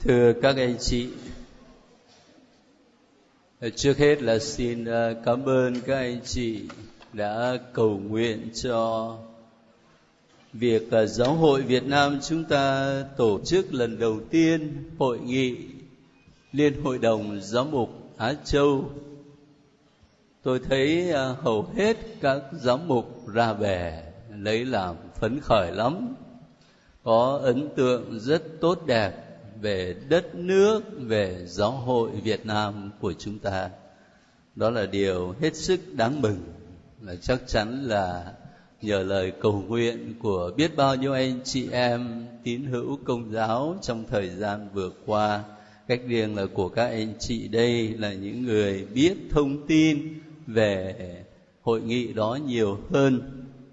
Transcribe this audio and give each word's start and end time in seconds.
Thưa 0.00 0.32
các 0.42 0.56
anh 0.56 0.76
chị, 0.80 1.08
trước 3.76 3.98
hết 3.98 4.22
là 4.22 4.38
xin 4.38 4.84
à, 4.84 5.10
cảm 5.24 5.48
ơn 5.48 5.80
các 5.80 5.96
anh 5.96 6.20
chị 6.24 6.60
đã 7.12 7.56
cầu 7.72 8.00
nguyện 8.08 8.48
cho 8.54 9.16
việc 10.52 10.90
à, 10.90 11.06
giáo 11.06 11.34
hội 11.34 11.62
Việt 11.62 11.84
Nam 11.84 12.18
chúng 12.22 12.44
ta 12.44 12.94
tổ 13.16 13.40
chức 13.44 13.74
lần 13.74 13.98
đầu 13.98 14.20
tiên 14.30 14.84
hội 14.98 15.18
nghị 15.18 15.56
Liên 16.52 16.82
hội 16.82 16.98
đồng 16.98 17.40
Giáo 17.40 17.64
mục 17.64 17.90
Á 18.16 18.34
Châu. 18.44 18.90
Tôi 20.42 20.60
thấy 20.68 21.12
à, 21.12 21.34
hầu 21.40 21.68
hết 21.76 21.96
các 22.20 22.42
giáo 22.52 22.78
mục 22.86 23.28
ra 23.34 23.52
về 23.52 24.02
lấy 24.38 24.64
làm 24.64 24.94
phấn 25.20 25.40
khởi 25.40 25.72
lắm, 25.72 26.14
có 27.02 27.40
ấn 27.42 27.68
tượng 27.76 28.20
rất 28.20 28.42
tốt 28.60 28.86
đẹp 28.86 29.25
về 29.60 29.96
đất 30.08 30.34
nước, 30.34 30.82
về 30.98 31.44
giáo 31.46 31.70
hội 31.70 32.10
việt 32.10 32.46
nam 32.46 32.90
của 33.00 33.12
chúng 33.12 33.38
ta. 33.38 33.70
Đó 34.54 34.70
là 34.70 34.86
điều 34.86 35.34
hết 35.40 35.56
sức 35.56 35.80
đáng 35.92 36.22
mừng, 36.22 36.38
là 37.00 37.16
chắc 37.22 37.40
chắn 37.46 37.84
là 37.84 38.32
nhờ 38.82 39.02
lời 39.02 39.32
cầu 39.40 39.64
nguyện 39.68 40.14
của 40.18 40.52
biết 40.56 40.76
bao 40.76 40.94
nhiêu 40.94 41.12
anh 41.12 41.40
chị 41.44 41.68
em, 41.70 42.26
tín 42.44 42.64
hữu, 42.64 42.98
công 43.04 43.32
giáo 43.32 43.76
trong 43.82 44.04
thời 44.10 44.28
gian 44.28 44.68
vừa 44.74 44.90
qua. 45.06 45.44
Cách 45.88 46.00
riêng 46.06 46.36
là 46.36 46.46
của 46.54 46.68
các 46.68 46.86
anh 46.86 47.14
chị 47.18 47.48
đây 47.48 47.88
là 47.88 48.12
những 48.12 48.42
người 48.42 48.84
biết 48.84 49.14
thông 49.30 49.66
tin 49.66 50.20
về 50.46 50.94
hội 51.62 51.80
nghị 51.80 52.12
đó 52.12 52.38
nhiều 52.46 52.78
hơn. 52.90 53.20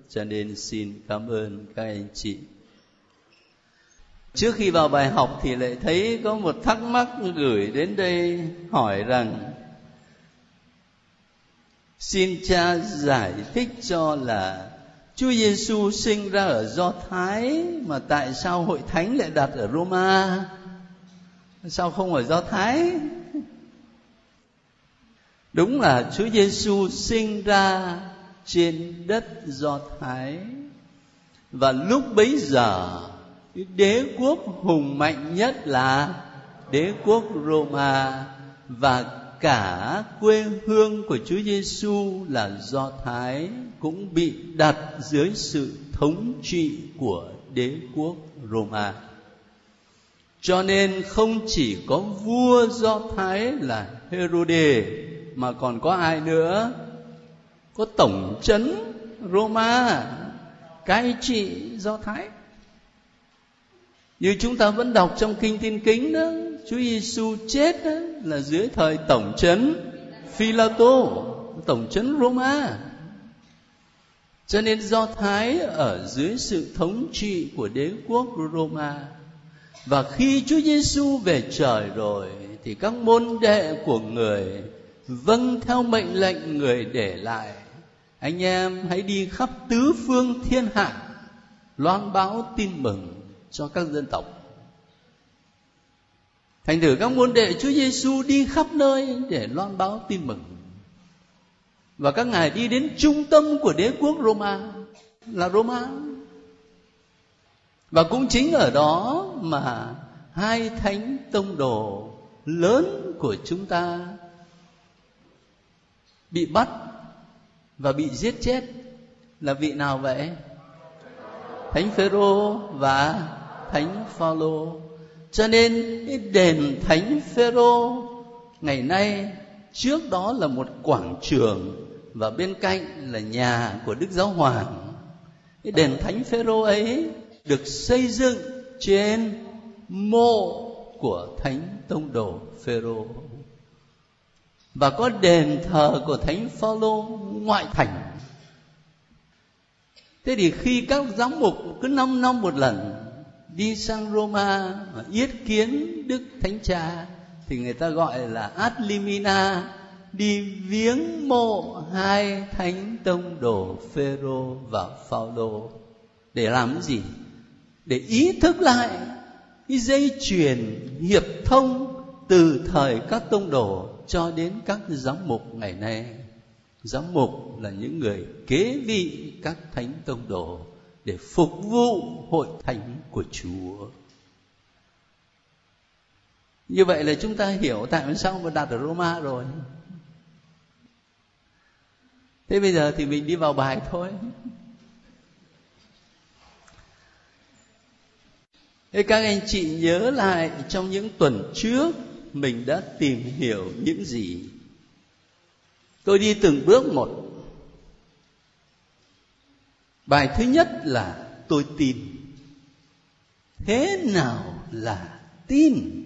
Cho 0.09 0.23
nên 0.23 0.55
xin 0.55 0.93
cảm 1.07 1.27
ơn 1.27 1.65
các 1.75 1.83
anh 1.83 2.07
chị 2.13 2.37
trước 4.33 4.55
khi 4.55 4.69
vào 4.69 4.87
bài 4.87 5.09
học 5.09 5.39
thì 5.43 5.55
lại 5.55 5.77
thấy 5.81 6.21
có 6.23 6.35
một 6.35 6.55
thắc 6.63 6.81
mắc 6.81 7.07
gửi 7.35 7.67
đến 7.67 7.95
đây 7.95 8.49
hỏi 8.71 9.03
rằng, 9.03 9.53
xin 11.99 12.39
cha 12.47 12.77
giải 12.77 13.33
thích 13.53 13.69
cho 13.81 14.15
là 14.15 14.69
Chúa 15.15 15.31
Giêsu 15.31 15.91
sinh 15.91 16.29
ra 16.29 16.45
ở 16.45 16.65
Do 16.65 16.93
Thái 17.09 17.65
mà 17.85 17.99
tại 17.99 18.33
sao 18.33 18.63
hội 18.63 18.79
thánh 18.87 19.17
lại 19.17 19.29
đặt 19.29 19.49
ở 19.55 19.67
Roma? 19.73 20.45
Sao 21.67 21.91
không 21.91 22.13
ở 22.13 22.23
Do 22.23 22.41
Thái? 22.41 22.91
Đúng 25.53 25.81
là 25.81 26.11
Chúa 26.17 26.29
Giêsu 26.29 26.89
sinh 26.89 27.43
ra 27.43 27.99
trên 28.45 29.07
đất 29.07 29.25
Do 29.45 29.79
Thái 29.99 30.39
và 31.51 31.71
lúc 31.71 32.03
bấy 32.15 32.37
giờ 32.37 33.01
đế 33.55 34.05
quốc 34.17 34.39
hùng 34.45 34.97
mạnh 34.97 35.35
nhất 35.35 35.67
là 35.67 36.13
đế 36.71 36.93
quốc 37.05 37.23
Roma 37.45 38.25
và 38.67 39.05
cả 39.39 40.03
quê 40.19 40.45
hương 40.65 41.07
của 41.07 41.17
Chúa 41.25 41.41
Giêsu 41.45 42.25
là 42.29 42.51
Do 42.61 42.91
Thái 43.05 43.49
cũng 43.79 44.13
bị 44.13 44.33
đặt 44.53 44.75
dưới 44.99 45.31
sự 45.33 45.73
thống 45.91 46.33
trị 46.43 46.77
của 46.97 47.27
đế 47.53 47.75
quốc 47.95 48.15
Roma. 48.51 48.93
Cho 50.41 50.63
nên 50.63 51.03
không 51.07 51.39
chỉ 51.47 51.77
có 51.87 51.99
vua 51.99 52.67
Do 52.67 53.01
Thái 53.17 53.51
là 53.51 53.87
Herode 54.11 54.83
mà 55.35 55.51
còn 55.51 55.79
có 55.79 55.91
ai 55.91 56.21
nữa? 56.21 56.71
Có 57.73 57.85
tổng 57.97 58.39
trấn 58.41 58.75
Roma, 59.31 60.03
cai 60.85 61.15
trị 61.21 61.69
Do 61.77 61.97
Thái 61.97 62.27
như 64.23 64.35
chúng 64.39 64.57
ta 64.57 64.69
vẫn 64.69 64.93
đọc 64.93 65.15
trong 65.17 65.35
kinh 65.35 65.57
tin 65.57 65.79
kính 65.79 66.13
đó, 66.13 66.31
Chúa 66.69 66.77
Giêsu 66.77 67.35
chết 67.47 67.85
đó 67.85 67.91
là 68.23 68.39
dưới 68.39 68.69
thời 68.75 68.97
tổng 69.07 69.33
trấn 69.37 69.75
Philato 70.35 71.05
tổng 71.65 71.87
trấn 71.89 72.17
Roma. 72.19 72.77
Cho 74.47 74.61
nên 74.61 74.81
do 74.81 75.05
thái 75.05 75.59
ở 75.59 76.07
dưới 76.07 76.37
sự 76.37 76.73
thống 76.75 77.07
trị 77.13 77.47
của 77.57 77.67
đế 77.67 77.91
quốc 78.07 78.27
Roma. 78.53 79.07
Và 79.85 80.03
khi 80.03 80.43
Chúa 80.47 80.59
Giêsu 80.61 81.17
về 81.17 81.43
trời 81.51 81.89
rồi, 81.95 82.27
thì 82.63 82.75
các 82.75 82.93
môn 82.93 83.37
đệ 83.41 83.83
của 83.85 83.99
người 83.99 84.45
vâng 85.07 85.59
theo 85.61 85.83
mệnh 85.83 86.13
lệnh 86.13 86.57
người 86.57 86.85
để 86.85 87.15
lại. 87.15 87.53
Anh 88.19 88.43
em 88.43 88.85
hãy 88.89 89.01
đi 89.01 89.29
khắp 89.31 89.49
tứ 89.69 89.93
phương 90.07 90.39
thiên 90.43 90.67
hạ, 90.73 91.01
loan 91.77 92.13
báo 92.13 92.53
tin 92.57 92.69
mừng 92.77 93.22
cho 93.53 93.67
các 93.67 93.87
dân 93.87 94.05
tộc. 94.05 94.25
Thành 96.63 96.81
thử 96.81 96.95
các 96.99 97.11
môn 97.11 97.33
đệ 97.33 97.53
Chúa 97.53 97.71
Giêsu 97.71 98.23
đi 98.23 98.45
khắp 98.45 98.73
nơi 98.73 99.17
để 99.29 99.47
loan 99.47 99.77
báo 99.77 100.05
tin 100.07 100.27
mừng. 100.27 100.43
Và 101.97 102.11
các 102.11 102.27
ngài 102.27 102.49
đi 102.49 102.67
đến 102.67 102.95
trung 102.97 103.23
tâm 103.23 103.43
của 103.61 103.73
đế 103.73 103.91
quốc 103.99 104.17
Roma, 104.23 104.59
là 105.25 105.49
Roma. 105.49 105.87
Và 107.91 108.03
cũng 108.03 108.27
chính 108.27 108.51
ở 108.51 108.71
đó 108.71 109.25
mà 109.41 109.95
hai 110.31 110.69
thánh 110.69 111.17
tông 111.31 111.57
đồ 111.57 112.09
lớn 112.45 113.13
của 113.19 113.35
chúng 113.45 113.65
ta 113.65 113.99
bị 116.31 116.45
bắt 116.45 116.69
và 117.77 117.91
bị 117.91 118.09
giết 118.09 118.35
chết. 118.41 118.63
Là 119.41 119.53
vị 119.53 119.73
nào 119.73 119.97
vậy? 119.97 120.31
Thánh 121.71 121.91
phêrô 121.91 122.57
và 122.57 123.29
thánh 123.73 124.05
phaolô. 124.17 124.75
Cho 125.31 125.47
nên 125.47 126.03
cái 126.07 126.17
đền 126.17 126.79
thánh 126.81 127.19
phêrô 127.33 128.03
ngày 128.61 128.81
nay 128.81 129.31
trước 129.73 130.09
đó 130.09 130.33
là 130.33 130.47
một 130.47 130.67
quảng 130.83 131.15
trường 131.21 131.87
và 132.13 132.29
bên 132.29 132.53
cạnh 132.61 133.11
là 133.11 133.19
nhà 133.19 133.81
của 133.85 133.95
đức 133.95 134.11
giáo 134.11 134.27
hoàng. 134.27 134.93
Cái 135.63 135.71
đền 135.71 135.97
thánh 136.01 136.23
phêrô 136.23 136.61
ấy 136.61 137.09
được 137.45 137.67
xây 137.67 138.07
dựng 138.07 138.37
trên 138.79 139.45
mộ 139.87 140.69
của 140.99 141.27
thánh 141.37 141.61
tông 141.87 142.13
đồ 142.13 142.39
phêrô. 142.63 143.05
Và 144.75 144.89
có 144.89 145.09
đền 145.09 145.61
thờ 145.69 146.03
của 146.05 146.17
thánh 146.17 146.49
phaolô 146.49 147.01
ngoại 147.31 147.65
thành. 147.73 148.01
Thế 150.25 150.35
thì 150.35 150.51
khi 150.51 150.81
các 150.81 151.05
giám 151.17 151.39
mục 151.39 151.55
cứ 151.81 151.87
năm 151.87 152.21
năm 152.21 152.41
một 152.41 152.55
lần 152.55 153.02
đi 153.55 153.75
sang 153.75 154.13
Roma 154.13 154.73
mà 154.95 155.03
yết 155.11 155.29
kiến 155.45 156.03
Đức 156.07 156.21
Thánh 156.41 156.59
Cha, 156.63 157.05
thì 157.47 157.57
người 157.57 157.73
ta 157.73 157.89
gọi 157.89 158.29
là 158.29 158.47
ad 158.47 158.73
limina 158.79 159.73
đi 160.13 160.41
viếng 160.41 161.27
mộ 161.27 161.81
hai 161.93 162.47
thánh 162.51 162.97
tông 163.03 163.39
đồ 163.39 163.77
Phêrô 163.93 164.53
và 164.53 164.89
Phaolô 165.09 165.69
để 166.33 166.49
làm 166.49 166.81
gì? 166.81 167.01
Để 167.85 167.97
ý 167.97 168.39
thức 168.39 168.61
lại 168.61 168.89
cái 169.67 169.77
dây 169.77 170.11
chuyền 170.21 170.87
hiệp 171.01 171.23
thông 171.45 171.93
từ 172.27 172.63
thời 172.67 172.99
các 173.09 173.23
tông 173.29 173.49
đồ 173.49 173.89
cho 174.07 174.31
đến 174.31 174.53
các 174.65 174.79
giám 174.89 175.17
mục 175.25 175.55
ngày 175.55 175.73
nay. 175.73 176.05
Giám 176.83 177.13
mục 177.13 177.29
là 177.61 177.69
những 177.69 177.99
người 177.99 178.25
kế 178.47 178.79
vị 178.85 179.33
các 179.43 179.57
thánh 179.73 179.93
tông 180.05 180.27
đồ 180.27 180.59
để 181.05 181.17
phục 181.17 181.51
vụ 181.63 182.01
hội 182.29 182.47
thánh 182.63 182.95
của 183.11 183.23
Chúa. 183.31 183.89
Như 186.69 186.85
vậy 186.85 187.03
là 187.03 187.13
chúng 187.21 187.35
ta 187.35 187.47
hiểu 187.47 187.85
tại 187.89 188.15
sao 188.15 188.39
mà 188.43 188.49
đặt 188.49 188.69
ở 188.69 188.79
Roma 188.79 189.19
rồi. 189.19 189.45
Thế 192.47 192.59
bây 192.59 192.73
giờ 192.73 192.93
thì 192.97 193.05
mình 193.05 193.27
đi 193.27 193.35
vào 193.35 193.53
bài 193.53 193.81
thôi. 193.91 194.09
Thế 198.91 199.03
các 199.03 199.17
anh 199.17 199.39
chị 199.47 199.69
nhớ 199.69 200.11
lại 200.11 200.51
trong 200.69 200.89
những 200.91 201.09
tuần 201.17 201.51
trước 201.55 201.95
mình 202.33 202.65
đã 202.65 202.81
tìm 202.99 203.23
hiểu 203.23 203.71
những 203.83 204.05
gì. 204.05 204.49
Tôi 206.03 206.19
đi 206.19 206.33
từng 206.33 206.65
bước 206.65 206.93
một 206.93 207.32
bài 210.05 210.29
thứ 210.37 210.43
nhất 210.43 210.67
là 210.83 211.27
tôi 211.47 211.65
tin. 211.77 211.97
Thế 213.65 214.03
nào 214.05 214.67
là 214.71 215.19
tin? 215.47 216.03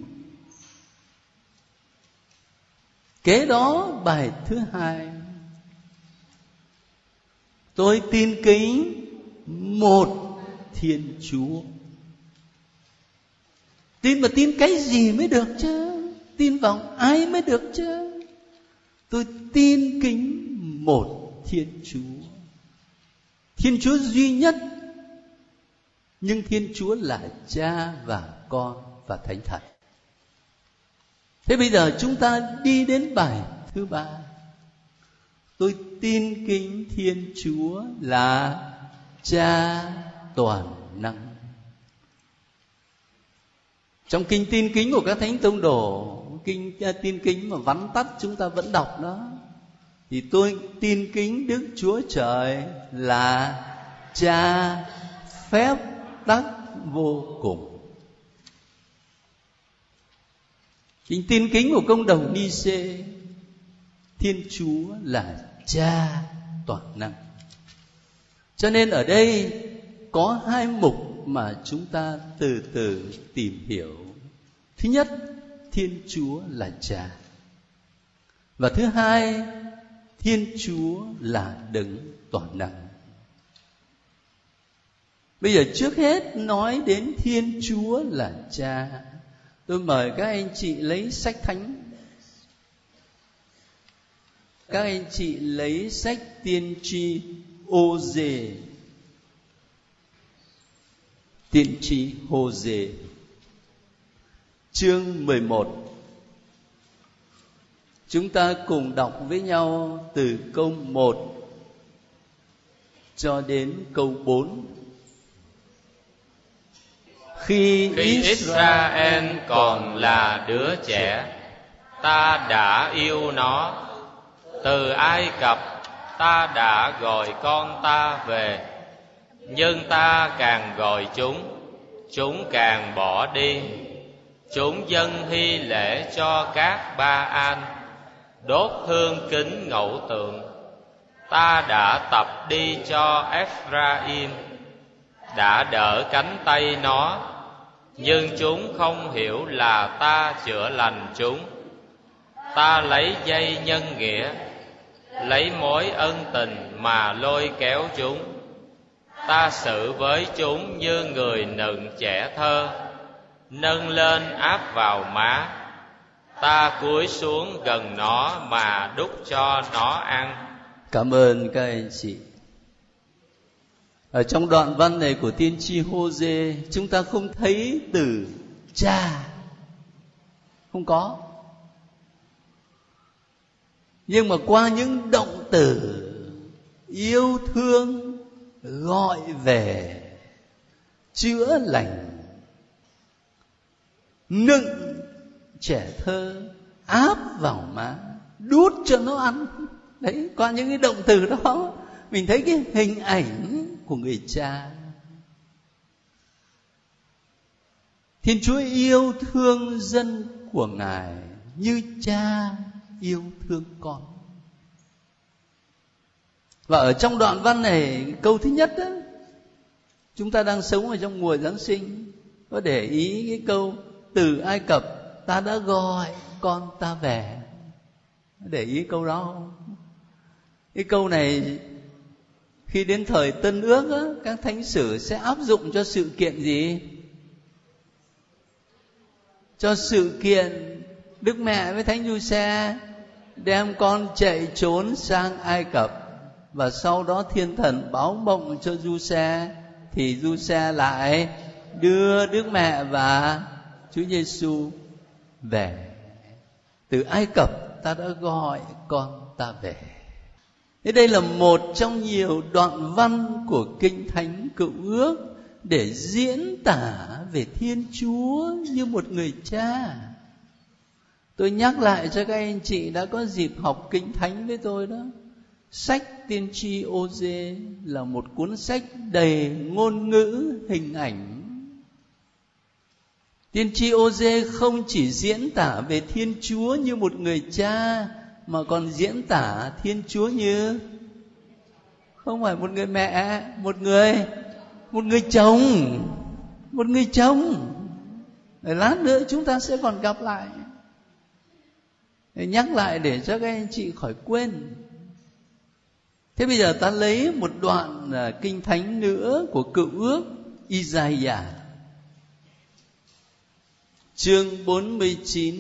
Kế 3.24 3.46
đó, 3.46 3.92
bài 4.06 4.32
thứ 4.46 4.60
hai. 4.74 5.10
Tôi 7.76 8.02
tin 8.12 8.44
kính 8.44 8.94
một 9.80 10.40
thiên 10.74 11.14
chúa. 11.22 11.62
Tin 14.02 14.22
mà 14.22 14.28
tin 14.36 14.60
cái 14.60 14.80
gì 14.80 15.12
mới 15.12 15.28
được 15.28 15.48
chứ? 15.60 16.02
Tin 16.38 16.58
vào 16.58 16.96
ai 16.98 17.28
mới 17.28 17.42
được 17.42 17.62
chứ? 17.74 18.22
Tôi 19.10 19.26
tin 19.54 20.02
kính 20.02 20.56
một 20.86 21.08
thiên 21.46 21.82
chúa 21.84 22.17
thiên 23.58 23.78
chúa 23.82 23.98
duy 23.98 24.32
nhất. 24.32 24.56
Nhưng 26.22 26.44
thiên 26.44 26.72
chúa 26.76 26.96
là 26.96 27.22
cha 27.48 27.94
và 28.06 28.34
con 28.50 28.84
và 29.08 29.18
thánh 29.18 29.42
thần. 29.46 29.62
Thế 31.46 31.58
bây 31.58 31.70
giờ 31.70 31.98
chúng 32.00 32.16
ta 32.16 32.42
đi 32.64 32.86
đến 32.86 33.16
bài 33.16 33.42
thứ 33.74 33.86
ba. 33.86 34.08
Tôi 35.58 35.76
tin 36.02 36.48
kính 36.48 36.86
thiên 36.90 37.34
chúa 37.44 37.84
là 38.02 38.60
cha 39.24 39.84
toàn 40.36 40.76
năng. 40.96 41.28
Trong 44.08 44.24
kinh 44.26 44.46
tin 44.52 44.74
kính 44.74 44.92
của 44.92 45.02
các 45.06 45.18
thánh 45.20 45.38
tông 45.38 45.62
đồ, 45.62 46.14
kinh 46.46 46.80
à, 46.80 46.92
tin 46.92 47.20
kính 47.20 47.50
mà 47.50 47.58
vắn 47.58 47.88
tắt 47.94 48.08
chúng 48.20 48.36
ta 48.36 48.48
vẫn 48.48 48.72
đọc 48.72 49.00
đó 49.02 49.37
thì 50.10 50.22
tôi 50.22 50.60
tin 50.80 51.12
kính 51.14 51.48
đức 51.48 51.68
chúa 51.76 52.02
trời 52.10 52.64
là 52.92 53.64
cha 54.14 54.76
phép 55.50 55.76
tắc 56.26 56.46
vô 56.86 57.40
cùng. 57.42 57.80
Chính 61.10 61.24
tin 61.28 61.50
kính 61.50 61.72
của 61.74 61.82
công 61.88 62.06
đồng 62.06 62.34
ni 62.34 62.50
xê, 62.50 63.04
thiên 64.20 64.44
chúa 64.50 64.96
là 65.04 65.46
cha 65.66 66.24
toàn 66.66 67.00
năng. 67.00 67.14
Cho 68.56 68.70
nên 68.70 68.90
ở 68.90 69.04
đây 69.04 69.52
có 70.12 70.42
hai 70.48 70.68
mục 70.68 70.96
mà 71.26 71.56
chúng 71.64 71.86
ta 71.86 72.20
từ 72.40 72.64
từ 72.74 73.14
tìm 73.34 73.66
hiểu. 73.68 73.96
Thứ 74.78 74.90
nhất, 74.90 75.08
thiên 75.72 76.02
chúa 76.08 76.42
là 76.50 76.72
cha. 76.82 77.10
Và 78.58 78.70
thứ 78.70 78.86
hai 78.86 79.36
thiên 80.28 80.56
chúa 80.58 81.06
là 81.20 81.58
đấng 81.72 81.98
toàn 82.32 82.58
năng. 82.58 82.88
Bây 85.42 85.54
giờ 85.54 85.64
trước 85.76 85.98
hết 85.98 86.36
nói 86.36 86.82
đến 86.86 87.14
thiên 87.18 87.60
chúa 87.64 88.04
là 88.04 88.34
cha. 88.52 89.02
Tôi 89.66 89.80
mời 89.80 90.12
các 90.18 90.26
anh 90.26 90.50
chị 90.56 90.76
lấy 90.76 91.12
sách 91.12 91.36
thánh. 91.44 91.92
Các 94.68 94.82
anh 94.82 95.06
chị 95.12 95.36
lấy 95.36 95.90
sách 95.90 96.20
tiên 96.44 96.76
tri 96.82 97.22
ô 97.68 98.00
dề 98.00 98.52
tiên 101.52 101.78
tri 101.82 102.14
hô 102.30 102.52
dề 102.52 102.90
chương 104.72 105.26
11 105.26 105.97
Chúng 108.10 108.30
ta 108.30 108.54
cùng 108.68 108.96
đọc 108.96 109.12
với 109.28 109.42
nhau 109.42 110.00
từ 110.14 110.38
câu 110.54 110.70
1 110.70 111.18
cho 113.16 113.42
đến 113.42 113.74
câu 113.94 114.16
4 114.26 114.66
Khi, 117.38 117.92
Khi 117.96 118.22
Israel 118.24 119.26
còn 119.48 119.96
là 119.96 120.46
đứa 120.48 120.76
trẻ 120.76 121.38
Ta 122.02 122.46
đã 122.50 122.92
yêu 122.94 123.32
nó. 123.32 123.74
Từ 124.64 124.90
Ai 124.90 125.30
Cập 125.40 125.60
ta 126.18 126.52
đã 126.56 127.00
gọi 127.02 127.34
con 127.44 127.80
ta 127.84 128.24
về. 128.28 128.66
Nhưng 129.40 129.80
ta 129.90 130.36
càng 130.38 130.74
gọi 130.78 131.08
chúng 131.16 131.58
Chúng 132.12 132.46
càng 132.52 132.96
bỏ 132.96 133.26
đi. 133.26 133.62
Chúng 134.56 134.90
dân 134.90 135.28
hy 135.30 135.58
lễ 135.58 136.12
cho 136.16 136.52
các 136.56 136.96
ba 136.98 137.24
an. 137.24 137.77
Đốt 138.44 138.72
hương 138.88 139.18
kính 139.30 139.70
ngẫu 139.70 140.02
tượng. 140.10 140.42
Ta 141.30 141.66
đã 141.68 142.08
tập 142.12 142.28
đi 142.50 142.78
cho 142.88 143.30
Ephraim. 143.32 144.30
Đã 145.38 145.64
đỡ 145.64 146.04
cánh 146.12 146.38
tay 146.46 146.78
nó. 146.84 147.20
Nhưng 147.98 148.30
chúng 148.40 148.74
không 148.78 149.12
hiểu 149.12 149.46
là 149.46 149.88
ta 150.00 150.34
chữa 150.46 150.70
lành 150.70 151.08
chúng. 151.16 151.40
Ta 152.56 152.82
lấy 152.82 153.16
dây 153.26 153.58
nhân 153.66 153.82
nghĩa. 153.98 154.30
Lấy 155.24 155.52
mối 155.60 155.90
ân 155.90 156.26
tình 156.34 156.78
mà 156.78 157.14
lôi 157.14 157.52
kéo 157.60 157.84
chúng. 157.98 158.20
Ta 159.28 159.50
xử 159.50 159.92
với 159.92 160.28
chúng 160.36 160.78
như 160.78 161.04
người 161.04 161.46
nựng 161.46 161.90
trẻ 162.00 162.30
thơ. 162.36 162.70
Nâng 163.50 163.90
lên 163.90 164.38
áp 164.38 164.62
vào 164.74 165.04
má 165.04 165.48
ta 166.42 166.80
cúi 166.82 167.08
xuống 167.08 167.64
gần 167.66 167.96
nó 167.98 168.48
mà 168.50 168.94
đúc 168.98 169.10
cho 169.26 169.62
nó 169.74 169.90
ăn. 169.90 170.58
Cảm 170.92 171.14
ơn 171.14 171.50
các 171.54 171.62
anh 171.66 171.90
chị. 172.02 172.18
Ở 174.12 174.24
trong 174.24 174.50
đoạn 174.50 174.76
văn 174.78 175.00
này 175.00 175.14
của 175.22 175.32
tiên 175.32 175.56
tri 175.60 175.80
hô 175.80 176.10
dê 176.10 176.56
chúng 176.72 176.88
ta 176.88 177.04
không 177.04 177.34
thấy 177.34 177.82
từ 177.94 178.28
cha. 178.74 179.24
Không 180.74 180.86
có. 180.86 181.18
Nhưng 184.08 184.28
mà 184.28 184.36
qua 184.46 184.70
những 184.70 185.12
động 185.12 185.44
từ 185.52 186.04
yêu 186.88 187.38
thương, 187.54 188.18
gọi 188.64 189.20
về, 189.44 190.02
chữa 191.14 191.60
lành, 191.62 192.22
nựng 194.30 194.87
trẻ 195.60 195.94
thơ 195.98 196.50
áp 196.86 197.18
vào 197.40 197.70
má 197.74 197.96
đút 198.40 198.74
cho 198.86 198.98
nó 198.98 199.16
ăn. 199.16 199.46
Đấy 200.00 200.30
qua 200.36 200.52
những 200.52 200.68
cái 200.68 200.78
động 200.78 200.96
từ 201.06 201.26
đó. 201.26 201.74
Mình 202.12 202.28
thấy 202.28 202.42
cái 202.42 202.64
hình 202.74 203.00
ảnh 203.00 203.66
của 203.86 203.96
người 203.96 204.22
cha. 204.28 204.72
Thiên 208.24 208.40
chúa 208.42 208.58
yêu 208.58 209.14
thương 209.20 209.80
dân 209.80 210.28
của 210.52 210.68
ngài 210.68 211.14
như 211.56 211.82
cha 212.02 212.50
yêu 213.02 213.24
thương 213.48 213.64
con. 213.80 214.02
Và 216.68 216.78
ở 216.78 216.94
trong 216.94 217.18
đoạn 217.18 217.42
văn 217.44 217.62
này 217.62 218.14
câu 218.22 218.38
thứ 218.38 218.50
nhất 218.50 218.74
đó, 218.78 218.86
chúng 220.16 220.32
ta 220.32 220.44
đang 220.44 220.62
sống 220.62 220.90
ở 220.90 220.98
trong 220.98 221.22
mùa 221.22 221.38
giáng 221.38 221.60
sinh 221.60 222.12
có 222.50 222.60
để 222.60 222.82
ý 222.82 223.26
cái 223.30 223.42
câu 223.48 223.76
từ 224.14 224.40
ai 224.40 224.60
cập 224.60 224.97
ta 225.28 225.40
đã 225.40 225.58
gọi 225.58 226.08
con 226.42 226.70
ta 226.80 226.94
về. 226.94 227.38
Để 228.40 228.64
ý 228.64 228.84
câu 228.84 229.06
đó. 229.06 229.24
Không 229.34 229.76
cái 230.76 230.84
câu 230.84 231.08
này 231.08 231.60
khi 232.68 232.84
đến 232.84 233.06
thời 233.06 233.32
tân 233.32 233.62
ước 233.62 233.92
á, 233.92 234.04
các 234.24 234.40
thánh 234.42 234.64
sử 234.64 234.98
sẽ 234.98 235.16
áp 235.16 235.38
dụng 235.40 235.72
cho 235.72 235.84
sự 235.84 236.12
kiện 236.18 236.42
gì? 236.42 236.82
Cho 239.58 239.76
sự 239.76 240.20
kiện 240.24 240.82
đức 241.22 241.38
mẹ 241.38 241.74
với 241.74 241.84
thánh 241.84 242.08
du 242.08 242.20
xe 242.20 242.78
đem 243.36 243.74
con 243.80 244.08
chạy 244.16 244.48
trốn 244.56 244.96
sang 244.96 245.40
ai 245.40 245.64
cập 245.64 245.92
và 246.54 246.70
sau 246.70 247.04
đó 247.04 247.24
thiên 247.24 247.56
thần 247.56 247.90
báo 247.92 248.14
mộng 248.14 248.58
cho 248.62 248.76
du 248.76 248.98
xe 248.98 249.56
thì 249.92 250.18
du 250.22 250.36
xe 250.36 250.72
lại 250.72 251.30
đưa 251.80 252.26
đức 252.26 252.46
mẹ 252.52 252.84
và 252.84 253.42
Chúa 253.92 254.04
Giêsu 254.04 254.72
về. 255.42 255.94
Từ 256.90 257.02
Ai 257.02 257.26
Cập 257.26 257.50
ta 257.84 257.94
đã 257.94 258.08
gọi 258.08 258.60
con 258.88 259.30
ta 259.38 259.54
về. 259.62 259.76
Thế 260.84 260.92
đây 260.92 261.08
là 261.08 261.20
một 261.20 261.62
trong 261.76 262.04
nhiều 262.04 262.44
đoạn 262.52 262.96
văn 262.96 263.46
của 263.48 263.68
kinh 263.80 264.08
thánh 264.08 264.48
cựu 264.56 264.72
ước 264.84 265.36
để 265.64 265.94
diễn 265.94 266.64
tả 266.64 267.08
về 267.32 267.46
thiên 267.46 267.86
chúa 267.92 268.54
như 268.70 268.86
một 268.86 269.12
người 269.12 269.34
cha. 269.44 269.96
Tôi 271.36 271.52
nhắc 271.52 271.80
lại 271.80 272.10
cho 272.14 272.24
các 272.26 272.34
anh 272.34 272.60
chị 272.64 272.90
đã 272.90 273.06
có 273.06 273.26
dịp 273.26 273.52
học 273.58 273.88
kinh 273.92 274.14
thánh 274.14 274.48
với 274.48 274.58
tôi 274.58 274.88
đó, 274.88 275.06
sách 275.72 276.04
tiên 276.28 276.50
tri 276.54 276.82
ô 276.82 277.08
dê 277.08 277.58
là 277.84 278.04
một 278.04 278.26
cuốn 278.36 278.58
sách 278.58 278.84
đầy 279.12 279.50
ngôn 279.50 280.10
ngữ, 280.10 280.60
hình 280.70 280.94
ảnh 280.94 281.37
Tiên 283.58 283.72
tri 283.74 283.90
ô 283.90 284.12
dê 284.12 284.44
không 284.44 284.84
chỉ 284.88 285.12
diễn 285.12 285.50
tả 285.50 285.82
về 285.82 286.02
Thiên 286.02 286.34
Chúa 286.42 286.76
như 286.76 286.96
một 286.96 287.14
người 287.14 287.44
cha 287.52 288.08
mà 288.48 288.60
còn 288.68 288.92
diễn 288.92 289.24
tả 289.24 289.72
Thiên 289.84 290.04
Chúa 290.08 290.28
như 290.28 290.80
không 292.16 292.44
phải 292.44 292.56
một 292.56 292.72
người 292.72 292.86
mẹ, 292.86 293.44
một 293.58 293.82
người 293.82 294.26
một 294.92 295.04
người 295.04 295.22
chồng, 295.22 295.62
một 296.72 296.88
người 296.88 297.06
chồng. 297.06 297.56
Để 298.62 298.76
lát 298.76 298.98
nữa 299.02 299.20
chúng 299.28 299.46
ta 299.46 299.60
sẽ 299.60 299.78
còn 299.78 300.02
gặp 300.02 300.22
lại. 300.22 300.48
Để 302.36 302.48
nhắc 302.48 302.72
lại 302.72 303.00
để 303.00 303.20
cho 303.20 303.40
các 303.40 303.48
anh 303.48 303.68
chị 303.72 303.92
khỏi 303.96 304.14
quên. 304.26 304.76
Thế 306.36 306.46
bây 306.46 306.58
giờ 306.58 306.74
ta 306.74 306.90
lấy 306.90 307.32
một 307.32 307.52
đoạn 307.62 308.12
à, 308.14 308.32
kinh 308.42 308.62
thánh 308.62 309.00
nữa 309.00 309.46
của 309.52 309.64
cựu 309.64 309.90
ước 310.00 310.24
Isaiah 310.68 311.67
chương 314.18 314.66
49 314.66 315.56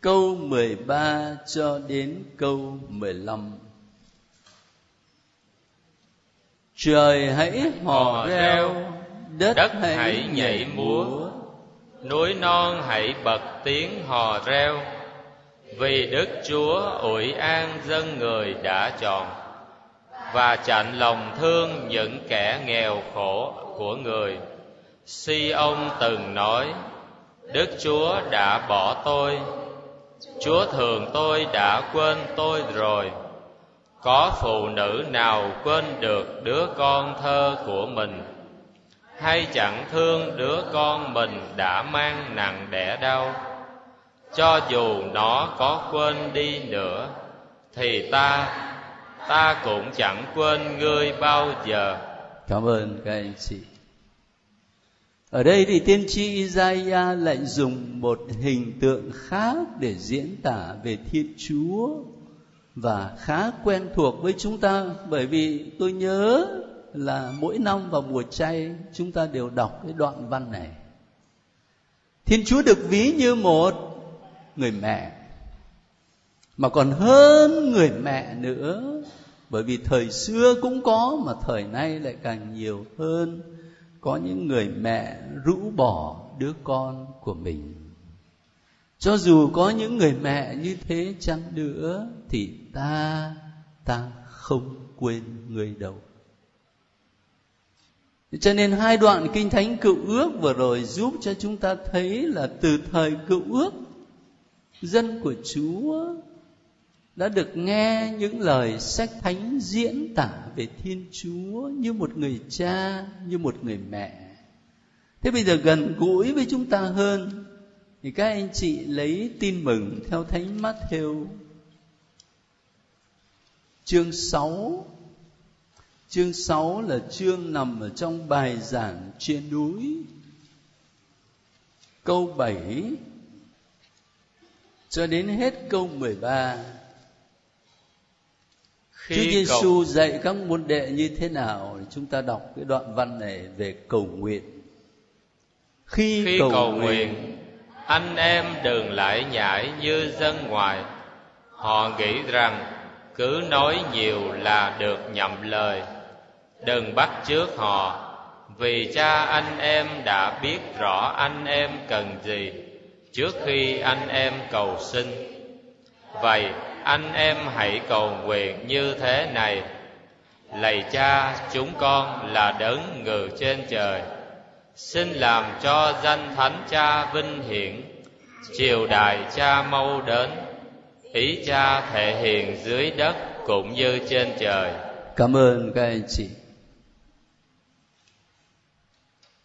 câu 0.00 0.36
13 0.40 1.36
cho 1.46 1.78
đến 1.88 2.24
câu 2.36 2.78
15 2.88 3.52
Trời 6.76 7.32
hãy 7.32 7.72
hò 7.84 8.26
reo, 8.26 8.92
đất, 9.38 9.54
đất 9.56 9.72
hãy 9.80 10.28
nhảy 10.32 10.66
múa, 10.74 11.30
núi 12.04 12.34
non 12.34 12.82
hãy 12.86 13.14
bật 13.24 13.40
tiếng 13.64 14.06
hò 14.06 14.40
reo 14.46 14.80
vì 15.78 16.06
đức 16.10 16.28
chúa 16.48 16.80
ủi 17.00 17.32
an 17.32 17.80
dân 17.88 18.18
người 18.18 18.54
đã 18.62 18.98
chọn 19.00 19.26
và 20.34 20.56
chạnh 20.56 20.98
lòng 20.98 21.36
thương 21.38 21.88
những 21.88 22.18
kẻ 22.28 22.62
nghèo 22.66 23.02
khổ 23.14 23.54
của 23.78 23.96
người. 23.96 24.38
Si 25.06 25.50
ông 25.50 25.90
từng 26.00 26.34
nói 26.34 26.66
đức 27.52 27.70
chúa 27.78 28.20
đã 28.30 28.66
bỏ 28.68 29.02
tôi. 29.04 29.38
Chúa 30.40 30.66
thường 30.66 31.10
tôi 31.14 31.46
đã 31.52 31.82
quên 31.92 32.18
tôi 32.36 32.62
rồi. 32.74 33.10
Có 34.02 34.32
phụ 34.40 34.68
nữ 34.68 35.04
nào 35.10 35.50
quên 35.64 35.84
được 36.00 36.42
đứa 36.42 36.66
con 36.76 37.14
thơ 37.22 37.56
của 37.66 37.86
mình? 37.86 38.22
Hay 39.18 39.46
chẳng 39.52 39.84
thương 39.92 40.36
đứa 40.36 40.62
con 40.72 41.14
mình 41.14 41.40
đã 41.56 41.82
mang 41.82 42.36
nặng 42.36 42.66
đẻ 42.70 42.96
đau? 42.96 43.34
Cho 44.34 44.60
dù 44.68 45.02
nó 45.12 45.48
có 45.58 45.88
quên 45.92 46.16
đi 46.32 46.58
nữa, 46.58 47.08
thì 47.74 48.10
ta 48.10 48.48
ta 49.28 49.60
cũng 49.64 49.90
chẳng 49.96 50.24
quên 50.34 50.78
ngươi 50.78 51.12
bao 51.20 51.48
giờ. 51.64 51.96
Cảm 52.48 52.68
ơn 52.68 53.00
các 53.04 53.12
anh 53.12 53.32
chị 53.38 53.56
ở 55.36 55.42
đây 55.42 55.64
thì 55.64 55.78
tiên 55.78 56.04
tri 56.08 56.28
Isaiah 56.28 57.18
lại 57.18 57.38
dùng 57.44 58.00
một 58.00 58.20
hình 58.40 58.72
tượng 58.80 59.10
khác 59.14 59.56
để 59.80 59.94
diễn 59.98 60.36
tả 60.42 60.74
về 60.84 60.98
Thiên 61.10 61.34
Chúa 61.36 61.88
và 62.74 63.16
khá 63.18 63.50
quen 63.64 63.88
thuộc 63.94 64.22
với 64.22 64.34
chúng 64.38 64.58
ta. 64.58 64.84
Bởi 65.08 65.26
vì 65.26 65.70
tôi 65.78 65.92
nhớ 65.92 66.46
là 66.94 67.32
mỗi 67.38 67.58
năm 67.58 67.90
vào 67.90 68.02
mùa 68.02 68.22
chay, 68.22 68.74
chúng 68.92 69.12
ta 69.12 69.26
đều 69.26 69.50
đọc 69.50 69.80
cái 69.84 69.92
đoạn 69.92 70.28
văn 70.28 70.50
này. 70.50 70.68
Thiên 72.24 72.44
Chúa 72.44 72.62
được 72.62 72.78
ví 72.88 73.12
như 73.12 73.34
một 73.34 73.74
người 74.56 74.70
mẹ, 74.70 75.12
mà 76.56 76.68
còn 76.68 76.90
hơn 76.90 77.72
người 77.72 77.90
mẹ 77.90 78.34
nữa. 78.34 79.02
Bởi 79.50 79.62
vì 79.62 79.76
thời 79.76 80.10
xưa 80.10 80.54
cũng 80.62 80.82
có, 80.82 81.22
mà 81.24 81.32
thời 81.42 81.64
nay 81.64 82.00
lại 82.00 82.16
càng 82.22 82.54
nhiều 82.54 82.86
hơn 82.98 83.55
có 84.06 84.16
những 84.16 84.46
người 84.46 84.68
mẹ 84.68 85.18
rũ 85.44 85.70
bỏ 85.76 86.20
đứa 86.38 86.52
con 86.64 87.06
của 87.20 87.34
mình. 87.34 87.74
Cho 88.98 89.16
dù 89.16 89.50
có 89.52 89.70
những 89.70 89.98
người 89.98 90.14
mẹ 90.22 90.54
như 90.54 90.76
thế 90.88 91.14
chăng 91.20 91.42
nữa 91.54 92.08
thì 92.28 92.50
ta 92.72 93.34
ta 93.84 94.10
không 94.26 94.74
quên 94.96 95.22
người 95.48 95.74
đâu. 95.78 95.94
Cho 98.40 98.52
nên 98.52 98.72
hai 98.72 98.96
đoạn 98.96 99.28
kinh 99.34 99.50
thánh 99.50 99.76
cựu 99.76 99.96
ước 100.06 100.30
vừa 100.40 100.52
rồi 100.52 100.84
giúp 100.84 101.14
cho 101.20 101.34
chúng 101.34 101.56
ta 101.56 101.76
thấy 101.92 102.22
là 102.22 102.46
từ 102.60 102.78
thời 102.92 103.16
cựu 103.28 103.42
ước, 103.52 103.72
dân 104.82 105.20
của 105.22 105.34
chúa 105.54 106.14
đã 107.16 107.28
được 107.28 107.56
nghe 107.56 108.14
những 108.18 108.40
lời 108.40 108.80
sách 108.80 109.10
thánh 109.22 109.58
diễn 109.60 110.14
tả 110.14 110.30
về 110.56 110.66
thiên 110.82 111.06
chúa 111.12 111.68
như 111.68 111.92
một 111.92 112.16
người 112.16 112.40
cha, 112.48 113.06
như 113.26 113.38
một 113.38 113.64
người 113.64 113.78
mẹ. 113.90 114.34
Thế 115.20 115.30
bây 115.30 115.44
giờ 115.44 115.56
gần 115.56 115.94
gũi 115.98 116.32
với 116.32 116.46
chúng 116.50 116.66
ta 116.66 116.80
hơn, 116.80 117.44
thì 118.02 118.10
các 118.10 118.26
anh 118.26 118.48
chị 118.54 118.78
lấy 118.78 119.30
tin 119.40 119.64
mừng 119.64 120.00
theo 120.10 120.24
thánh 120.24 120.62
Matthew, 120.62 121.26
chương 123.84 124.12
6 124.12 124.86
chương 126.08 126.32
6 126.32 126.82
là 126.82 126.98
chương 127.10 127.52
nằm 127.52 127.80
ở 127.80 127.88
trong 127.88 128.28
bài 128.28 128.58
giảng 128.62 129.10
trên 129.18 129.50
núi. 129.50 130.02
Câu 132.04 132.34
7 132.36 132.90
cho 134.88 135.06
đến 135.06 135.28
hết 135.28 135.54
câu 135.70 135.88
13 135.88 136.64
khi 139.06 139.16
Chúa 139.16 139.30
Giêsu 139.30 139.60
cầu... 139.62 139.84
dạy 139.84 140.20
các 140.22 140.36
môn 140.36 140.64
đệ 140.66 140.90
như 140.90 141.10
thế 141.18 141.28
nào 141.28 141.78
chúng 141.90 142.06
ta 142.06 142.22
đọc 142.22 142.42
cái 142.56 142.64
đoạn 142.64 142.94
văn 142.94 143.18
này 143.18 143.40
về 143.56 143.74
cầu 143.88 144.04
nguyện. 144.04 144.42
Khi, 145.86 146.24
khi 146.24 146.38
cầu, 146.38 146.50
cầu 146.50 146.72
nguyện, 146.72 147.12
nguyện, 147.12 147.38
anh 147.86 148.16
em 148.16 148.44
đừng 148.64 148.92
lại 148.92 149.24
nhảy 149.32 149.72
như 149.80 150.12
dân 150.20 150.48
ngoài. 150.48 150.82
Họ 151.50 151.90
nghĩ 151.98 152.22
rằng 152.22 152.72
cứ 153.14 153.42
nói 153.50 153.84
nhiều 153.92 154.32
là 154.32 154.76
được 154.78 154.98
nhậm 155.12 155.42
lời. 155.42 155.82
Đừng 156.64 156.94
bắt 156.94 157.10
trước 157.26 157.56
họ, 157.56 158.02
vì 158.58 158.92
cha 158.94 159.24
anh 159.24 159.58
em 159.58 159.86
đã 160.04 160.38
biết 160.42 160.58
rõ 160.78 161.14
anh 161.16 161.44
em 161.44 161.70
cần 161.88 162.16
gì 162.24 162.52
trước 163.12 163.34
khi 163.44 163.78
anh 163.78 164.08
em 164.08 164.32
cầu 164.50 164.76
xin. 164.80 165.06
Vậy 166.22 166.50
anh 166.86 167.12
em 167.12 167.36
hãy 167.54 167.80
cầu 167.88 168.10
nguyện 168.24 168.66
như 168.66 168.94
thế 168.94 169.30
này. 169.34 169.62
Lạy 170.54 170.84
cha, 170.92 171.38
chúng 171.52 171.72
con 171.78 172.32
là 172.32 172.56
đấng 172.60 173.04
ngự 173.04 173.28
trên 173.40 173.66
trời, 173.68 174.02
xin 174.76 175.08
làm 175.08 175.44
cho 175.62 176.00
danh 176.04 176.34
thánh 176.36 176.64
cha 176.70 177.12
vinh 177.12 177.42
hiển, 177.48 177.82
triều 178.58 178.86
đại 178.86 179.18
cha 179.34 179.62
mau 179.62 180.02
đến, 180.02 180.30
ý 181.12 181.44
cha 181.46 181.90
thể 181.92 182.22
hiện 182.22 182.64
dưới 182.64 182.90
đất 182.90 183.16
cũng 183.46 183.74
như 183.74 183.98
trên 184.08 184.28
trời. 184.38 184.72
Cảm 185.16 185.36
ơn 185.36 185.72
các 185.74 185.82
anh 185.82 186.02
chị. 186.08 186.28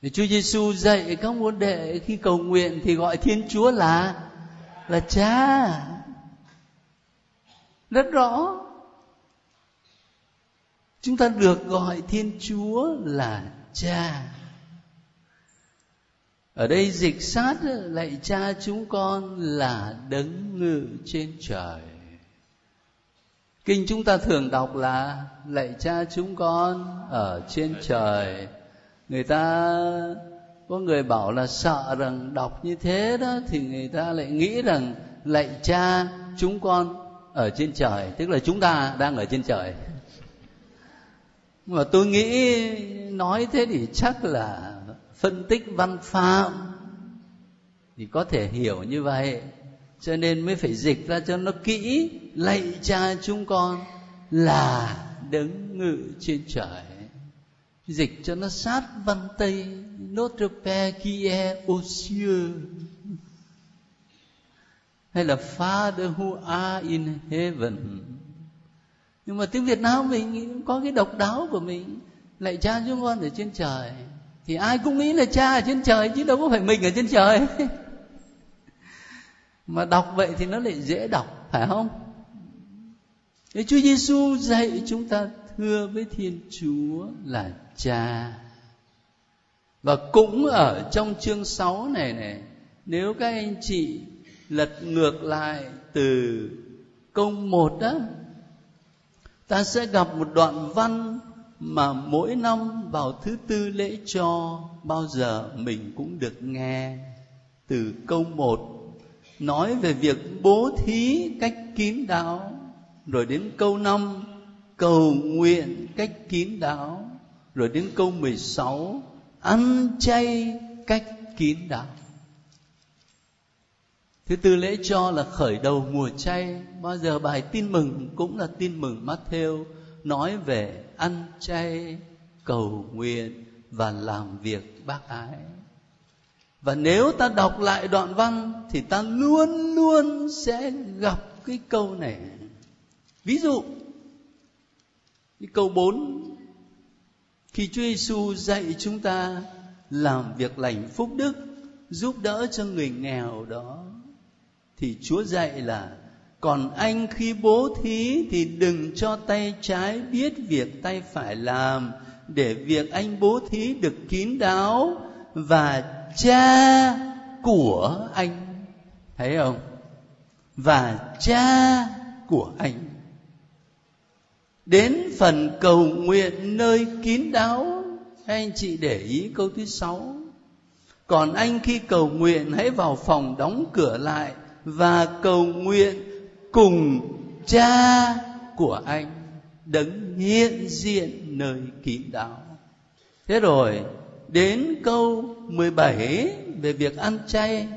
Thì 0.02 0.10
Chúa 0.10 0.26
Giêsu 0.26 0.74
dạy 0.74 1.18
các 1.22 1.36
môn 1.36 1.60
đệ 1.60 2.00
khi 2.06 2.18
cầu 2.18 2.38
nguyện 2.38 2.80
thì 2.84 2.96
gọi 2.96 3.18
Thiên 3.18 3.44
Chúa 3.50 3.72
là 3.72 4.14
là 4.88 5.00
Cha 5.00 5.68
rất 7.92 8.12
rõ. 8.12 8.60
Chúng 11.02 11.18
ta 11.18 11.30
được 11.30 11.68
gọi 11.68 12.02
thiên 12.08 12.38
chúa 12.40 12.96
là 13.06 13.44
cha. 13.74 14.24
Ở 16.54 16.68
đây 16.68 16.92
dịch 16.92 17.22
sát 17.22 17.58
lạy 17.64 18.20
cha 18.22 18.54
chúng 18.54 18.86
con 18.86 19.40
là 19.40 19.96
đấng 20.10 20.60
ngự 20.60 20.88
trên 21.06 21.34
trời. 21.42 21.82
Kinh 23.66 23.86
chúng 23.88 24.04
ta 24.04 24.18
thường 24.18 24.52
đọc 24.52 24.76
là 24.76 25.24
lạy 25.48 25.76
cha 25.80 26.04
chúng 26.04 26.36
con 26.36 27.08
ở 27.10 27.42
trên 27.50 27.76
trời. 27.82 28.48
Người 29.10 29.24
ta, 29.24 29.78
có 30.70 30.80
người 30.80 31.04
bảo 31.04 31.32
là 31.32 31.48
sợ 31.48 31.96
rằng 32.00 32.34
đọc 32.34 32.66
như 32.66 32.76
thế 32.76 33.18
đó 33.18 33.40
thì 33.48 33.60
người 33.60 33.88
ta 33.88 34.14
lại 34.14 34.26
nghĩ 34.26 34.62
rằng 34.62 34.96
lạy 35.26 35.50
cha 35.64 36.08
chúng 36.38 36.60
con 36.60 37.01
ở 37.34 37.50
trên 37.50 37.74
trời, 37.74 38.12
tức 38.18 38.30
là 38.30 38.40
chúng 38.40 38.60
ta 38.60 38.96
đang 39.00 39.18
ở 39.18 39.26
trên 39.26 39.44
trời. 39.44 39.74
Mà 41.66 41.84
tôi 41.84 42.06
nghĩ 42.06 42.70
nói 43.10 43.48
thế 43.52 43.66
thì 43.66 43.88
chắc 43.94 44.24
là 44.24 44.76
phân 45.16 45.46
tích 45.50 45.66
văn 45.68 45.98
phạm 46.02 46.52
thì 47.98 48.06
có 48.06 48.24
thể 48.24 48.48
hiểu 48.48 48.84
như 48.84 49.04
vậy. 49.04 49.42
Cho 50.00 50.16
nên 50.16 50.42
mới 50.42 50.56
phải 50.56 50.74
dịch 50.76 51.08
ra 51.08 51.20
cho 51.20 51.38
nó 51.38 51.52
kỹ, 51.64 52.10
lạy 52.36 52.74
cha 52.82 53.16
chúng 53.22 53.46
con 53.46 53.80
là 54.32 54.98
đấng 55.32 55.78
ngự 55.78 55.98
trên 56.20 56.44
trời. 56.48 56.84
Dịch 57.88 58.20
cho 58.24 58.36
nó 58.36 58.50
sát 58.50 58.84
văn 59.06 59.28
tây 59.38 59.66
notre 60.12 60.48
père 60.66 60.92
qui 61.04 61.28
est 61.28 61.56
aux 61.68 61.82
cieux 61.82 62.52
hay 65.14 65.26
là 65.26 65.36
Father 65.58 66.14
who 66.14 66.46
are 66.46 66.88
in 66.88 67.20
heaven? 67.30 67.78
Nhưng 69.26 69.38
mà 69.38 69.46
tiếng 69.46 69.66
Việt 69.66 69.80
Nam 69.80 70.10
mình 70.10 70.62
có 70.66 70.80
cái 70.84 70.92
độc 70.92 71.18
đáo 71.18 71.48
của 71.52 71.60
mình. 71.60 72.00
Lại 72.40 72.58
cha 72.58 72.82
chúng 72.88 73.02
con 73.02 73.22
ở 73.22 73.30
trên 73.30 73.52
trời. 73.52 73.92
Thì 74.46 74.56
ai 74.56 74.78
cũng 74.78 74.98
nghĩ 74.98 75.14
là 75.14 75.26
cha 75.26 75.54
ở 75.54 75.62
trên 75.62 75.84
trời 75.84 76.10
chứ 76.16 76.24
đâu 76.24 76.38
có 76.38 76.50
phải 76.50 76.60
mình 76.60 76.84
ở 76.84 76.90
trên 76.96 77.08
trời. 77.08 77.48
Mà 79.68 79.86
đọc 79.86 80.14
vậy 80.16 80.30
thì 80.38 80.46
nó 80.46 80.60
lại 80.60 80.82
dễ 80.82 81.08
đọc 81.08 81.48
phải 81.52 81.68
không? 81.68 81.90
Thế 83.54 83.64
Chúa 83.64 83.80
Giêsu 83.80 84.38
dạy 84.38 84.84
chúng 84.86 85.08
ta 85.08 85.28
thưa 85.58 85.88
với 85.88 86.06
Thiên 86.06 86.40
Chúa 86.50 87.08
là 87.26 87.52
cha. 87.76 88.34
Và 89.84 89.98
cũng 90.12 90.46
ở 90.46 90.90
trong 90.92 91.16
chương 91.20 91.46
6 91.46 91.88
này 91.88 92.14
này, 92.14 92.42
nếu 92.86 93.14
các 93.14 93.32
anh 93.32 93.56
chị 93.62 94.02
lật 94.52 94.84
ngược 94.84 95.24
lại 95.24 95.66
từ 95.94 96.50
câu 97.14 97.32
một 97.32 97.78
đó 97.82 97.94
ta 99.48 99.64
sẽ 99.64 99.86
gặp 99.86 100.16
một 100.18 100.28
đoạn 100.34 100.74
văn 100.74 101.20
mà 101.60 101.94
mỗi 101.94 102.36
năm 102.36 102.90
vào 102.92 103.20
thứ 103.24 103.38
tư 103.48 103.70
lễ 103.70 103.98
cho 104.06 104.60
bao 104.84 105.08
giờ 105.08 105.52
mình 105.56 105.94
cũng 105.96 106.20
được 106.20 106.44
nghe 106.44 106.98
từ 107.72 107.94
câu 108.08 108.24
một, 108.24 108.60
nói 109.40 109.76
về 109.76 109.94
việc 109.94 110.18
bố 110.42 110.70
thí 110.78 111.30
cách 111.40 111.56
kín 111.76 112.08
đáo. 112.08 112.52
Rồi 113.08 113.26
đến 113.26 113.52
câu 113.58 113.78
năm, 113.78 114.24
cầu 114.78 115.14
nguyện 115.14 115.88
cách 115.96 116.12
kín 116.30 116.60
đáo. 116.60 117.10
Rồi 117.56 117.70
đến 117.70 117.90
câu 117.96 118.12
16 118.12 119.02
ăn 119.40 119.90
chay 120.00 120.54
cách 120.88 121.04
kín 121.38 121.58
đáo 121.70 121.86
thứ 124.32 124.38
tư 124.38 124.56
lễ 124.56 124.78
cho 124.84 125.12
là 125.12 125.24
khởi 125.24 125.60
đầu 125.64 125.88
mùa 125.92 126.10
chay. 126.10 126.62
Bao 126.82 126.98
giờ 126.98 127.20
bài 127.20 127.42
tin 127.42 127.72
mừng 127.72 128.10
cũng 128.16 128.38
là 128.38 128.48
tin 128.48 128.82
mừng 128.82 129.06
Matthew 129.06 129.64
nói 130.04 130.38
về 130.38 130.84
ăn 130.98 131.26
chay, 131.40 131.98
cầu 132.44 132.86
nguyện 132.94 133.46
và 133.72 133.92
làm 133.92 134.38
việc 134.38 134.86
bác 134.86 135.08
ái. 135.08 135.38
Và 136.62 136.76
nếu 136.76 137.12
ta 137.12 137.30
đọc 137.30 137.60
lại 137.60 137.88
đoạn 137.88 138.14
văn 138.14 138.64
thì 138.70 138.82
ta 138.82 139.02
luôn 139.02 139.76
luôn 139.76 140.30
sẽ 140.30 140.72
gặp 140.98 141.46
cái 141.46 141.60
câu 141.70 141.96
này. 141.96 142.20
Ví 143.24 143.38
dụ, 143.38 143.64
cái 145.40 145.50
câu 145.54 145.70
4 145.70 146.24
khi 147.54 147.68
Chúa 147.68 147.82
Giêsu 147.82 148.34
dạy 148.34 148.76
chúng 148.78 149.00
ta 149.00 149.44
làm 149.90 150.34
việc 150.38 150.60
lành 150.60 150.90
phúc 150.94 151.10
đức, 151.16 151.34
giúp 151.90 152.16
đỡ 152.22 152.48
cho 152.52 152.66
người 152.66 152.90
nghèo 152.90 153.46
đó 153.46 153.91
thì 154.82 154.98
Chúa 155.02 155.24
dạy 155.24 155.62
là, 155.62 155.90
còn 156.40 156.74
anh 156.76 157.08
khi 157.08 157.34
bố 157.34 157.76
thí 157.84 158.28
thì 158.32 158.46
đừng 158.46 158.96
cho 158.96 159.16
tay 159.16 159.54
trái 159.62 160.02
biết 160.12 160.34
việc 160.48 160.84
tay 160.84 161.02
phải 161.14 161.36
làm, 161.36 161.92
để 162.28 162.54
việc 162.54 162.92
anh 162.92 163.20
bố 163.20 163.40
thí 163.50 163.74
được 163.74 163.94
kín 164.10 164.40
đáo 164.40 165.02
và 165.34 165.84
cha 166.18 166.96
của 167.44 168.08
anh. 168.14 168.64
Thấy 169.18 169.38
không? 169.38 169.60
Và 170.58 171.00
cha 171.20 171.86
của 172.28 172.52
anh. 172.58 172.74
Đến 174.66 174.98
phần 175.20 175.58
cầu 175.62 175.86
nguyện 175.86 176.58
nơi 176.58 176.88
kín 177.04 177.32
đáo 177.32 177.84
anh 178.26 178.52
chị 178.56 178.78
để 178.78 178.98
ý 178.98 179.32
câu 179.36 179.50
thứ 179.56 179.66
sáu. 179.66 180.16
Còn 181.08 181.34
anh 181.34 181.60
khi 181.60 181.80
cầu 181.80 182.10
nguyện, 182.10 182.52
hãy 182.52 182.70
vào 182.70 182.96
phòng 182.96 183.36
đóng 183.38 183.66
cửa 183.74 183.98
lại 183.98 184.32
và 184.66 185.08
cầu 185.22 185.46
nguyện 185.46 185.96
cùng 186.52 187.00
cha 187.46 188.16
của 188.56 188.82
anh 188.86 189.12
đấng 189.66 190.18
hiện 190.18 190.70
diện 190.70 191.38
nơi 191.38 191.62
kín 191.84 192.02
đáo. 192.12 192.42
Thế 193.28 193.40
rồi, 193.40 193.80
đến 194.28 194.76
câu 194.84 195.36
17 195.48 196.36
về 196.62 196.74
việc 196.74 196.98
ăn 196.98 197.20
chay. 197.28 197.68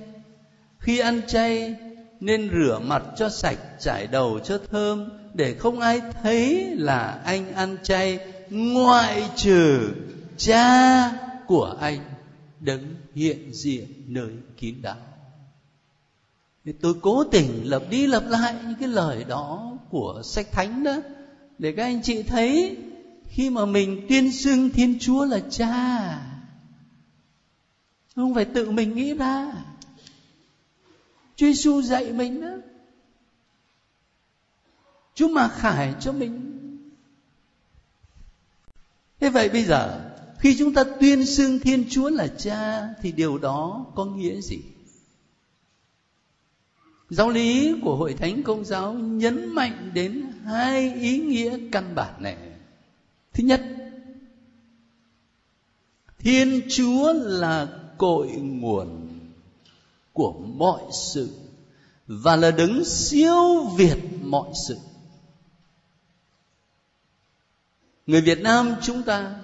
Khi 0.78 0.98
ăn 0.98 1.20
chay, 1.26 1.74
nên 2.20 2.50
rửa 2.50 2.78
mặt 2.78 3.02
cho 3.16 3.28
sạch, 3.28 3.58
trải 3.80 4.06
đầu 4.06 4.38
cho 4.44 4.58
thơm, 4.70 5.08
để 5.34 5.54
không 5.54 5.80
ai 5.80 6.00
thấy 6.22 6.70
là 6.74 7.20
anh 7.24 7.52
ăn 7.54 7.76
chay, 7.82 8.18
ngoại 8.50 9.22
trừ 9.36 9.90
cha 10.36 11.10
của 11.46 11.76
anh 11.80 11.98
đấng 12.60 12.94
hiện 13.14 13.52
diện 13.52 13.86
nơi 14.06 14.30
kín 14.56 14.74
đáo 14.82 14.96
thì 16.64 16.72
tôi 16.72 16.94
cố 17.02 17.24
tình 17.24 17.70
lặp 17.70 17.82
đi 17.90 18.06
lặp 18.06 18.22
lại 18.28 18.56
những 18.62 18.74
cái 18.80 18.88
lời 18.88 19.24
đó 19.24 19.78
của 19.90 20.22
sách 20.24 20.52
thánh 20.52 20.84
đó, 20.84 20.96
để 21.58 21.72
các 21.72 21.84
anh 21.84 22.02
chị 22.02 22.22
thấy 22.22 22.76
khi 23.28 23.50
mà 23.50 23.66
mình 23.66 24.06
tuyên 24.08 24.32
xưng 24.32 24.70
thiên 24.70 24.98
chúa 25.00 25.24
là 25.24 25.40
cha, 25.50 26.18
không 28.16 28.34
phải 28.34 28.44
tự 28.44 28.70
mình 28.70 28.94
nghĩ 28.94 29.14
ra 29.14 29.52
Chúa 31.36 31.46
Giêsu 31.46 31.82
dạy 31.82 32.12
mình 32.12 32.40
đó, 32.40 32.52
Chúa 35.14 35.28
mà 35.28 35.48
khải 35.48 35.94
cho 36.00 36.12
mình 36.12 36.50
Thế 39.20 39.30
vậy 39.30 39.48
bây 39.48 39.64
giờ, 39.64 40.10
Khi 40.38 40.56
chúng 40.58 40.74
ta 40.74 40.84
tuyên 41.00 41.26
xưng 41.26 41.58
Thiên 41.58 41.84
Chúa 41.90 42.08
là 42.08 42.26
cha, 42.26 42.88
Thì 43.02 43.12
điều 43.12 43.38
đó 43.38 43.86
có 43.94 44.04
nghĩa 44.04 44.40
gì? 44.40 44.62
Giáo 47.14 47.30
lý 47.30 47.74
của 47.82 47.96
Hội 47.96 48.14
Thánh 48.14 48.42
Công 48.42 48.64
giáo 48.64 48.92
nhấn 48.92 49.54
mạnh 49.54 49.90
đến 49.94 50.32
hai 50.44 50.94
ý 50.94 51.18
nghĩa 51.18 51.58
căn 51.72 51.94
bản 51.94 52.22
này. 52.22 52.36
Thứ 53.32 53.44
nhất, 53.44 53.62
Thiên 56.18 56.62
Chúa 56.68 57.12
là 57.12 57.68
cội 57.98 58.26
nguồn 58.26 59.18
của 60.12 60.32
mọi 60.32 60.82
sự 61.12 61.30
và 62.06 62.36
là 62.36 62.50
đứng 62.50 62.84
siêu 62.84 63.64
việt 63.76 63.98
mọi 64.22 64.50
sự 64.68 64.78
người 68.06 68.20
việt 68.20 68.38
nam 68.38 68.74
chúng 68.82 69.02
ta 69.02 69.34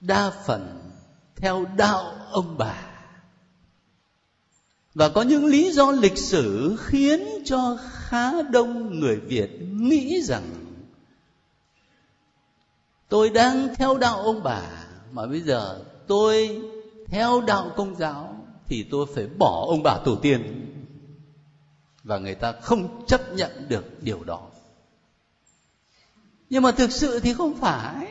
đa 0.00 0.30
phần 0.46 0.92
theo 1.36 1.66
đạo 1.76 2.14
ông 2.30 2.58
bà 2.58 2.87
và 4.98 5.08
có 5.08 5.22
những 5.22 5.46
lý 5.46 5.72
do 5.72 5.90
lịch 5.90 6.18
sử 6.18 6.76
khiến 6.80 7.42
cho 7.44 7.78
khá 7.92 8.42
đông 8.42 9.00
người 9.00 9.16
việt 9.16 9.50
nghĩ 9.60 10.22
rằng, 10.22 10.42
tôi 13.08 13.30
đang 13.30 13.74
theo 13.74 13.98
đạo 13.98 14.22
ông 14.22 14.42
bà, 14.42 14.86
mà 15.12 15.26
bây 15.26 15.40
giờ 15.40 15.84
tôi 16.06 16.62
theo 17.06 17.40
đạo 17.40 17.70
công 17.76 17.94
giáo 17.96 18.46
thì 18.66 18.86
tôi 18.90 19.06
phải 19.14 19.26
bỏ 19.26 19.66
ông 19.68 19.82
bà 19.82 19.98
tổ 20.04 20.16
tiên. 20.16 20.66
Và 22.04 22.18
người 22.18 22.34
ta 22.34 22.52
không 22.52 23.06
chấp 23.06 23.20
nhận 23.34 23.68
được 23.68 24.02
điều 24.02 24.24
đó. 24.24 24.40
Nhưng 26.50 26.62
mà 26.62 26.72
thực 26.72 26.92
sự 26.92 27.20
thì 27.20 27.34
không 27.34 27.54
phải. 27.54 28.06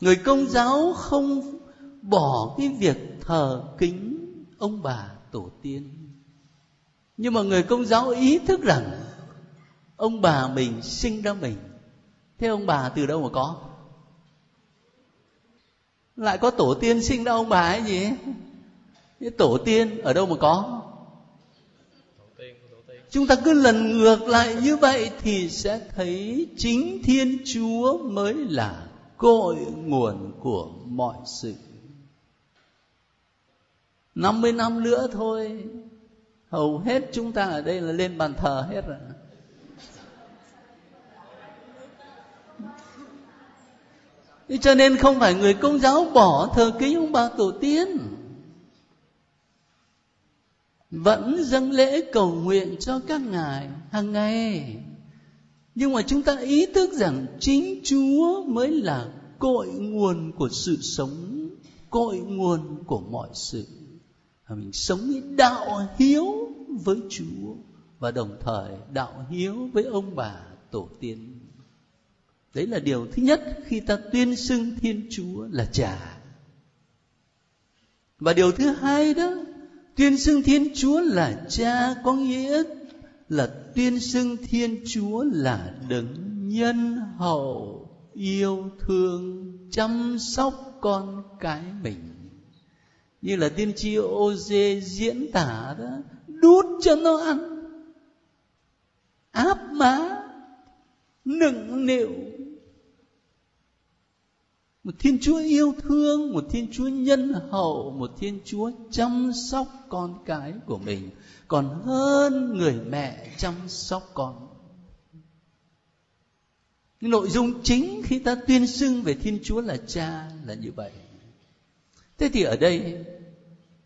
Người 0.00 0.16
công 0.16 0.48
giáo 0.48 0.92
không 0.96 1.55
bỏ 2.06 2.54
cái 2.58 2.68
việc 2.68 2.96
thờ 3.20 3.64
kính 3.78 4.26
ông 4.58 4.82
bà 4.82 5.10
tổ 5.30 5.50
tiên. 5.62 5.90
Nhưng 7.16 7.34
mà 7.34 7.42
người 7.42 7.62
công 7.62 7.86
giáo 7.86 8.08
ý 8.08 8.38
thức 8.38 8.62
rằng 8.62 8.90
ông 9.96 10.20
bà 10.20 10.48
mình 10.48 10.82
sinh 10.82 11.22
ra 11.22 11.32
mình. 11.32 11.56
Thế 12.38 12.48
ông 12.48 12.66
bà 12.66 12.88
từ 12.88 13.06
đâu 13.06 13.22
mà 13.22 13.28
có? 13.32 13.56
Lại 16.16 16.38
có 16.38 16.50
tổ 16.50 16.74
tiên 16.74 17.02
sinh 17.02 17.24
ra 17.24 17.32
ông 17.32 17.48
bà 17.48 17.68
ấy 17.68 17.82
gì 17.82 18.10
cái 19.20 19.30
tổ 19.30 19.58
tiên 19.58 19.98
ở 20.02 20.12
đâu 20.12 20.26
mà 20.26 20.36
có? 20.36 20.82
Chúng 23.10 23.26
ta 23.26 23.36
cứ 23.44 23.52
lần 23.52 23.98
ngược 23.98 24.28
lại 24.28 24.56
như 24.62 24.76
vậy 24.76 25.10
thì 25.22 25.50
sẽ 25.50 25.80
thấy 25.94 26.46
chính 26.56 27.02
thiên 27.02 27.38
chúa 27.44 27.98
mới 27.98 28.34
là 28.34 28.86
cội 29.16 29.56
nguồn 29.76 30.32
của 30.40 30.68
mọi 30.84 31.16
sự. 31.24 31.54
50 34.16 34.52
năm 34.52 34.82
nữa 34.82 35.08
thôi. 35.12 35.64
Hầu 36.48 36.78
hết 36.78 37.02
chúng 37.12 37.32
ta 37.32 37.44
ở 37.44 37.62
đây 37.62 37.80
là 37.80 37.92
lên 37.92 38.18
bàn 38.18 38.34
thờ 38.38 38.66
hết 38.70 38.80
rồi. 38.86 38.96
Cho 44.60 44.74
nên 44.74 44.96
không 44.96 45.20
phải 45.20 45.34
người 45.34 45.54
công 45.54 45.78
giáo 45.78 46.04
bỏ 46.14 46.52
thờ 46.54 46.72
kính 46.78 46.96
ông 46.96 47.12
bà 47.12 47.28
tổ 47.28 47.50
tiên. 47.50 47.98
Vẫn 50.90 51.44
dâng 51.44 51.70
lễ 51.70 52.00
cầu 52.12 52.34
nguyện 52.34 52.76
cho 52.80 53.00
các 53.06 53.20
ngài 53.20 53.68
hàng 53.90 54.12
ngày. 54.12 54.76
Nhưng 55.74 55.92
mà 55.92 56.02
chúng 56.02 56.22
ta 56.22 56.36
ý 56.36 56.66
thức 56.66 56.92
rằng 56.92 57.26
chính 57.40 57.80
chúa 57.84 58.42
mới 58.42 58.70
là 58.70 59.08
cội 59.38 59.66
nguồn 59.66 60.32
của 60.32 60.48
sự 60.48 60.76
sống, 60.80 61.48
cội 61.90 62.16
nguồn 62.18 62.84
của 62.84 63.00
mọi 63.00 63.28
sự 63.34 63.66
và 64.46 64.56
mình 64.56 64.72
sống 64.72 65.08
với 65.08 65.22
đạo 65.36 65.88
hiếu 65.98 66.24
với 66.68 66.96
chúa 67.10 67.54
và 67.98 68.10
đồng 68.10 68.36
thời 68.40 68.70
đạo 68.92 69.26
hiếu 69.30 69.70
với 69.72 69.84
ông 69.84 70.16
bà 70.16 70.36
tổ 70.70 70.88
tiên. 71.00 71.40
Đấy 72.54 72.66
là 72.66 72.78
điều 72.78 73.06
thứ 73.06 73.22
nhất 73.22 73.40
khi 73.66 73.80
ta 73.80 73.98
tuyên 74.12 74.36
xưng 74.36 74.76
thiên 74.80 75.06
chúa 75.10 75.46
là 75.50 75.64
cha. 75.72 76.18
Và 78.18 78.32
điều 78.32 78.52
thứ 78.52 78.70
hai 78.70 79.14
đó, 79.14 79.34
tuyên 79.96 80.18
xưng 80.18 80.42
thiên 80.42 80.74
chúa 80.74 81.00
là 81.00 81.46
cha 81.48 81.94
có 82.04 82.12
nghĩa 82.12 82.62
là 83.28 83.46
tuyên 83.74 84.00
xưng 84.00 84.36
thiên 84.36 84.84
chúa 84.86 85.24
là 85.24 85.74
đấng 85.88 86.14
nhân 86.48 86.96
hậu, 87.16 87.88
yêu 88.12 88.70
thương, 88.78 89.52
chăm 89.70 90.18
sóc 90.18 90.78
con 90.80 91.22
cái 91.40 91.62
mình 91.82 92.15
như 93.22 93.36
là 93.36 93.48
tiên 93.48 93.72
tri 93.76 93.94
ô 93.94 94.34
dê 94.34 94.80
diễn 94.80 95.32
tả 95.32 95.74
đó, 95.78 95.90
đút 96.26 96.66
cho 96.80 96.96
nó 96.96 97.16
ăn. 97.16 97.38
Áp 99.30 99.72
má, 99.72 100.22
nựng 101.24 101.86
nịu. 101.86 102.10
Một 104.84 104.94
thiên 104.98 105.18
chúa 105.20 105.38
yêu 105.38 105.74
thương, 105.82 106.32
một 106.32 106.44
thiên 106.50 106.68
chúa 106.72 106.88
nhân 106.88 107.34
hậu, 107.50 107.90
một 107.98 108.10
thiên 108.18 108.40
chúa 108.44 108.70
chăm 108.90 109.32
sóc 109.50 109.66
con 109.88 110.18
cái 110.26 110.54
của 110.66 110.78
mình, 110.78 111.10
còn 111.48 111.82
hơn 111.84 112.58
người 112.58 112.74
mẹ 112.88 113.30
chăm 113.38 113.54
sóc 113.68 114.10
con. 114.14 114.46
Nội 117.00 117.30
dung 117.30 117.62
chính 117.62 118.02
khi 118.04 118.18
ta 118.18 118.34
tuyên 118.34 118.66
xưng 118.66 119.02
về 119.02 119.14
thiên 119.14 119.38
chúa 119.42 119.60
là 119.60 119.76
cha 119.86 120.30
là 120.44 120.54
như 120.54 120.72
vậy 120.72 120.92
thế 122.18 122.28
thì 122.32 122.42
ở 122.42 122.56
đây, 122.56 123.04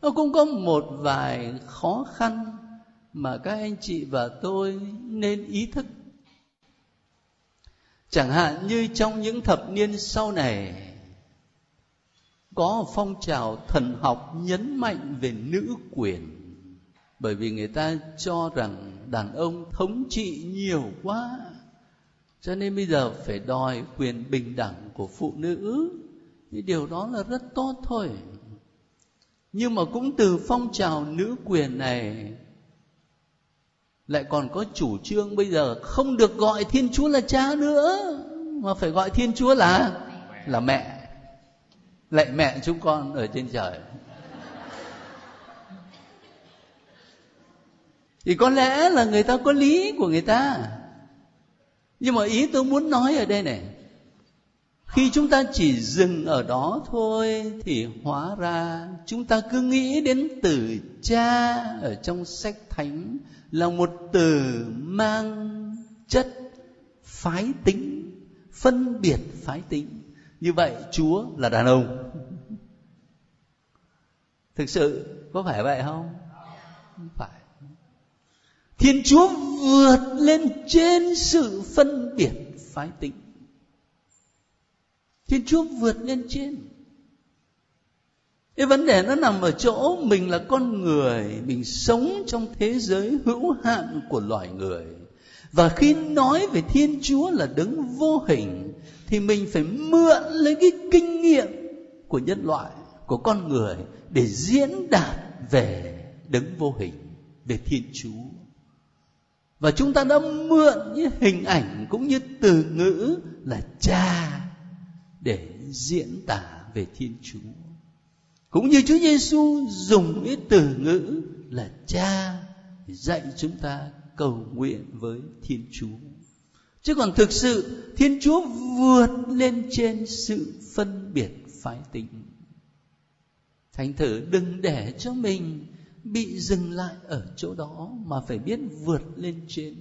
nó 0.03 0.11
cũng 0.11 0.33
có 0.33 0.45
một 0.45 0.85
vài 0.91 1.55
khó 1.67 2.07
khăn 2.15 2.57
mà 3.13 3.39
các 3.39 3.55
anh 3.55 3.77
chị 3.81 4.05
và 4.05 4.29
tôi 4.29 4.81
nên 5.03 5.47
ý 5.47 5.67
thức. 5.67 5.87
Chẳng 8.11 8.31
hạn 8.31 8.67
như 8.67 8.89
trong 8.95 9.21
những 9.21 9.41
thập 9.41 9.71
niên 9.71 9.99
sau 9.99 10.33
này, 10.33 10.87
có 12.55 12.85
phong 12.95 13.15
trào 13.21 13.65
thần 13.69 13.97
học 14.01 14.33
nhấn 14.41 14.77
mạnh 14.77 15.17
về 15.21 15.33
nữ 15.33 15.75
quyền. 15.91 16.37
Bởi 17.19 17.35
vì 17.35 17.51
người 17.51 17.69
ta 17.69 17.99
cho 18.19 18.51
rằng 18.55 18.97
đàn 19.11 19.35
ông 19.35 19.65
thống 19.73 20.05
trị 20.11 20.43
nhiều 20.47 20.85
quá, 21.03 21.39
cho 22.41 22.55
nên 22.55 22.77
bây 22.77 22.87
giờ 22.87 23.13
phải 23.27 23.39
đòi 23.39 23.83
quyền 23.97 24.31
bình 24.31 24.57
đẳng 24.57 24.91
của 24.95 25.07
phụ 25.07 25.35
nữ 25.37 25.91
thì 26.51 26.63
điều 26.63 26.87
đó 26.87 27.09
là 27.13 27.23
rất 27.23 27.43
tốt 27.55 27.75
thôi. 27.85 28.11
Nhưng 29.53 29.75
mà 29.75 29.83
cũng 29.93 30.17
từ 30.17 30.39
phong 30.49 30.73
trào 30.73 31.05
nữ 31.05 31.37
quyền 31.45 31.79
này, 31.79 32.33
lại 34.07 34.25
còn 34.25 34.49
có 34.49 34.65
chủ 34.75 34.99
trương 34.99 35.37
bây 35.37 35.51
giờ 35.51 35.81
không 35.83 36.17
được 36.17 36.37
gọi 36.37 36.65
thiên 36.65 36.89
chúa 36.93 37.09
là 37.09 37.21
cha 37.21 37.55
nữa, 37.55 37.99
mà 38.63 38.75
phải 38.75 38.91
gọi 38.91 39.11
thiên 39.11 39.33
chúa 39.33 39.55
là 39.55 40.01
là 40.47 40.61
mẹ. 40.61 40.97
Lại 42.11 42.31
mẹ 42.31 42.61
chúng 42.63 42.81
con 42.81 43.15
ở 43.15 43.27
trên 43.27 43.49
trời. 43.49 43.79
Thì 48.25 48.35
có 48.35 48.51
lẽ 48.51 48.91
là 48.91 49.05
người 49.05 49.23
ta 49.23 49.37
có 49.37 49.53
lý 49.53 49.93
của 49.99 50.09
người 50.09 50.21
ta. 50.21 50.69
Nhưng 52.01 52.15
mà 52.15 52.25
ý 52.25 52.47
tôi 52.47 52.65
muốn 52.65 52.91
nói 52.91 53.17
ở 53.17 53.25
đây 53.25 53.43
này 53.43 53.63
khi 54.93 55.11
chúng 55.11 55.29
ta 55.29 55.45
chỉ 55.53 55.81
dừng 55.81 56.27
ở 56.27 56.43
đó 56.43 56.83
thôi 56.91 57.53
thì 57.65 57.89
hóa 58.03 58.35
ra 58.39 58.89
chúng 59.07 59.25
ta 59.25 59.41
cứ 59.51 59.61
nghĩ 59.61 60.01
đến 60.01 60.29
từ 60.43 60.79
cha 61.03 61.55
ở 61.83 61.95
trong 61.95 62.25
sách 62.25 62.57
thánh 62.71 63.19
là 63.51 63.69
một 63.69 63.91
từ 64.13 64.65
mang 64.77 65.51
chất 66.09 66.37
phái 67.05 67.53
tính, 67.65 68.13
phân 68.53 69.01
biệt 69.01 69.19
phái 69.43 69.63
tính. 69.69 70.03
Như 70.41 70.53
vậy 70.53 70.75
chúa 70.93 71.27
là 71.37 71.49
đàn 71.49 71.67
ông. 71.67 72.11
Thực 74.55 74.71
sự 74.71 75.07
có 75.33 75.43
phải 75.43 75.63
vậy 75.63 75.83
không? 75.85 76.15
Không 76.97 77.09
phải. 77.15 77.41
Thiên 78.79 79.03
chúa 79.05 79.29
vượt 79.61 80.01
lên 80.19 80.53
trên 80.67 81.17
sự 81.17 81.63
phân 81.75 82.17
biệt 82.17 82.33
phái 82.73 82.89
tính 83.01 83.13
thiên 85.31 85.45
chúa 85.47 85.65
vượt 85.65 85.97
lên 86.03 86.23
trên. 86.29 86.57
Cái 88.57 88.67
vấn 88.67 88.87
đề 88.87 89.03
nó 89.03 89.15
nằm 89.15 89.41
ở 89.41 89.51
chỗ 89.51 89.97
mình 90.03 90.31
là 90.31 90.39
con 90.39 90.81
người, 90.81 91.25
mình 91.47 91.65
sống 91.65 92.23
trong 92.27 92.47
thế 92.59 92.79
giới 92.79 93.19
hữu 93.25 93.53
hạn 93.65 94.01
của 94.09 94.21
loài 94.21 94.49
người. 94.49 94.85
Và 95.53 95.69
khi 95.69 95.95
nói 95.95 96.47
về 96.53 96.63
thiên 96.69 96.99
chúa 97.03 97.31
là 97.31 97.47
đứng 97.47 97.83
vô 97.83 98.25
hình, 98.29 98.73
thì 99.07 99.21
mình 99.21 99.47
phải 99.53 99.63
mượn 99.65 100.23
lấy 100.33 100.55
cái 100.55 100.71
kinh 100.93 101.23
nghiệm 101.23 101.47
của 102.09 102.19
nhân 102.19 102.45
loại, 102.45 102.71
của 103.07 103.17
con 103.17 103.49
người 103.49 103.77
để 104.11 104.27
diễn 104.27 104.91
đạt 104.91 105.17
về 105.51 106.05
đứng 106.29 106.45
vô 106.59 106.75
hình, 106.79 106.95
về 107.45 107.59
thiên 107.65 107.83
chúa. 107.93 108.23
Và 109.61 109.71
chúng 109.71 109.93
ta 109.93 110.05
đã 110.05 110.19
mượn 110.19 110.79
những 110.95 111.11
hình 111.21 111.45
ảnh 111.45 111.87
cũng 111.91 112.07
như 112.07 112.19
từ 112.41 112.65
ngữ 112.65 113.17
là 113.45 113.61
cha 113.81 114.41
để 115.21 115.49
diễn 115.71 116.23
tả 116.27 116.65
về 116.75 116.87
thiên 116.97 117.17
chúa 117.23 117.39
cũng 118.51 118.69
như 118.69 118.83
Chúa 118.87 118.99
Giêsu 118.99 119.67
dùng 119.71 120.23
cái 120.25 120.37
từ 120.49 120.77
ngữ 120.79 121.23
là 121.51 121.71
cha 121.87 122.43
dạy 122.89 123.23
chúng 123.37 123.59
ta 123.59 123.91
cầu 124.17 124.47
nguyện 124.55 124.85
với 124.93 125.21
Thiên 125.43 125.67
Chúa. 125.73 125.99
Chứ 126.83 126.95
còn 126.95 127.15
thực 127.15 127.33
sự, 127.33 127.83
Thiên 127.97 128.19
Chúa 128.21 128.47
vượt 128.79 129.11
lên 129.29 129.69
trên 129.71 130.07
sự 130.07 130.53
phân 130.75 131.15
biệt 131.15 131.31
phái 131.63 131.79
tính. 131.93 132.07
Thành 133.73 133.93
thử 133.93 134.21
đừng 134.21 134.61
để 134.61 134.95
cho 134.99 135.13
mình 135.13 135.67
bị 136.05 136.41
dừng 136.41 136.71
lại 136.71 136.95
ở 137.05 137.35
chỗ 137.37 137.55
đó 137.55 137.91
mà 138.07 138.21
phải 138.21 138.39
biết 138.39 138.61
vượt 138.85 139.03
lên 139.17 139.41
trên. 139.49 139.75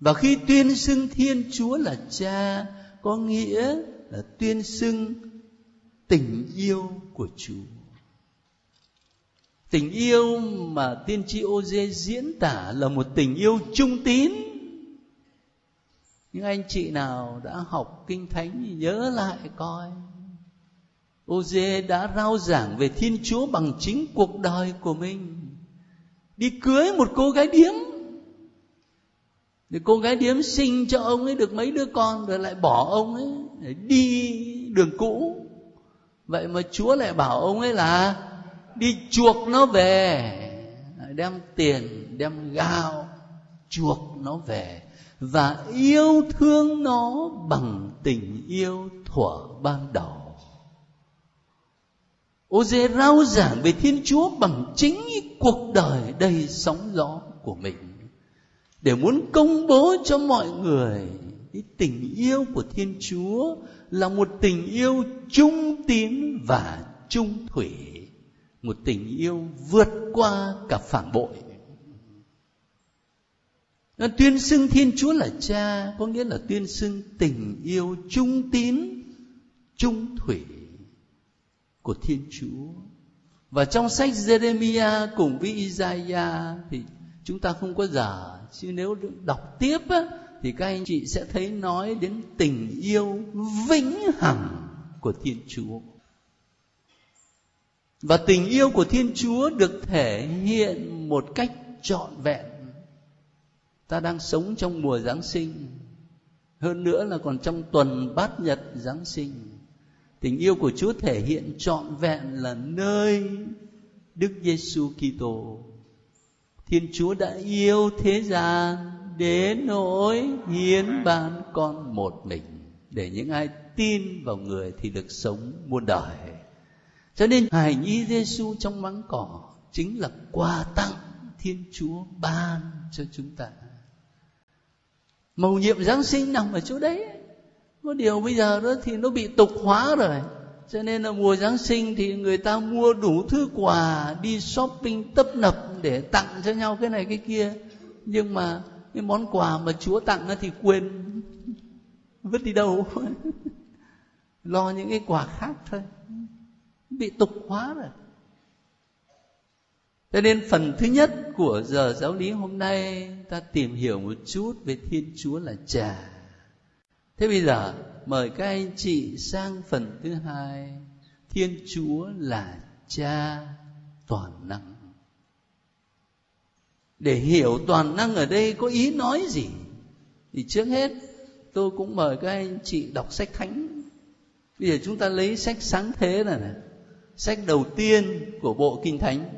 Và 0.00 0.14
khi 0.14 0.36
tuyên 0.48 0.76
xưng 0.76 1.08
Thiên 1.08 1.50
Chúa 1.52 1.76
là 1.76 1.96
cha, 2.10 2.66
có 3.02 3.16
nghĩa 3.16 3.76
là 4.10 4.22
tuyên 4.38 4.62
xưng 4.62 5.14
tình 6.08 6.48
yêu 6.56 6.90
của 7.14 7.28
Chúa. 7.36 7.64
Tình 9.70 9.90
yêu 9.90 10.38
mà 10.50 10.94
tiên 11.06 11.22
tri 11.26 11.40
ô 11.40 11.62
dê 11.62 11.90
diễn 11.90 12.38
tả 12.40 12.72
là 12.72 12.88
một 12.88 13.06
tình 13.14 13.34
yêu 13.34 13.58
trung 13.74 13.98
tín. 14.04 14.32
những 16.32 16.44
anh 16.44 16.62
chị 16.68 16.90
nào 16.90 17.40
đã 17.44 17.64
học 17.68 18.04
kinh 18.06 18.26
thánh 18.26 18.62
thì 18.66 18.74
nhớ 18.74 19.10
lại 19.14 19.38
coi. 19.56 19.90
ô 21.26 21.42
dê 21.42 21.82
đã 21.82 22.12
rao 22.16 22.38
giảng 22.38 22.76
về 22.78 22.88
Thiên 22.88 23.18
Chúa 23.22 23.46
bằng 23.46 23.72
chính 23.78 24.06
cuộc 24.14 24.38
đời 24.38 24.72
của 24.80 24.94
mình. 24.94 25.48
Đi 26.36 26.50
cưới 26.50 26.92
một 26.92 27.08
cô 27.14 27.30
gái 27.30 27.46
điếm. 27.46 27.89
Thì 29.70 29.78
cô 29.84 29.98
gái 29.98 30.16
điếm 30.16 30.42
sinh 30.42 30.86
cho 30.88 31.02
ông 31.02 31.24
ấy 31.24 31.34
được 31.34 31.52
mấy 31.52 31.70
đứa 31.70 31.86
con, 31.86 32.26
rồi 32.26 32.38
lại 32.38 32.54
bỏ 32.54 32.88
ông 32.90 33.14
ấy, 33.14 33.28
để 33.60 33.74
đi 33.74 34.32
đường 34.74 34.90
cũ. 34.98 35.36
Vậy 36.26 36.48
mà 36.48 36.60
chúa 36.72 36.94
lại 36.94 37.14
bảo 37.14 37.40
ông 37.40 37.60
ấy 37.60 37.72
là, 37.72 38.16
đi 38.74 38.96
chuộc 39.10 39.48
nó 39.48 39.66
về. 39.66 40.36
Đem 41.14 41.40
tiền, 41.56 42.06
đem 42.18 42.52
gạo, 42.52 43.08
chuộc 43.68 43.98
nó 44.20 44.36
về. 44.36 44.82
Và 45.20 45.56
yêu 45.72 46.22
thương 46.30 46.82
nó 46.82 47.30
bằng 47.48 47.92
tình 48.02 48.44
yêu 48.48 48.88
thuở 49.04 49.38
ban 49.62 49.92
đầu. 49.92 50.34
Ô 52.48 52.64
dê 52.64 52.88
rao 52.88 53.24
giảng 53.24 53.62
về 53.62 53.72
thiên 53.72 54.00
chúa 54.04 54.30
bằng 54.38 54.72
chính 54.76 55.00
cuộc 55.40 55.72
đời 55.74 56.14
đầy 56.18 56.48
sóng 56.48 56.90
gió 56.94 57.20
của 57.42 57.54
mình 57.54 57.89
để 58.82 58.94
muốn 58.94 59.30
công 59.32 59.66
bố 59.66 59.96
cho 60.04 60.18
mọi 60.18 60.50
người 60.50 61.08
cái 61.52 61.62
tình 61.76 62.14
yêu 62.16 62.44
của 62.54 62.62
thiên 62.62 62.96
chúa 63.00 63.56
là 63.90 64.08
một 64.08 64.28
tình 64.40 64.66
yêu 64.66 65.04
trung 65.30 65.82
tín 65.86 66.38
và 66.46 66.84
trung 67.08 67.46
thủy, 67.46 67.70
một 68.62 68.76
tình 68.84 69.18
yêu 69.18 69.46
vượt 69.70 69.88
qua 70.12 70.54
cả 70.68 70.78
phản 70.78 71.12
bội 71.12 71.36
nó 74.00 74.08
tuyên 74.18 74.38
xưng 74.38 74.68
thiên 74.68 74.92
chúa 74.96 75.12
là 75.12 75.28
cha, 75.40 75.94
có 75.98 76.06
nghĩa 76.06 76.24
là 76.24 76.38
tuyên 76.48 76.66
xưng 76.66 77.02
tình 77.18 77.60
yêu 77.64 77.96
trung 78.10 78.50
tín, 78.50 79.02
trung 79.76 80.16
thủy 80.16 80.44
của 81.82 81.94
thiên 82.02 82.26
chúa 82.30 82.68
và 83.50 83.64
trong 83.64 83.88
sách 83.88 84.10
Jeremiah 84.10 85.08
cùng 85.16 85.38
với 85.38 85.52
Isaiah 85.52 86.56
thì 86.70 86.82
chúng 87.24 87.38
ta 87.38 87.52
không 87.52 87.74
có 87.74 87.86
giả 87.86 88.39
chứ 88.52 88.72
nếu 88.72 88.96
đọc 89.24 89.56
tiếp 89.58 89.78
á, 89.88 90.08
thì 90.42 90.52
các 90.52 90.66
anh 90.66 90.84
chị 90.84 91.06
sẽ 91.06 91.24
thấy 91.24 91.50
nói 91.50 91.94
đến 91.94 92.22
tình 92.36 92.80
yêu 92.82 93.18
vĩnh 93.68 93.98
hằng 94.18 94.68
của 95.00 95.12
Thiên 95.22 95.36
Chúa. 95.48 95.80
Và 98.02 98.16
tình 98.16 98.46
yêu 98.46 98.70
của 98.70 98.84
Thiên 98.84 99.12
Chúa 99.14 99.50
được 99.50 99.80
thể 99.82 100.26
hiện 100.26 101.08
một 101.08 101.26
cách 101.34 101.52
trọn 101.82 102.10
vẹn. 102.22 102.44
Ta 103.88 104.00
đang 104.00 104.18
sống 104.20 104.56
trong 104.56 104.82
mùa 104.82 104.98
Giáng 104.98 105.22
sinh, 105.22 105.68
hơn 106.58 106.84
nữa 106.84 107.04
là 107.04 107.18
còn 107.18 107.38
trong 107.38 107.62
tuần 107.72 108.14
bát 108.14 108.40
nhật 108.40 108.60
Giáng 108.74 109.04
sinh. 109.04 109.32
Tình 110.20 110.38
yêu 110.38 110.54
của 110.54 110.70
Chúa 110.76 110.92
thể 110.92 111.20
hiện 111.20 111.54
trọn 111.58 111.96
vẹn 111.96 112.20
là 112.32 112.54
nơi 112.54 113.30
Đức 114.14 114.32
Giêsu 114.42 114.90
Kitô. 114.90 115.64
Thiên 116.70 116.88
Chúa 116.92 117.14
đã 117.14 117.34
yêu 117.44 117.90
thế 117.98 118.22
gian 118.22 118.76
đến 119.16 119.66
nỗi 119.66 120.30
hiến 120.48 121.04
ban 121.04 121.42
con 121.52 121.94
một 121.94 122.22
mình, 122.24 122.42
để 122.90 123.10
những 123.10 123.30
ai 123.30 123.48
tin 123.76 124.24
vào 124.24 124.36
người 124.36 124.72
thì 124.78 124.90
được 124.90 125.06
sống 125.08 125.52
muôn 125.66 125.86
đời. 125.86 126.16
Cho 127.14 127.26
nên 127.26 127.48
hài 127.52 127.74
nhi 127.74 128.06
Giêsu 128.06 128.54
trong 128.58 128.82
mắng 128.82 129.02
cỏ 129.08 129.54
chính 129.72 130.00
là 130.00 130.10
quà 130.32 130.64
tặng 130.74 130.92
Thiên 131.38 131.64
Chúa 131.72 132.04
ban 132.20 132.60
cho 132.92 133.04
chúng 133.12 133.36
ta. 133.36 133.48
Mầu 135.36 135.58
nhiệm 135.58 135.84
Giáng 135.84 136.02
sinh 136.02 136.32
nằm 136.32 136.52
ở 136.52 136.60
chỗ 136.60 136.78
đấy. 136.78 137.08
Có 137.82 137.94
điều 137.94 138.20
bây 138.20 138.34
giờ 138.34 138.60
đó 138.60 138.74
thì 138.82 138.96
nó 138.96 139.10
bị 139.10 139.28
tục 139.28 139.50
hóa 139.62 139.96
rồi. 139.96 140.20
Cho 140.70 140.82
nên 140.82 141.02
là 141.02 141.12
mùa 141.12 141.36
Giáng 141.36 141.58
sinh 141.58 141.94
thì 141.96 142.16
người 142.16 142.38
ta 142.38 142.58
mua 142.58 142.92
đủ 142.92 143.22
thứ 143.28 143.48
quà 143.54 144.14
đi 144.22 144.40
shopping 144.40 145.14
tấp 145.14 145.26
nập 145.36 145.56
để 145.82 146.00
tặng 146.00 146.40
cho 146.44 146.52
nhau 146.52 146.78
cái 146.80 146.90
này 146.90 147.04
cái 147.04 147.18
kia. 147.18 147.54
Nhưng 148.04 148.34
mà 148.34 148.62
cái 148.94 149.02
món 149.02 149.26
quà 149.30 149.58
mà 149.58 149.72
chúa 149.72 150.00
tặng 150.00 150.28
thì 150.40 150.50
quên, 150.62 150.90
vứt 152.22 152.42
đi 152.42 152.52
đâu. 152.52 152.86
Lo 154.44 154.70
những 154.70 154.90
cái 154.90 155.00
quà 155.06 155.26
khác 155.26 155.52
thôi. 155.70 155.82
Bị 156.90 157.10
tục 157.10 157.30
hóa 157.48 157.74
rồi. 157.74 157.88
Cho 160.12 160.20
nên 160.20 160.42
phần 160.50 160.72
thứ 160.78 160.86
nhất 160.86 161.10
của 161.36 161.62
giờ 161.66 161.94
giáo 162.00 162.14
lý 162.14 162.30
hôm 162.30 162.58
nay, 162.58 163.08
ta 163.28 163.40
tìm 163.40 163.74
hiểu 163.74 164.00
một 164.00 164.16
chút 164.26 164.52
về 164.64 164.78
thiên 164.90 165.12
chúa 165.16 165.38
là 165.38 165.54
cha. 165.66 166.10
Thế 167.16 167.28
bây 167.28 167.40
giờ 167.40 167.74
mời 168.10 168.30
các 168.30 168.46
anh 168.46 168.70
chị 168.76 169.16
sang 169.16 169.62
phần 169.68 170.00
thứ 170.02 170.14
hai. 170.14 170.70
Thiên 171.28 171.58
chúa 171.74 172.08
là 172.18 172.58
cha 172.88 173.40
toàn 174.06 174.48
năng. 174.48 174.76
Để 176.98 177.14
hiểu 177.14 177.58
toàn 177.66 177.96
năng 177.96 178.14
ở 178.14 178.26
đây 178.26 178.52
có 178.52 178.66
ý 178.66 178.90
nói 178.90 179.26
gì 179.28 179.46
thì 180.32 180.44
trước 180.48 180.64
hết 180.64 180.92
tôi 181.52 181.70
cũng 181.70 181.96
mời 181.96 182.16
các 182.16 182.30
anh 182.30 182.58
chị 182.64 182.92
đọc 182.92 183.12
sách 183.12 183.28
thánh. 183.32 183.82
Bây 184.58 184.68
giờ 184.68 184.78
chúng 184.84 184.96
ta 184.96 185.08
lấy 185.08 185.36
sách 185.36 185.56
sáng 185.60 185.92
thế 185.98 186.24
này, 186.24 186.38
này 186.40 186.54
sách 187.16 187.38
đầu 187.46 187.66
tiên 187.76 188.30
của 188.42 188.54
bộ 188.54 188.80
kinh 188.84 188.98
thánh. 188.98 189.34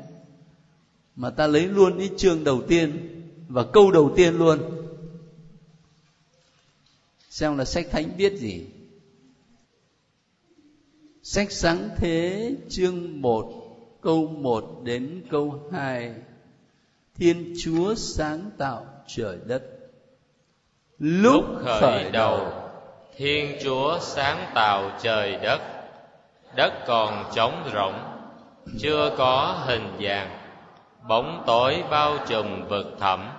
Mà 1.15 1.29
ta 1.29 1.47
lấy 1.47 1.67
luôn 1.67 1.97
cái 1.97 2.09
chương 2.17 2.43
đầu 2.43 2.61
tiên 2.67 2.91
và 3.47 3.63
câu 3.63 3.91
đầu 3.91 4.13
tiên 4.15 4.37
luôn 4.37 4.82
xem 7.33 7.57
là 7.57 7.65
sách 7.65 7.85
thánh 7.91 8.15
viết 8.17 8.37
gì? 8.37 8.65
Sách 11.23 11.51
sáng 11.51 11.89
thế 11.97 12.51
chương 12.69 13.21
1 13.21 13.45
câu 14.01 14.27
1 14.27 14.63
đến 14.83 15.23
câu 15.29 15.59
2 15.71 16.13
Thiên 17.15 17.53
Chúa 17.63 17.95
sáng 17.95 18.49
tạo 18.57 18.85
trời 19.07 19.37
đất. 19.45 19.63
Lúc 20.99 21.45
khởi 21.59 22.11
đầu 22.11 22.51
Thiên 23.17 23.57
Chúa 23.63 23.99
sáng 24.01 24.51
tạo 24.53 24.91
trời 25.01 25.35
đất. 25.35 25.61
Đất 26.55 26.73
còn 26.87 27.31
trống 27.35 27.69
rỗng 27.73 27.99
Chưa 28.79 29.15
có 29.17 29.63
hình 29.67 29.87
dạng. 30.03 30.37
Bóng 31.07 31.43
tối 31.47 31.83
bao 31.89 32.17
trùm 32.27 32.67
vực 32.69 32.85
thẳm 32.99 33.32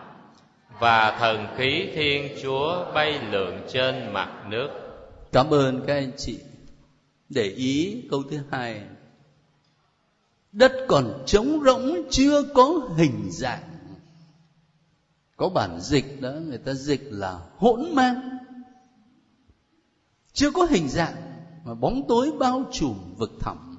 và 0.80 1.16
thần 1.18 1.46
khí 1.56 1.90
Thiên 1.94 2.38
Chúa 2.42 2.92
bay 2.94 3.20
lượn 3.30 3.60
trên 3.68 4.12
mặt 4.12 4.44
nước. 4.48 4.68
Cảm 5.32 5.50
ơn 5.50 5.84
các 5.86 5.94
anh 5.94 6.12
chị. 6.16 6.38
Để 7.28 7.44
ý 7.44 8.02
câu 8.10 8.22
thứ 8.30 8.38
hai. 8.50 8.82
Đất 10.52 10.72
còn 10.88 11.22
trống 11.26 11.60
rỗng, 11.64 11.96
chưa 12.10 12.42
có 12.54 12.88
hình 12.96 13.30
dạng. 13.30 13.70
Có 15.36 15.48
bản 15.48 15.80
dịch 15.80 16.20
đó, 16.20 16.30
người 16.30 16.58
ta 16.58 16.72
dịch 16.74 17.06
là 17.10 17.40
hỗn 17.56 17.80
mang. 17.92 18.38
Chưa 20.32 20.50
có 20.50 20.64
hình 20.64 20.88
dạng, 20.88 21.14
Mà 21.64 21.74
bóng 21.74 22.02
tối 22.08 22.32
bao 22.38 22.64
trùm 22.72 23.14
vực 23.16 23.30
thẳm 23.40 23.73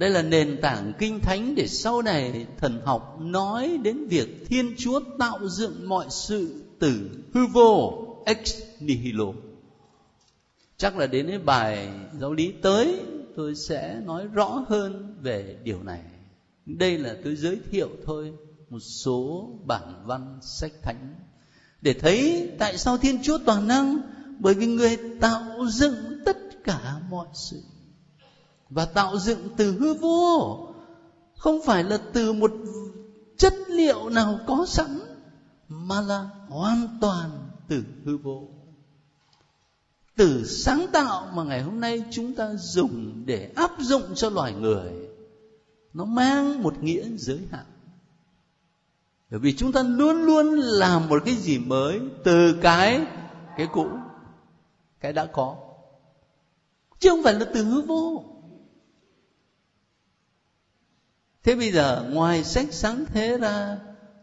đây 0.00 0.10
là 0.10 0.22
nền 0.22 0.60
tảng 0.62 0.92
kinh 0.98 1.20
thánh 1.20 1.54
để 1.54 1.66
sau 1.66 2.02
này 2.02 2.46
thần 2.58 2.80
học 2.84 3.18
nói 3.20 3.78
đến 3.82 4.08
việc 4.08 4.46
thiên 4.48 4.74
chúa 4.78 5.00
tạo 5.18 5.48
dựng 5.48 5.88
mọi 5.88 6.06
sự 6.10 6.62
từ 6.78 7.10
hư 7.34 7.46
vô, 7.46 8.06
ex 8.26 8.62
nihilo. 8.80 9.24
Chắc 10.76 10.96
là 10.96 11.06
đến 11.06 11.26
cái 11.28 11.38
bài 11.38 11.88
giáo 12.20 12.32
lý 12.32 12.52
tới, 12.62 13.00
tôi 13.36 13.54
sẽ 13.54 14.00
nói 14.04 14.26
rõ 14.26 14.64
hơn 14.68 15.16
về 15.22 15.56
điều 15.64 15.82
này. 15.82 16.02
Đây 16.66 16.98
là 16.98 17.16
tôi 17.24 17.36
giới 17.36 17.58
thiệu 17.70 17.88
thôi, 18.04 18.32
một 18.70 18.80
số 18.80 19.50
bản 19.66 20.02
văn 20.06 20.38
sách 20.42 20.72
thánh. 20.82 21.14
Để 21.82 21.92
thấy 21.92 22.50
tại 22.58 22.78
sao 22.78 22.98
thiên 22.98 23.22
chúa 23.22 23.38
toàn 23.46 23.68
năng, 23.68 24.00
bởi 24.38 24.54
vì 24.54 24.66
người 24.66 24.96
tạo 25.20 25.66
dựng 25.68 25.96
tất 26.26 26.64
cả 26.64 27.00
mọi 27.10 27.26
sự 27.34 27.62
và 28.70 28.84
tạo 28.84 29.18
dựng 29.18 29.48
từ 29.56 29.72
hư 29.72 29.94
vô. 29.94 30.66
Không 31.36 31.60
phải 31.64 31.84
là 31.84 31.98
từ 32.12 32.32
một 32.32 32.52
chất 33.38 33.54
liệu 33.68 34.08
nào 34.08 34.38
có 34.46 34.66
sẵn, 34.68 35.00
mà 35.68 36.00
là 36.00 36.28
hoàn 36.48 36.98
toàn 37.00 37.30
từ 37.68 37.82
hư 38.04 38.16
vô. 38.16 38.48
Từ 40.16 40.46
sáng 40.46 40.86
tạo 40.92 41.28
mà 41.34 41.42
ngày 41.44 41.62
hôm 41.62 41.80
nay 41.80 42.04
chúng 42.10 42.34
ta 42.34 42.54
dùng 42.54 43.22
để 43.26 43.52
áp 43.56 43.70
dụng 43.78 44.02
cho 44.14 44.30
loài 44.30 44.52
người, 44.52 44.92
nó 45.94 46.04
mang 46.04 46.62
một 46.62 46.82
nghĩa 46.82 47.04
giới 47.16 47.40
hạn. 47.50 47.64
Bởi 49.30 49.40
vì 49.40 49.52
chúng 49.56 49.72
ta 49.72 49.82
luôn 49.82 50.22
luôn 50.22 50.54
làm 50.54 51.08
một 51.08 51.22
cái 51.24 51.34
gì 51.34 51.58
mới 51.58 52.00
từ 52.24 52.58
cái 52.62 53.06
cái 53.56 53.68
cũ, 53.72 53.86
cái 55.00 55.12
đã 55.12 55.26
có. 55.26 55.56
Chứ 56.98 57.10
không 57.10 57.22
phải 57.22 57.34
là 57.34 57.46
từ 57.54 57.64
hư 57.64 57.80
vô. 57.82 58.24
Thế 61.42 61.54
bây 61.54 61.72
giờ 61.72 62.08
ngoài 62.12 62.44
sách 62.44 62.66
sáng 62.70 63.04
thế 63.06 63.38
ra, 63.38 63.78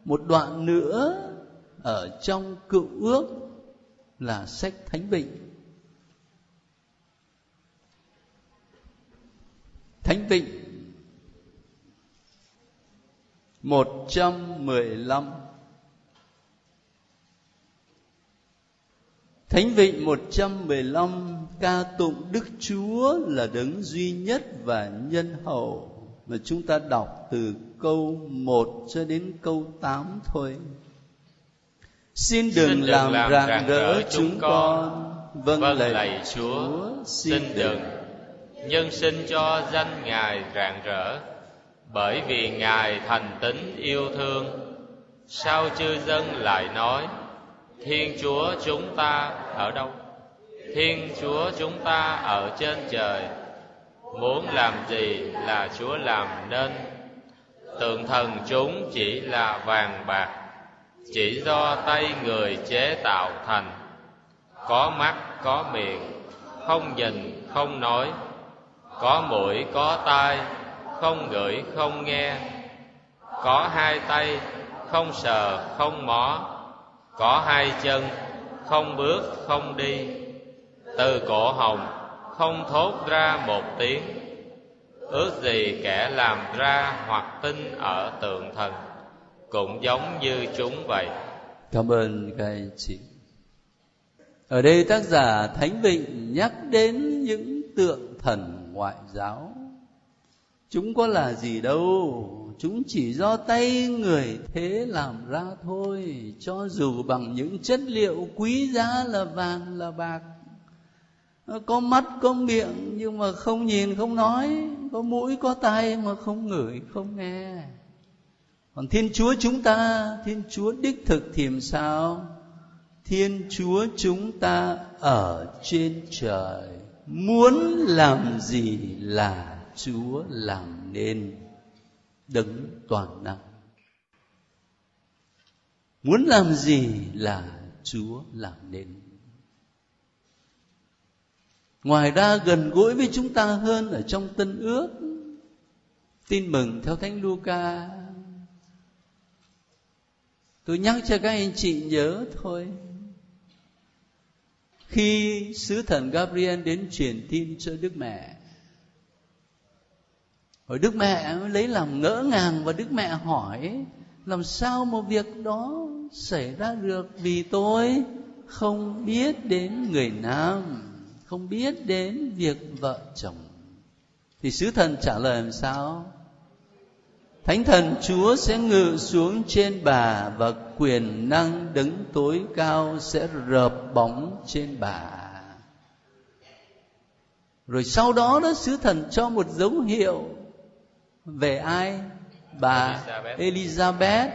một 0.06 0.22
đoạn 0.28 0.66
nữa 0.66 1.24
ở 1.84 2.20
trong 2.22 2.56
cựu 2.70 2.88
ước 3.02 3.28
là 4.20 4.46
sách 4.46 4.74
thánh 4.86 5.10
vịnh. 5.10 5.38
Thánh 10.04 10.28
vịnh 10.28 10.46
115 13.62 15.32
Thánh 19.50 19.74
Vịnh 19.74 20.06
115 20.06 21.48
ca 21.60 21.84
tụng 21.84 22.32
Đức 22.32 22.48
Chúa 22.60 23.20
là 23.28 23.48
đấng 23.48 23.84
duy 23.84 24.12
nhất 24.12 24.44
và 24.64 24.92
nhân 25.10 25.36
hậu 25.44 25.97
mà 26.28 26.38
chúng 26.44 26.62
ta 26.62 26.80
đọc 26.90 27.28
từ 27.32 27.54
câu 27.82 28.20
1 28.30 28.86
cho 28.94 29.04
đến 29.04 29.34
câu 29.42 29.74
8 29.82 30.20
thôi. 30.26 30.56
Xin 32.16 32.46
đừng, 32.56 32.70
xin 32.70 32.82
đừng 32.82 32.90
làm, 32.90 33.14
làm 33.14 33.32
rạng 33.48 33.68
rỡ 33.68 34.02
chúng 34.10 34.40
con. 34.40 35.14
Vâng, 35.34 35.60
vâng 35.60 35.78
lạy, 35.78 36.22
Chúa, 36.36 36.90
xin 37.06 37.44
đừng. 37.56 37.80
Nhân 38.68 38.92
sinh 38.92 39.26
cho 39.30 39.68
danh 39.72 40.02
Ngài 40.06 40.44
rạng 40.56 40.82
rỡ, 40.84 41.20
bởi 41.94 42.22
vì 42.28 42.50
Ngài 42.50 43.00
thành 43.08 43.38
tính 43.42 43.76
yêu 43.78 44.10
thương. 44.18 44.46
Sao 45.28 45.70
chư 45.78 46.00
dân 46.06 46.36
lại 46.36 46.68
nói, 46.76 47.08
Thiên 47.86 48.18
Chúa 48.22 48.54
chúng 48.66 48.96
ta 48.96 49.30
ở 49.56 49.72
đâu? 49.72 49.92
Thiên 50.76 51.10
Chúa 51.22 51.52
chúng 51.60 51.74
ta 51.84 52.16
ở 52.16 52.56
trên 52.60 52.78
trời 52.92 53.24
muốn 54.14 54.48
làm 54.54 54.74
gì 54.88 55.32
là 55.46 55.70
chúa 55.80 55.98
làm 55.98 56.28
nên. 56.50 56.72
Tượng 57.80 58.08
thần 58.08 58.32
chúng 58.48 58.90
chỉ 58.94 59.22
là 59.22 59.60
vàng 59.66 60.04
bạc, 60.08 60.30
chỉ 61.14 61.42
do 61.46 61.76
tay 61.76 62.16
người 62.24 62.58
chế 62.68 62.96
tạo 63.04 63.32
thành. 63.48 63.72
Có 64.68 64.90
mắt, 64.90 65.16
có 65.44 65.66
miệng, 65.74 66.12
không 66.68 66.96
nhìn, 66.96 67.48
không 67.54 67.80
nói. 67.80 68.12
Có 69.00 69.22
mũi, 69.30 69.66
có 69.74 70.00
tai, 70.06 70.40
không 71.02 71.32
ngửi, 71.32 71.64
không 71.76 72.06
nghe. 72.06 72.36
Có 73.44 73.70
hai 73.74 74.00
tay, 74.00 74.40
không 74.92 75.14
sờ, 75.14 75.68
không 75.78 76.06
mó. 76.06 76.40
Có 77.18 77.44
hai 77.46 77.72
chân, 77.82 78.08
không 78.66 78.98
bước, 78.98 79.22
không 79.48 79.78
đi. 79.78 80.08
Từ 80.98 81.22
cổ 81.28 81.52
hồng 81.52 81.97
không 82.38 82.66
thốt 82.70 83.08
ra 83.10 83.44
một 83.48 83.64
tiếng. 83.80 84.04
Ước 85.00 85.32
gì 85.44 85.80
kẻ 85.84 86.10
làm 86.10 86.58
ra 86.58 87.04
hoặc 87.08 87.40
tin 87.44 87.56
ở 87.78 88.20
tượng 88.22 88.56
thần 88.56 88.74
cũng 89.50 89.84
giống 89.84 90.20
như 90.22 90.46
chúng 90.58 90.88
vậy. 90.88 91.08
Cảm 91.72 91.92
ơn 91.92 92.32
các 92.38 92.46
anh 92.46 92.70
chị. 92.78 93.00
Ở 94.48 94.62
đây 94.62 94.84
tác 94.84 95.04
giả 95.04 95.48
thánh 95.48 95.82
vịnh 95.82 96.34
nhắc 96.34 96.54
đến 96.70 97.24
những 97.24 97.62
tượng 97.76 98.20
thần 98.20 98.70
ngoại 98.74 98.96
giáo. 99.14 99.54
Chúng 100.70 100.94
có 100.94 101.08
là 101.08 101.34
gì 101.34 101.62
đâu, 101.62 102.56
chúng 102.60 102.84
chỉ 102.88 103.14
do 103.14 103.38
tay 103.38 103.88
người 103.88 104.40
thế 104.54 104.86
làm 104.88 105.30
ra 105.30 105.44
thôi, 105.64 106.24
cho 106.40 106.68
dù 106.68 107.04
bằng 107.04 107.34
những 107.34 107.60
chất 107.60 107.80
liệu 107.80 108.28
quý 108.36 108.72
giá 108.72 109.04
là 109.08 109.24
vàng, 109.24 109.78
là 109.78 109.92
bạc 109.92 110.22
có 111.66 111.80
mắt, 111.80 112.04
có 112.22 112.34
miệng, 112.34 112.94
nhưng 112.98 113.18
mà 113.18 113.32
không 113.32 113.66
nhìn, 113.66 113.96
không 113.96 114.16
nói. 114.16 114.70
Có 114.92 115.02
mũi, 115.02 115.38
có 115.42 115.54
tai, 115.54 115.98
mà 115.98 116.16
không 116.16 116.48
ngửi, 116.48 116.82
không 116.94 117.16
nghe. 117.16 117.64
Còn 118.74 118.88
thiên 118.88 119.10
chúa 119.14 119.36
chúng 119.40 119.62
ta, 119.62 120.18
thiên 120.26 120.44
chúa 120.50 120.72
đích 120.72 121.06
thực 121.06 121.32
thì 121.34 121.46
làm 121.46 121.62
sao? 121.62 122.28
Thiên 123.06 123.46
chúa 123.50 123.86
chúng 123.98 124.40
ta 124.40 124.78
ở 125.00 125.54
trên 125.64 126.06
trời. 126.12 126.68
Muốn 127.06 127.54
làm 127.88 128.40
gì 128.42 128.78
là 129.00 129.64
chúa 129.76 130.24
làm 130.30 130.94
nên. 130.94 131.36
Đấng 132.28 132.70
toàn 132.88 133.24
năng. 133.24 133.40
Muốn 136.04 136.26
làm 136.26 136.54
gì 136.54 136.88
là 137.14 137.60
chúa 137.84 138.24
làm 138.34 138.54
nên 138.72 139.07
ngoài 141.84 142.12
ra 142.12 142.38
gần 142.38 142.70
gũi 142.70 142.94
với 142.94 143.10
chúng 143.12 143.34
ta 143.34 143.46
hơn 143.46 143.92
ở 143.92 144.02
trong 144.02 144.28
tân 144.36 144.60
ước. 144.60 144.90
Tin 146.28 146.52
mừng 146.52 146.82
theo 146.84 146.96
thánh 146.96 147.22
Luca. 147.22 147.90
Tôi 150.66 150.80
nhắc 150.80 150.96
cho 151.08 151.18
các 151.18 151.30
anh 151.30 151.52
chị 151.56 151.82
nhớ 151.82 152.26
thôi. 152.42 152.68
Khi 154.88 155.44
sứ 155.56 155.82
thần 155.82 156.12
Gabriel 156.12 156.62
đến 156.62 156.88
truyền 156.92 157.28
tin 157.30 157.56
cho 157.60 157.72
Đức 157.82 157.98
Mẹ 157.98 158.38
Rồi 160.68 160.80
Đức 160.80 160.96
Mẹ 160.96 161.36
lấy 161.36 161.68
làm 161.68 162.02
ngỡ 162.02 162.24
ngàng 162.30 162.66
và 162.66 162.74
Đức 162.74 162.92
Mẹ 162.92 163.08
hỏi, 163.08 163.86
làm 164.26 164.44
sao 164.44 164.86
một 164.86 165.02
việc 165.02 165.26
đó 165.44 165.88
xảy 166.14 166.56
ra 166.56 166.76
được? 166.76 167.10
Vì 167.22 167.44
tôi 167.44 168.04
không 168.46 169.06
biết 169.06 169.46
đến 169.46 169.92
người 169.92 170.10
nam 170.10 170.87
không 171.28 171.50
biết 171.50 171.86
đến 171.86 172.32
việc 172.36 172.58
vợ 172.80 173.00
chồng. 173.16 173.36
Thì 174.42 174.52
sứ 174.52 174.72
thần 174.72 174.96
trả 175.02 175.20
lời 175.20 175.42
làm 175.42 175.52
sao? 175.52 176.14
Thánh 177.44 177.64
thần 177.64 177.96
chúa 178.02 178.36
sẽ 178.36 178.58
ngự 178.58 178.98
xuống 178.98 179.44
trên 179.48 179.84
bà 179.84 180.30
và 180.30 180.54
quyền 180.78 181.30
năng 181.30 181.74
đứng 181.74 182.06
tối 182.14 182.42
cao 182.56 183.00
sẽ 183.00 183.28
rợp 183.48 183.74
bóng 183.94 184.44
trên 184.46 184.80
bà. 184.80 185.12
Rồi 187.68 187.84
sau 187.84 188.14
đó 188.14 188.40
đó 188.44 188.54
sứ 188.54 188.78
thần 188.78 189.08
cho 189.12 189.30
một 189.30 189.50
dấu 189.50 189.72
hiệu. 189.82 190.30
Về 191.26 191.58
ai? 191.58 192.00
Bà 192.60 193.04
elizabeth, 193.38 193.38
elizabeth 193.38 194.30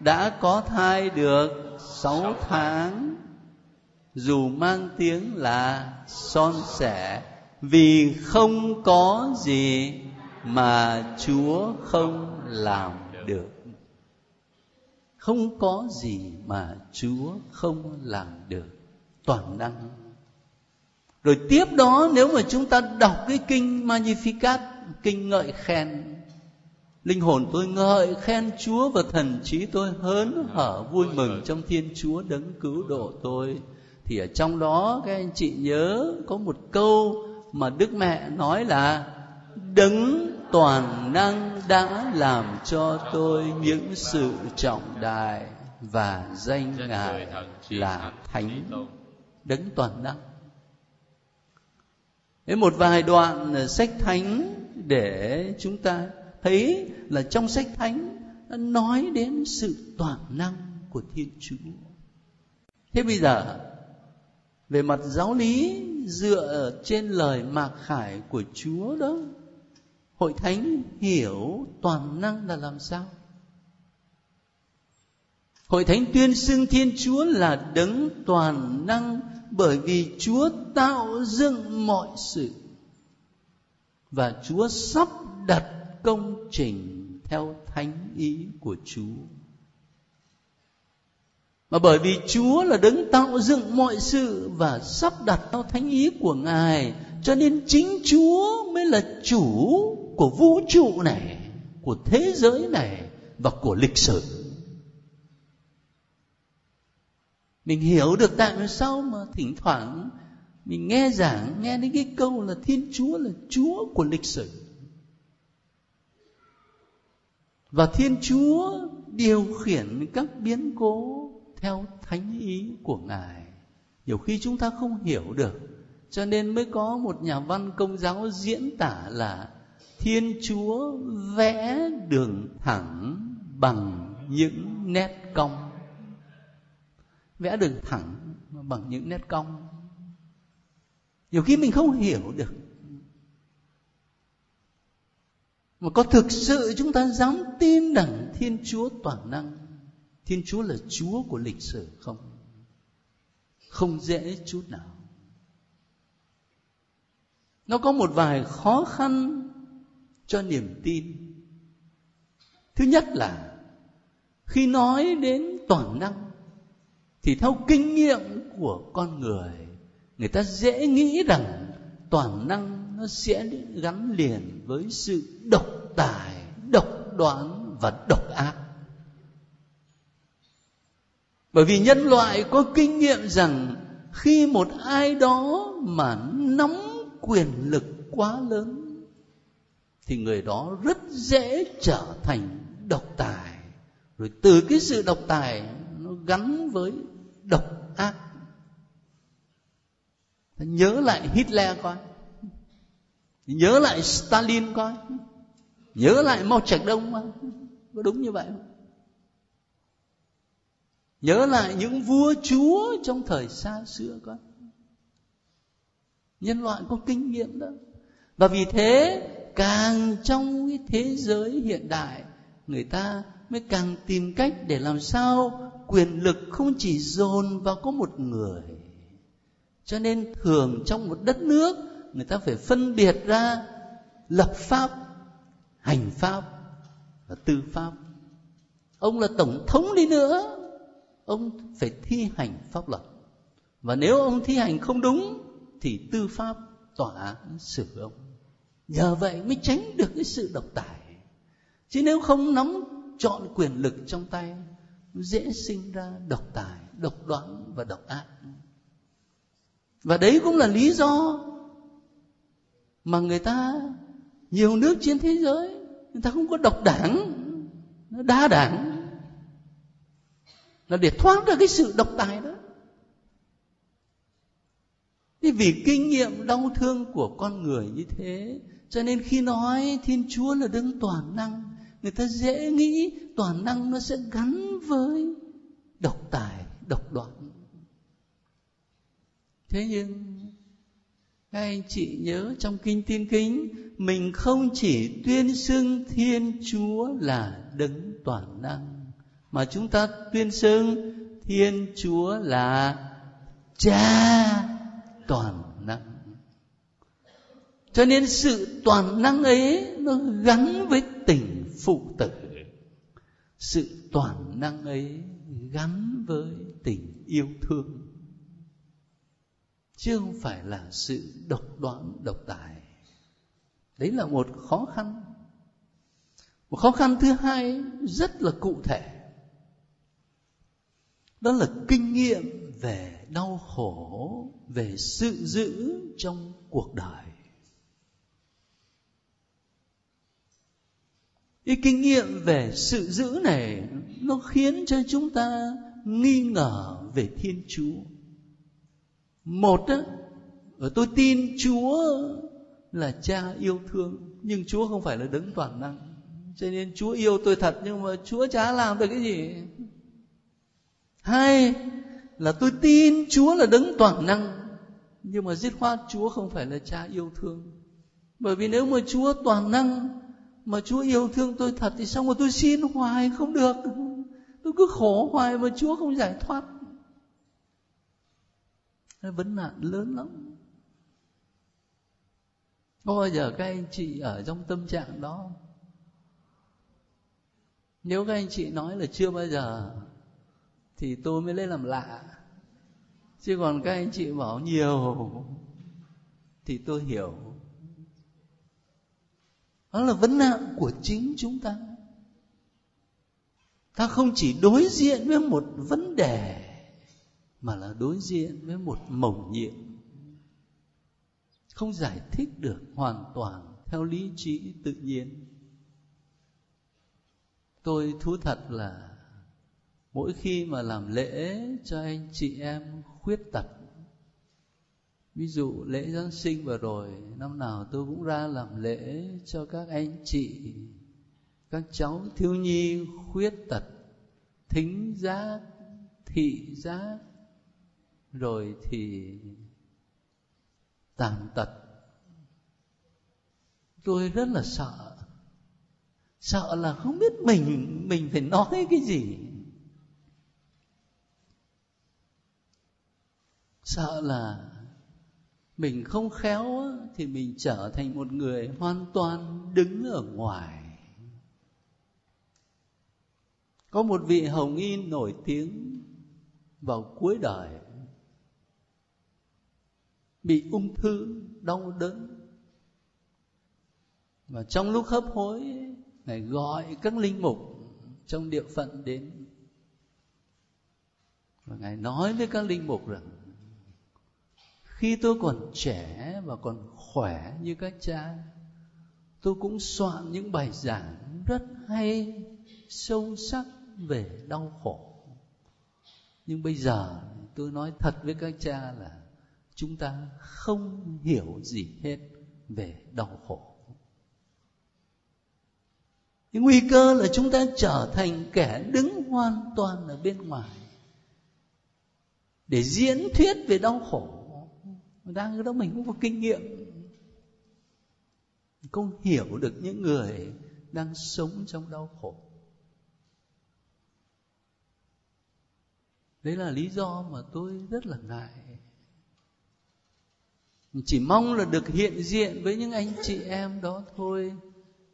đã 0.00 0.30
có 0.40 0.60
thai 0.60 1.10
được 1.10 1.50
sáu 1.78 2.34
tháng 2.40 3.13
dù 4.14 4.48
mang 4.48 4.88
tiếng 4.96 5.36
là 5.36 5.92
son 6.06 6.54
sẻ, 6.78 7.22
vì 7.62 8.14
không 8.22 8.82
có 8.82 9.34
gì 9.44 9.92
mà 10.44 11.04
chúa 11.18 11.72
không 11.82 12.40
làm 12.46 12.92
được. 13.26 13.48
Không 15.16 15.58
có 15.58 15.88
gì 16.02 16.32
mà 16.46 16.74
chúa 16.92 17.32
không 17.50 17.98
làm 18.02 18.28
được. 18.48 18.66
Toàn 19.24 19.58
năng. 19.58 19.88
Rồi 21.22 21.38
tiếp 21.48 21.64
đó 21.72 22.10
nếu 22.14 22.32
mà 22.32 22.42
chúng 22.42 22.66
ta 22.66 22.80
đọc 22.80 23.16
cái 23.28 23.38
kinh 23.48 23.86
Magnificat, 23.86 24.58
kinh 25.02 25.28
ngợi 25.28 25.52
khen, 25.52 26.04
linh 27.04 27.20
hồn 27.20 27.46
tôi 27.52 27.66
ngợi 27.66 28.14
khen 28.14 28.50
chúa 28.58 28.88
và 28.88 29.02
thần 29.10 29.40
trí 29.44 29.66
tôi 29.66 29.90
hớn 30.00 30.48
hở 30.52 30.84
vui 30.92 31.06
mừng 31.14 31.42
trong 31.44 31.62
thiên 31.68 31.90
chúa 31.94 32.22
đấng 32.22 32.52
cứu 32.60 32.82
độ 32.88 33.12
tôi 33.22 33.60
thì 34.04 34.18
ở 34.18 34.26
trong 34.26 34.58
đó 34.58 35.02
các 35.06 35.14
anh 35.14 35.30
chị 35.34 35.50
nhớ 35.50 36.14
có 36.26 36.36
một 36.36 36.56
câu 36.70 37.16
mà 37.52 37.70
đức 37.70 37.92
mẹ 37.92 38.28
nói 38.28 38.64
là 38.64 39.06
đấng 39.74 40.30
toàn 40.52 41.12
năng 41.12 41.60
đã 41.68 42.12
làm 42.14 42.58
cho 42.64 43.10
tôi 43.12 43.44
những 43.60 43.94
sự 43.94 44.32
trọng 44.56 45.00
đại 45.00 45.46
và 45.80 46.30
danh 46.34 46.88
ngài 46.88 47.26
là 47.68 48.12
thánh 48.32 48.62
đấng 49.44 49.70
toàn 49.74 50.02
năng. 50.02 50.16
Đến 52.46 52.60
một 52.60 52.74
vài 52.76 53.02
đoạn 53.02 53.68
sách 53.68 53.90
thánh 53.98 54.54
để 54.74 55.54
chúng 55.58 55.78
ta 55.78 56.08
thấy 56.42 56.90
là 57.10 57.22
trong 57.22 57.48
sách 57.48 57.66
thánh 57.76 58.18
nó 58.48 58.56
nói 58.56 59.10
đến 59.14 59.44
sự 59.44 59.94
toàn 59.98 60.18
năng 60.28 60.54
của 60.90 61.02
thiên 61.14 61.30
chúa. 61.40 61.56
Thế 62.92 63.02
bây 63.02 63.18
giờ 63.18 63.60
về 64.68 64.82
mặt 64.82 65.00
giáo 65.02 65.34
lý, 65.34 65.82
dựa 66.06 66.80
trên 66.84 67.08
lời 67.08 67.42
mạc 67.42 67.70
khải 67.84 68.20
của 68.28 68.42
chúa 68.54 68.96
đó, 68.96 69.18
hội 70.14 70.34
thánh 70.36 70.82
hiểu 71.00 71.66
toàn 71.82 72.20
năng 72.20 72.46
là 72.46 72.56
làm 72.56 72.80
sao? 72.80 73.06
Hội 75.66 75.84
thánh 75.84 76.04
tuyên 76.12 76.34
xưng 76.34 76.66
thiên 76.66 76.92
chúa 76.96 77.24
là 77.24 77.72
đấng 77.74 78.08
toàn 78.26 78.86
năng 78.86 79.20
bởi 79.50 79.78
vì 79.78 80.16
chúa 80.18 80.50
tạo 80.74 81.24
dựng 81.24 81.86
mọi 81.86 82.08
sự. 82.34 82.50
Và 84.10 84.34
chúa 84.44 84.68
sắp 84.68 85.08
đặt 85.46 85.64
công 86.02 86.48
trình 86.50 87.00
theo 87.24 87.56
thánh 87.66 88.14
ý 88.16 88.46
của 88.60 88.76
chúa 88.84 89.16
mà 91.70 91.78
bởi 91.78 91.98
vì 91.98 92.18
Chúa 92.28 92.64
là 92.64 92.76
đấng 92.76 93.10
tạo 93.12 93.40
dựng 93.40 93.76
mọi 93.76 94.00
sự 94.00 94.50
và 94.52 94.78
sắp 94.78 95.12
đặt 95.24 95.40
theo 95.52 95.62
thánh 95.62 95.90
ý 95.90 96.10
của 96.20 96.34
Ngài, 96.34 96.94
cho 97.22 97.34
nên 97.34 97.64
chính 97.66 97.98
Chúa 98.04 98.72
mới 98.72 98.86
là 98.86 99.20
chủ 99.24 99.44
của 100.16 100.30
vũ 100.30 100.60
trụ 100.68 101.02
này, 101.02 101.50
của 101.82 101.96
thế 102.04 102.32
giới 102.36 102.68
này 102.68 103.10
và 103.38 103.50
của 103.60 103.74
lịch 103.74 103.98
sử. 103.98 104.22
Mình 107.64 107.80
hiểu 107.80 108.16
được 108.16 108.36
tại 108.36 108.68
sao 108.68 109.02
mà 109.02 109.18
thỉnh 109.32 109.54
thoảng 109.56 110.10
mình 110.64 110.88
nghe 110.88 111.10
giảng 111.10 111.62
nghe 111.62 111.78
đến 111.78 111.90
cái 111.94 112.14
câu 112.16 112.42
là 112.42 112.54
Thiên 112.62 112.90
Chúa 112.92 113.18
là 113.18 113.30
Chúa 113.48 113.94
của 113.94 114.04
lịch 114.04 114.24
sử. 114.24 114.50
Và 117.70 117.86
Thiên 117.86 118.16
Chúa 118.22 118.88
điều 119.06 119.46
khiển 119.62 120.06
các 120.12 120.26
biến 120.40 120.74
cố 120.76 121.23
theo 121.64 121.86
thánh 122.02 122.38
ý 122.38 122.76
của 122.82 122.96
ngài. 122.96 123.42
Nhiều 124.06 124.18
khi 124.18 124.38
chúng 124.38 124.58
ta 124.58 124.70
không 124.80 125.04
hiểu 125.04 125.32
được, 125.32 125.60
cho 126.10 126.24
nên 126.24 126.54
mới 126.54 126.64
có 126.64 126.96
một 126.96 127.22
nhà 127.22 127.40
văn 127.40 127.70
công 127.76 127.98
giáo 127.98 128.30
diễn 128.30 128.76
tả 128.78 129.08
là 129.08 129.50
thiên 129.98 130.38
chúa 130.42 130.96
vẽ 131.36 131.90
đường 132.08 132.48
thẳng 132.58 133.18
bằng 133.58 134.14
những 134.28 134.92
nét 134.92 135.30
cong. 135.34 135.70
Vẽ 137.38 137.56
đường 137.56 137.80
thẳng 137.82 138.34
bằng 138.50 138.84
những 138.88 139.08
nét 139.08 139.28
cong. 139.28 139.68
Nhiều 141.30 141.42
khi 141.42 141.56
mình 141.56 141.72
không 141.72 141.92
hiểu 141.92 142.32
được. 142.36 142.54
Mà 145.80 145.90
có 145.90 146.02
thực 146.02 146.30
sự 146.30 146.74
chúng 146.76 146.92
ta 146.92 147.08
dám 147.08 147.36
tin 147.58 147.94
rằng 147.94 148.32
thiên 148.34 148.58
chúa 148.64 148.88
toàn 149.02 149.30
năng? 149.30 149.63
Thiên 150.26 150.42
chúa 150.46 150.62
là 150.62 150.74
chúa 150.88 151.22
của 151.22 151.38
lịch 151.38 151.62
sử 151.62 151.88
không? 152.00 152.16
Không 153.68 154.00
dễ 154.00 154.38
chút 154.46 154.64
nào. 154.68 154.94
Nó 157.66 157.78
có 157.78 157.92
một 157.92 158.10
vài 158.14 158.44
khó 158.44 158.84
khăn 158.84 159.42
cho 160.26 160.42
niềm 160.42 160.80
tin. 160.84 161.16
Thứ 162.74 162.84
nhất 162.84 163.04
là 163.08 163.56
khi 164.46 164.66
nói 164.66 165.16
đến 165.22 165.58
toàn 165.68 165.98
năng, 165.98 166.30
thì 167.22 167.34
theo 167.34 167.64
kinh 167.68 167.94
nghiệm 167.94 168.20
của 168.58 168.90
con 168.92 169.20
người 169.20 169.64
người 170.18 170.28
ta 170.28 170.42
dễ 170.42 170.86
nghĩ 170.86 171.22
rằng 171.22 171.72
toàn 172.10 172.48
năng 172.48 172.96
nó 172.96 173.06
sẽ 173.06 173.46
gắn 173.74 174.12
liền 174.12 174.60
với 174.66 174.90
sự 174.90 175.22
độc 175.44 175.66
tài, 175.96 176.34
độc 176.70 177.16
đoán 177.16 177.76
và 177.80 178.04
độc 178.08 178.30
ác 178.30 178.54
bởi 181.54 181.64
vì 181.64 181.78
nhân 181.78 181.98
loại 181.98 182.44
có 182.50 182.64
kinh 182.74 182.98
nghiệm 182.98 183.28
rằng 183.28 183.76
khi 184.12 184.46
một 184.46 184.68
ai 184.84 185.14
đó 185.14 185.72
mà 185.82 186.18
nắm 186.32 186.70
quyền 187.20 187.48
lực 187.70 187.84
quá 188.10 188.40
lớn, 188.48 189.00
thì 190.06 190.16
người 190.16 190.42
đó 190.42 190.78
rất 190.82 190.98
dễ 191.10 191.64
trở 191.80 192.02
thành 192.22 192.48
độc 192.88 193.04
tài. 193.16 193.58
Rồi 194.18 194.30
từ 194.42 194.60
cái 194.60 194.80
sự 194.80 195.02
độc 195.02 195.18
tài, 195.28 195.62
nó 195.98 196.10
gắn 196.26 196.70
với 196.70 196.92
độc 197.42 197.64
ác. 197.96 198.14
Nhớ 200.58 201.00
lại 201.00 201.28
Hitler 201.34 201.76
coi. 201.82 201.96
Nhớ 203.46 203.78
lại 203.78 204.02
Stalin 204.02 204.72
coi. 204.72 204.94
Nhớ 205.94 206.22
lại 206.22 206.44
Mao 206.44 206.60
Trạch 206.60 206.84
Đông 206.86 207.12
coi. 207.12 207.22
Có 207.94 208.02
đúng 208.02 208.22
như 208.22 208.32
vậy 208.32 208.46
không? 208.48 208.73
Nhớ 211.24 211.46
lại 211.46 211.74
những 211.78 212.02
vua 212.02 212.34
chúa 212.42 212.96
trong 213.02 213.22
thời 213.26 213.48
xa 213.48 213.84
xưa 213.86 214.18
con. 214.26 214.38
Nhân 216.40 216.62
loại 216.62 216.82
có 216.88 216.98
kinh 217.06 217.30
nghiệm 217.30 217.58
đó. 217.58 217.66
Và 218.36 218.48
vì 218.48 218.64
thế, 218.64 219.22
càng 219.56 220.16
trong 220.24 220.68
cái 220.68 220.78
thế 220.88 221.16
giới 221.16 221.50
hiện 221.50 221.88
đại, 221.88 222.24
người 222.66 222.84
ta 222.84 223.22
mới 223.50 223.60
càng 223.60 223.96
tìm 224.06 224.34
cách 224.34 224.54
để 224.66 224.78
làm 224.78 225.00
sao 225.00 225.60
quyền 225.86 226.22
lực 226.22 226.36
không 226.50 226.74
chỉ 226.78 226.98
dồn 226.98 227.60
vào 227.60 227.76
có 227.82 227.90
một 227.90 228.20
người. 228.20 228.62
Cho 229.84 229.98
nên 229.98 230.32
thường 230.42 230.82
trong 230.86 231.08
một 231.08 231.18
đất 231.22 231.42
nước, 231.42 231.76
người 232.12 232.24
ta 232.24 232.38
phải 232.38 232.56
phân 232.56 232.96
biệt 232.96 233.16
ra 233.26 233.66
lập 234.28 234.54
pháp, 234.54 234.90
hành 235.78 236.10
pháp 236.10 236.42
và 237.28 237.34
tư 237.44 237.62
pháp. 237.72 237.92
Ông 238.98 239.20
là 239.20 239.28
tổng 239.38 239.64
thống 239.66 239.86
đi 239.96 240.06
nữa 240.06 240.53
ông 241.24 241.50
phải 241.80 241.90
thi 242.02 242.28
hành 242.36 242.58
pháp 242.70 242.88
luật. 242.88 243.02
Và 243.82 243.96
nếu 243.96 244.18
ông 244.18 244.40
thi 244.44 244.56
hành 244.56 244.78
không 244.78 245.00
đúng, 245.00 245.40
thì 245.80 246.08
tư 246.12 246.28
pháp 246.28 246.56
tỏa 246.96 247.36
xử 247.58 247.86
ông. 248.00 248.12
Nhờ 248.88 249.14
vậy 249.14 249.42
mới 249.42 249.56
tránh 249.62 249.96
được 249.96 250.10
cái 250.14 250.24
sự 250.24 250.50
độc 250.54 250.64
tài. 250.74 251.16
Chứ 251.88 252.02
nếu 252.02 252.20
không 252.20 252.54
nắm 252.54 252.84
chọn 253.18 253.48
quyền 253.54 253.72
lực 253.72 253.94
trong 254.06 254.24
tay, 254.24 254.56
dễ 255.14 255.50
sinh 255.68 255.92
ra 255.92 256.12
độc 256.28 256.42
tài, 256.54 256.80
độc 256.98 257.26
đoán 257.26 257.72
và 257.74 257.84
độc 257.84 258.06
ác. 258.06 258.26
Và 260.04 260.16
đấy 260.16 260.40
cũng 260.44 260.56
là 260.56 260.66
lý 260.66 260.92
do 260.92 261.40
mà 263.04 263.20
người 263.20 263.38
ta, 263.38 263.74
nhiều 264.50 264.76
nước 264.76 264.98
trên 265.00 265.18
thế 265.18 265.36
giới, 265.36 265.68
người 266.12 266.22
ta 266.22 266.30
không 266.30 266.48
có 266.48 266.56
độc 266.56 266.84
đảng, 266.84 267.32
nó 268.10 268.22
đa 268.22 268.48
đảng 268.48 268.93
là 270.94 270.98
để 270.98 271.10
thoát 271.10 271.46
ra 271.46 271.56
cái 271.58 271.68
sự 271.68 271.94
độc 271.96 272.08
tài 272.18 272.40
đó. 272.40 272.54
Thế 275.42 275.50
vì 275.50 275.82
kinh 275.86 276.08
nghiệm 276.08 276.46
đau 276.46 276.70
thương 276.74 277.12
của 277.12 277.36
con 277.38 277.62
người 277.62 277.88
như 277.94 278.04
thế, 278.04 278.60
cho 278.88 279.02
nên 279.02 279.22
khi 279.22 279.40
nói 279.40 279.98
thiên 280.04 280.26
chúa 280.28 280.54
là 280.54 280.66
đấng 280.66 281.00
toàn 281.00 281.36
năng, 281.36 281.76
người 282.02 282.12
ta 282.12 282.26
dễ 282.26 282.70
nghĩ 282.70 283.12
toàn 283.36 283.64
năng 283.64 283.90
nó 283.90 284.00
sẽ 284.00 284.16
gắn 284.32 284.78
với 284.86 285.34
độc 286.00 286.28
tài, 286.30 286.64
độc 286.88 287.12
đoán. 287.12 287.50
Thế 289.68 289.86
nhưng, 289.86 290.38
các 291.52 291.60
anh 291.60 291.82
chị 291.88 292.18
nhớ 292.20 292.54
trong 292.58 292.78
kinh 292.78 293.02
tiên 293.02 293.28
kính, 293.28 293.68
mình 293.98 294.32
không 294.32 294.70
chỉ 294.74 295.22
tuyên 295.24 295.54
xưng 295.54 296.04
thiên 296.08 296.60
chúa 296.64 297.08
là 297.20 297.70
đấng 297.76 298.12
toàn 298.24 298.62
năng 298.62 298.93
mà 299.54 299.64
chúng 299.64 299.88
ta 299.88 300.08
tuyên 300.32 300.50
xưng 300.50 301.12
thiên 301.42 301.92
chúa 301.96 302.38
là 302.38 302.98
cha 303.78 304.68
toàn 305.28 305.62
năng. 305.86 306.18
Cho 307.92 308.04
nên 308.04 308.26
sự 308.26 308.80
toàn 308.84 309.22
năng 309.22 309.44
ấy 309.44 309.96
nó 309.98 310.18
gắn 310.42 310.88
với 310.88 311.02
tình 311.26 311.64
phụ 311.84 312.14
tử. 312.18 312.30
Sự 313.58 314.08
toàn 314.12 314.60
năng 314.60 314.84
ấy 314.84 315.22
gắn 315.70 316.24
với 316.28 316.48
tình 316.84 317.24
yêu 317.26 317.48
thương. 317.62 318.06
Chứ 319.96 320.18
không 320.18 320.34
phải 320.42 320.64
là 320.64 320.88
sự 320.90 321.32
độc 321.48 321.78
đoán, 321.78 322.12
độc 322.24 322.36
tài. 322.46 322.76
Đấy 323.98 324.10
là 324.10 324.26
một 324.26 324.46
khó 324.68 324.86
khăn. 324.94 325.22
Một 326.70 326.76
khó 326.76 326.90
khăn 326.90 327.16
thứ 327.20 327.32
hai 327.32 327.82
rất 328.02 328.42
là 328.42 328.50
cụ 328.60 328.80
thể 328.84 329.13
đó 331.44 331.52
là 331.52 331.66
kinh 331.88 332.12
nghiệm 332.12 332.72
về 332.80 333.26
đau 333.28 333.60
khổ, 333.66 334.48
về 334.68 334.96
sự 334.96 335.36
giữ 335.44 336.00
trong 336.16 336.52
cuộc 336.70 336.94
đời. 336.94 337.24
Cái 341.64 341.76
kinh 341.82 342.00
nghiệm 342.00 342.44
về 342.44 342.72
sự 342.74 343.06
giữ 343.10 343.40
này, 343.44 343.88
nó 344.20 344.38
khiến 344.38 344.84
cho 344.86 344.96
chúng 345.08 345.30
ta 345.30 345.76
nghi 346.04 346.42
ngờ 346.42 346.96
về 347.14 347.28
thiên 347.36 347.62
chúa. 347.68 347.94
Một 349.44 349.86
á 349.86 350.02
tôi 350.94 351.06
tin 351.16 351.56
chúa 351.58 352.18
là 352.92 353.12
cha 353.22 353.54
yêu 353.58 353.80
thương, 353.88 354.38
nhưng 354.42 354.64
chúa 354.64 354.88
không 354.88 355.02
phải 355.02 355.18
là 355.18 355.26
đấng 355.26 355.52
toàn 355.52 355.80
năng. 355.80 355.98
Cho 356.56 356.70
nên 356.70 356.92
chúa 356.94 357.10
yêu 357.10 357.38
tôi 357.44 357.56
thật, 357.56 357.80
nhưng 357.84 358.02
mà 358.02 358.10
chúa 358.24 358.46
chả 358.46 358.72
làm 358.72 358.98
được 358.98 359.06
cái 359.08 359.20
gì 359.20 359.54
hai 361.24 361.74
là 362.38 362.52
tôi 362.52 362.70
tin 362.82 363.28
chúa 363.30 363.54
là 363.54 363.66
đấng 363.66 363.92
toàn 363.98 364.26
năng, 364.26 364.68
nhưng 365.22 365.44
mà 365.44 365.54
dứt 365.54 365.72
khoát 365.78 365.98
chúa 366.08 366.28
không 366.28 366.50
phải 366.50 366.66
là 366.66 366.78
cha 366.78 367.02
yêu 367.02 367.32
thương. 367.34 367.72
Bởi 368.38 368.56
vì 368.56 368.68
nếu 368.68 368.86
mà 368.86 368.98
chúa 369.06 369.32
toàn 369.44 369.70
năng, 369.70 370.20
mà 370.64 370.80
chúa 370.80 371.00
yêu 371.00 371.28
thương 371.28 371.56
tôi 371.58 371.72
thật 371.72 371.94
thì 371.98 372.06
sao 372.06 372.22
mà 372.22 372.34
tôi 372.38 372.50
xin 372.50 372.82
hoài? 372.82 373.30
Không 373.38 373.52
được. 373.52 373.76
Tôi 374.62 374.72
cứ 374.76 374.86
khổ 374.90 375.28
hoài 375.32 375.58
mà 375.58 375.68
chúa 375.76 375.96
không 375.96 376.16
giải 376.16 376.34
thoát. 376.40 376.64
Vấn 379.22 379.54
nạn 379.54 379.74
lớn 379.80 380.16
lắm. 380.16 380.56
Có 383.04 383.16
bao 383.16 383.28
giờ 383.28 383.52
các 383.58 383.64
anh 383.64 383.86
chị 383.90 384.18
ở 384.18 384.42
trong 384.42 384.64
tâm 384.68 384.86
trạng 384.86 385.20
đó 385.20 385.50
nếu 388.02 388.24
các 388.24 388.32
anh 388.32 388.48
chị 388.50 388.70
nói 388.70 388.96
là 388.96 389.06
chưa 389.06 389.30
bao 389.30 389.46
giờ 389.46 389.94
thì 390.96 391.16
tôi 391.16 391.42
mới 391.42 391.54
lấy 391.54 391.66
làm 391.66 391.84
lạ. 391.84 392.38
Chứ 393.40 393.56
còn 393.58 393.82
các 393.82 393.92
anh 393.92 394.10
chị 394.12 394.32
bảo 394.32 394.60
nhiều, 394.60 395.44
thì 396.64 396.78
tôi 396.78 397.02
hiểu. 397.02 397.34
Đó 399.92 400.00
là 400.00 400.12
vấn 400.12 400.38
nạn 400.38 400.74
của 400.78 400.92
chính 401.02 401.34
chúng 401.36 401.58
ta. 401.58 401.76
Ta 403.96 404.08
không 404.08 404.32
chỉ 404.34 404.60
đối 404.60 404.86
diện 404.90 405.28
với 405.28 405.38
một 405.38 405.64
vấn 405.76 406.16
đề, 406.16 406.64
mà 407.60 407.76
là 407.76 407.94
đối 407.98 408.18
diện 408.20 408.66
với 408.66 408.78
một 408.78 408.98
mầu 409.08 409.48
nhiệm. 409.50 409.74
Không 411.74 411.92
giải 411.92 412.20
thích 412.32 412.48
được 412.58 412.80
hoàn 412.94 413.24
toàn 413.34 413.76
theo 413.86 414.04
lý 414.04 414.30
trí 414.36 414.74
tự 414.84 414.92
nhiên. 414.92 415.46
Tôi 417.82 418.14
thú 418.20 418.36
thật 418.36 418.66
là 418.68 419.13
mỗi 420.14 420.32
khi 420.32 420.64
mà 420.64 420.82
làm 420.82 421.12
lễ 421.12 421.60
cho 421.84 422.00
anh 422.00 422.28
chị 422.32 422.60
em 422.60 423.02
khuyết 423.20 423.40
tật, 423.52 423.66
ví 425.34 425.46
dụ 425.46 425.84
lễ 425.84 426.10
giáng 426.10 426.30
sinh 426.30 426.64
vừa 426.64 426.78
rồi, 426.78 427.08
năm 427.36 427.58
nào 427.58 427.86
tôi 427.92 428.04
cũng 428.04 428.22
ra 428.22 428.46
làm 428.46 428.82
lễ 428.82 429.28
cho 429.44 429.64
các 429.64 429.88
anh 429.88 430.16
chị, 430.24 430.74
các 431.70 431.84
cháu 431.90 432.26
thiếu 432.36 432.54
nhi 432.54 433.06
khuyết 433.32 433.54
tật, 433.68 433.82
thính 434.68 435.14
giác, 435.16 435.60
thị 436.26 436.74
giác, 436.74 437.18
rồi 438.32 438.76
thì 438.82 439.32
tàn 441.16 441.48
tật. 441.54 441.68
Tôi 444.04 444.28
rất 444.28 444.48
là 444.48 444.62
sợ. 444.62 445.16
Sợ 446.40 446.74
là 446.74 446.94
không 446.94 447.18
biết 447.18 447.32
mình 447.44 448.04
mình 448.08 448.28
phải 448.32 448.40
nói 448.40 448.86
cái 448.90 449.00
gì. 449.00 449.38
Sợ 453.84 454.20
là 454.20 454.70
mình 455.76 456.04
không 456.04 456.30
khéo 456.30 456.92
thì 457.16 457.26
mình 457.26 457.54
trở 457.58 457.90
thành 457.94 458.14
một 458.14 458.32
người 458.32 458.68
hoàn 458.68 459.06
toàn 459.14 459.70
đứng 459.74 460.04
ở 460.04 460.22
ngoài. 460.22 460.80
Có 463.90 464.02
một 464.02 464.20
vị 464.26 464.44
hồng 464.44 464.76
y 464.76 464.96
nổi 464.96 465.34
tiếng 465.44 466.02
vào 466.80 467.14
cuối 467.18 467.38
đời, 467.42 467.78
bị 470.42 470.64
ung 470.70 470.94
thư 470.94 471.42
đau 471.60 471.90
đớn. 471.90 472.40
Và 474.48 474.64
trong 474.64 474.90
lúc 474.90 475.06
hấp 475.06 475.24
hối 475.34 475.86
ngài 476.24 476.40
gọi 476.40 476.96
các 477.02 477.16
linh 477.16 477.42
mục 477.42 477.58
trong 478.26 478.50
địa 478.50 478.64
phận 478.74 479.04
đến. 479.04 479.46
Và 481.66 481.76
ngài 481.76 481.96
nói 481.96 482.32
với 482.32 482.46
các 482.46 482.64
linh 482.64 482.86
mục 482.86 483.08
rằng 483.08 483.33
khi 485.04 485.16
tôi 485.16 485.38
còn 485.40 485.70
trẻ 485.74 486.40
và 486.44 486.56
còn 486.56 486.88
khỏe 486.96 487.56
như 487.60 487.74
các 487.74 487.94
cha, 488.00 488.34
tôi 489.40 489.54
cũng 489.60 489.80
soạn 489.80 490.32
những 490.32 490.52
bài 490.52 490.70
giảng 490.72 491.42
rất 491.46 491.62
hay, 491.88 492.42
sâu 492.88 493.36
sắc 493.36 493.64
về 493.96 494.44
đau 494.48 494.80
khổ. 494.82 495.14
Nhưng 496.46 496.62
bây 496.62 496.74
giờ 496.74 497.20
tôi 497.54 497.70
nói 497.70 497.92
thật 497.98 498.14
với 498.22 498.34
các 498.34 498.54
cha 498.60 498.92
là 498.98 499.20
chúng 499.74 499.96
ta 499.96 500.28
không 500.38 501.18
hiểu 501.22 501.60
gì 501.62 501.88
hết 502.02 502.18
về 502.68 503.02
đau 503.12 503.40
khổ. 503.48 503.74
Cái 506.52 506.62
nguy 506.62 506.88
cơ 506.90 507.14
là 507.14 507.26
chúng 507.32 507.50
ta 507.50 507.64
trở 507.76 508.10
thành 508.14 508.44
kẻ 508.52 508.84
đứng 508.92 509.24
hoàn 509.30 509.72
toàn 509.76 510.08
ở 510.08 510.16
bên 510.16 510.48
ngoài 510.48 510.70
để 512.68 512.82
diễn 512.82 513.28
thuyết 513.34 513.56
về 513.68 513.78
đau 513.78 514.00
khổ 514.10 514.43
đang 515.24 515.56
ở 515.56 515.62
đó 515.62 515.72
mình 515.72 515.92
cũng 515.94 516.06
có 516.06 516.14
kinh 516.20 516.40
nghiệm. 516.40 516.60
Không 518.92 519.12
hiểu 519.20 519.58
được 519.58 519.74
những 519.80 520.02
người 520.02 520.54
đang 520.92 521.14
sống 521.14 521.64
trong 521.66 521.90
đau 521.90 522.10
khổ. 522.20 522.40
Đấy 526.42 526.56
là 526.56 526.70
lý 526.70 526.90
do 526.90 527.22
mà 527.22 527.42
tôi 527.52 527.86
rất 527.90 528.06
là 528.06 528.18
ngại. 528.22 528.78
Chỉ 531.04 531.20
mong 531.20 531.54
là 531.54 531.64
được 531.64 531.88
hiện 531.88 532.22
diện 532.22 532.62
với 532.62 532.76
những 532.76 532.92
anh 532.92 533.14
chị 533.22 533.42
em 533.42 533.80
đó 533.80 534.04
thôi 534.16 534.58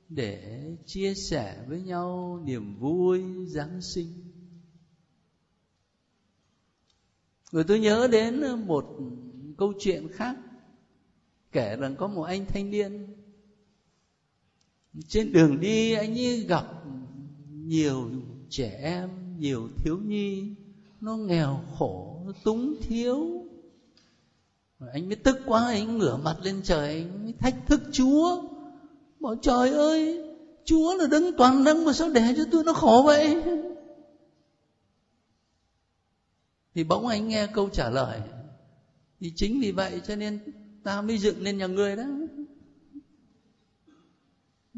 để 0.09 0.65
chia 0.87 1.15
sẻ 1.15 1.65
với 1.67 1.83
nhau 1.83 2.41
niềm 2.45 2.77
vui, 2.79 3.47
giáng 3.47 3.83
sinh. 3.83 4.31
Rồi 7.51 7.65
tôi 7.65 7.81
nhớ 7.81 8.09
đến 8.11 8.41
một 8.67 8.87
câu 9.61 9.73
chuyện 9.79 10.09
khác. 10.13 10.37
Kể 11.53 11.77
rằng 11.77 11.97
có 11.97 12.07
một 12.07 12.23
anh 12.23 12.47
thanh 12.47 12.71
niên 12.71 13.07
trên 15.09 15.33
đường 15.33 15.61
đi, 15.61 15.93
anh 15.93 16.19
ấy 16.19 16.45
gặp 16.49 16.65
nhiều 17.51 18.11
trẻ 18.49 18.81
em, 18.83 19.11
nhiều 19.39 19.69
thiếu 19.77 19.99
nhi. 19.99 20.45
Nó 21.01 21.17
nghèo 21.17 21.65
khổ, 21.79 22.23
nó 22.27 22.33
túng 22.45 22.75
thiếu. 22.81 23.47
Anh 24.93 25.09
mới 25.09 25.17
tức 25.17 25.37
quá, 25.47 25.67
anh 25.67 25.99
ngửa 25.99 26.17
mặt 26.17 26.37
lên 26.43 26.61
trời, 26.65 26.95
anh 26.95 27.25
mới 27.25 27.33
thách 27.33 27.57
thức 27.67 27.81
chúa. 27.93 28.43
Bảo 29.21 29.35
trời 29.43 29.71
ơi, 29.71 30.21
chúa 30.65 30.95
là 30.95 31.07
đấng 31.07 31.37
toàn 31.37 31.65
năng 31.65 31.85
mà 31.85 31.93
sao 31.93 32.09
để 32.09 32.35
cho 32.37 32.45
tôi 32.53 32.65
nó 32.65 32.73
khổ 32.73 33.03
vậy? 33.07 33.43
Thì 36.75 36.85
bỗng 36.85 37.07
anh 37.07 37.29
nghe 37.29 37.47
câu 37.47 37.69
trả 37.69 37.91
lời 37.91 38.21
thì 39.21 39.33
chính 39.37 39.61
vì 39.61 39.73
vậy 39.73 40.01
cho 40.05 40.17
nên 40.17 40.41
ta 40.83 41.03
mới 41.03 41.19
dựng 41.19 41.43
lên 41.43 41.59
nhà 41.59 41.67
ngươi 41.67 41.97
đó. 41.97 42.05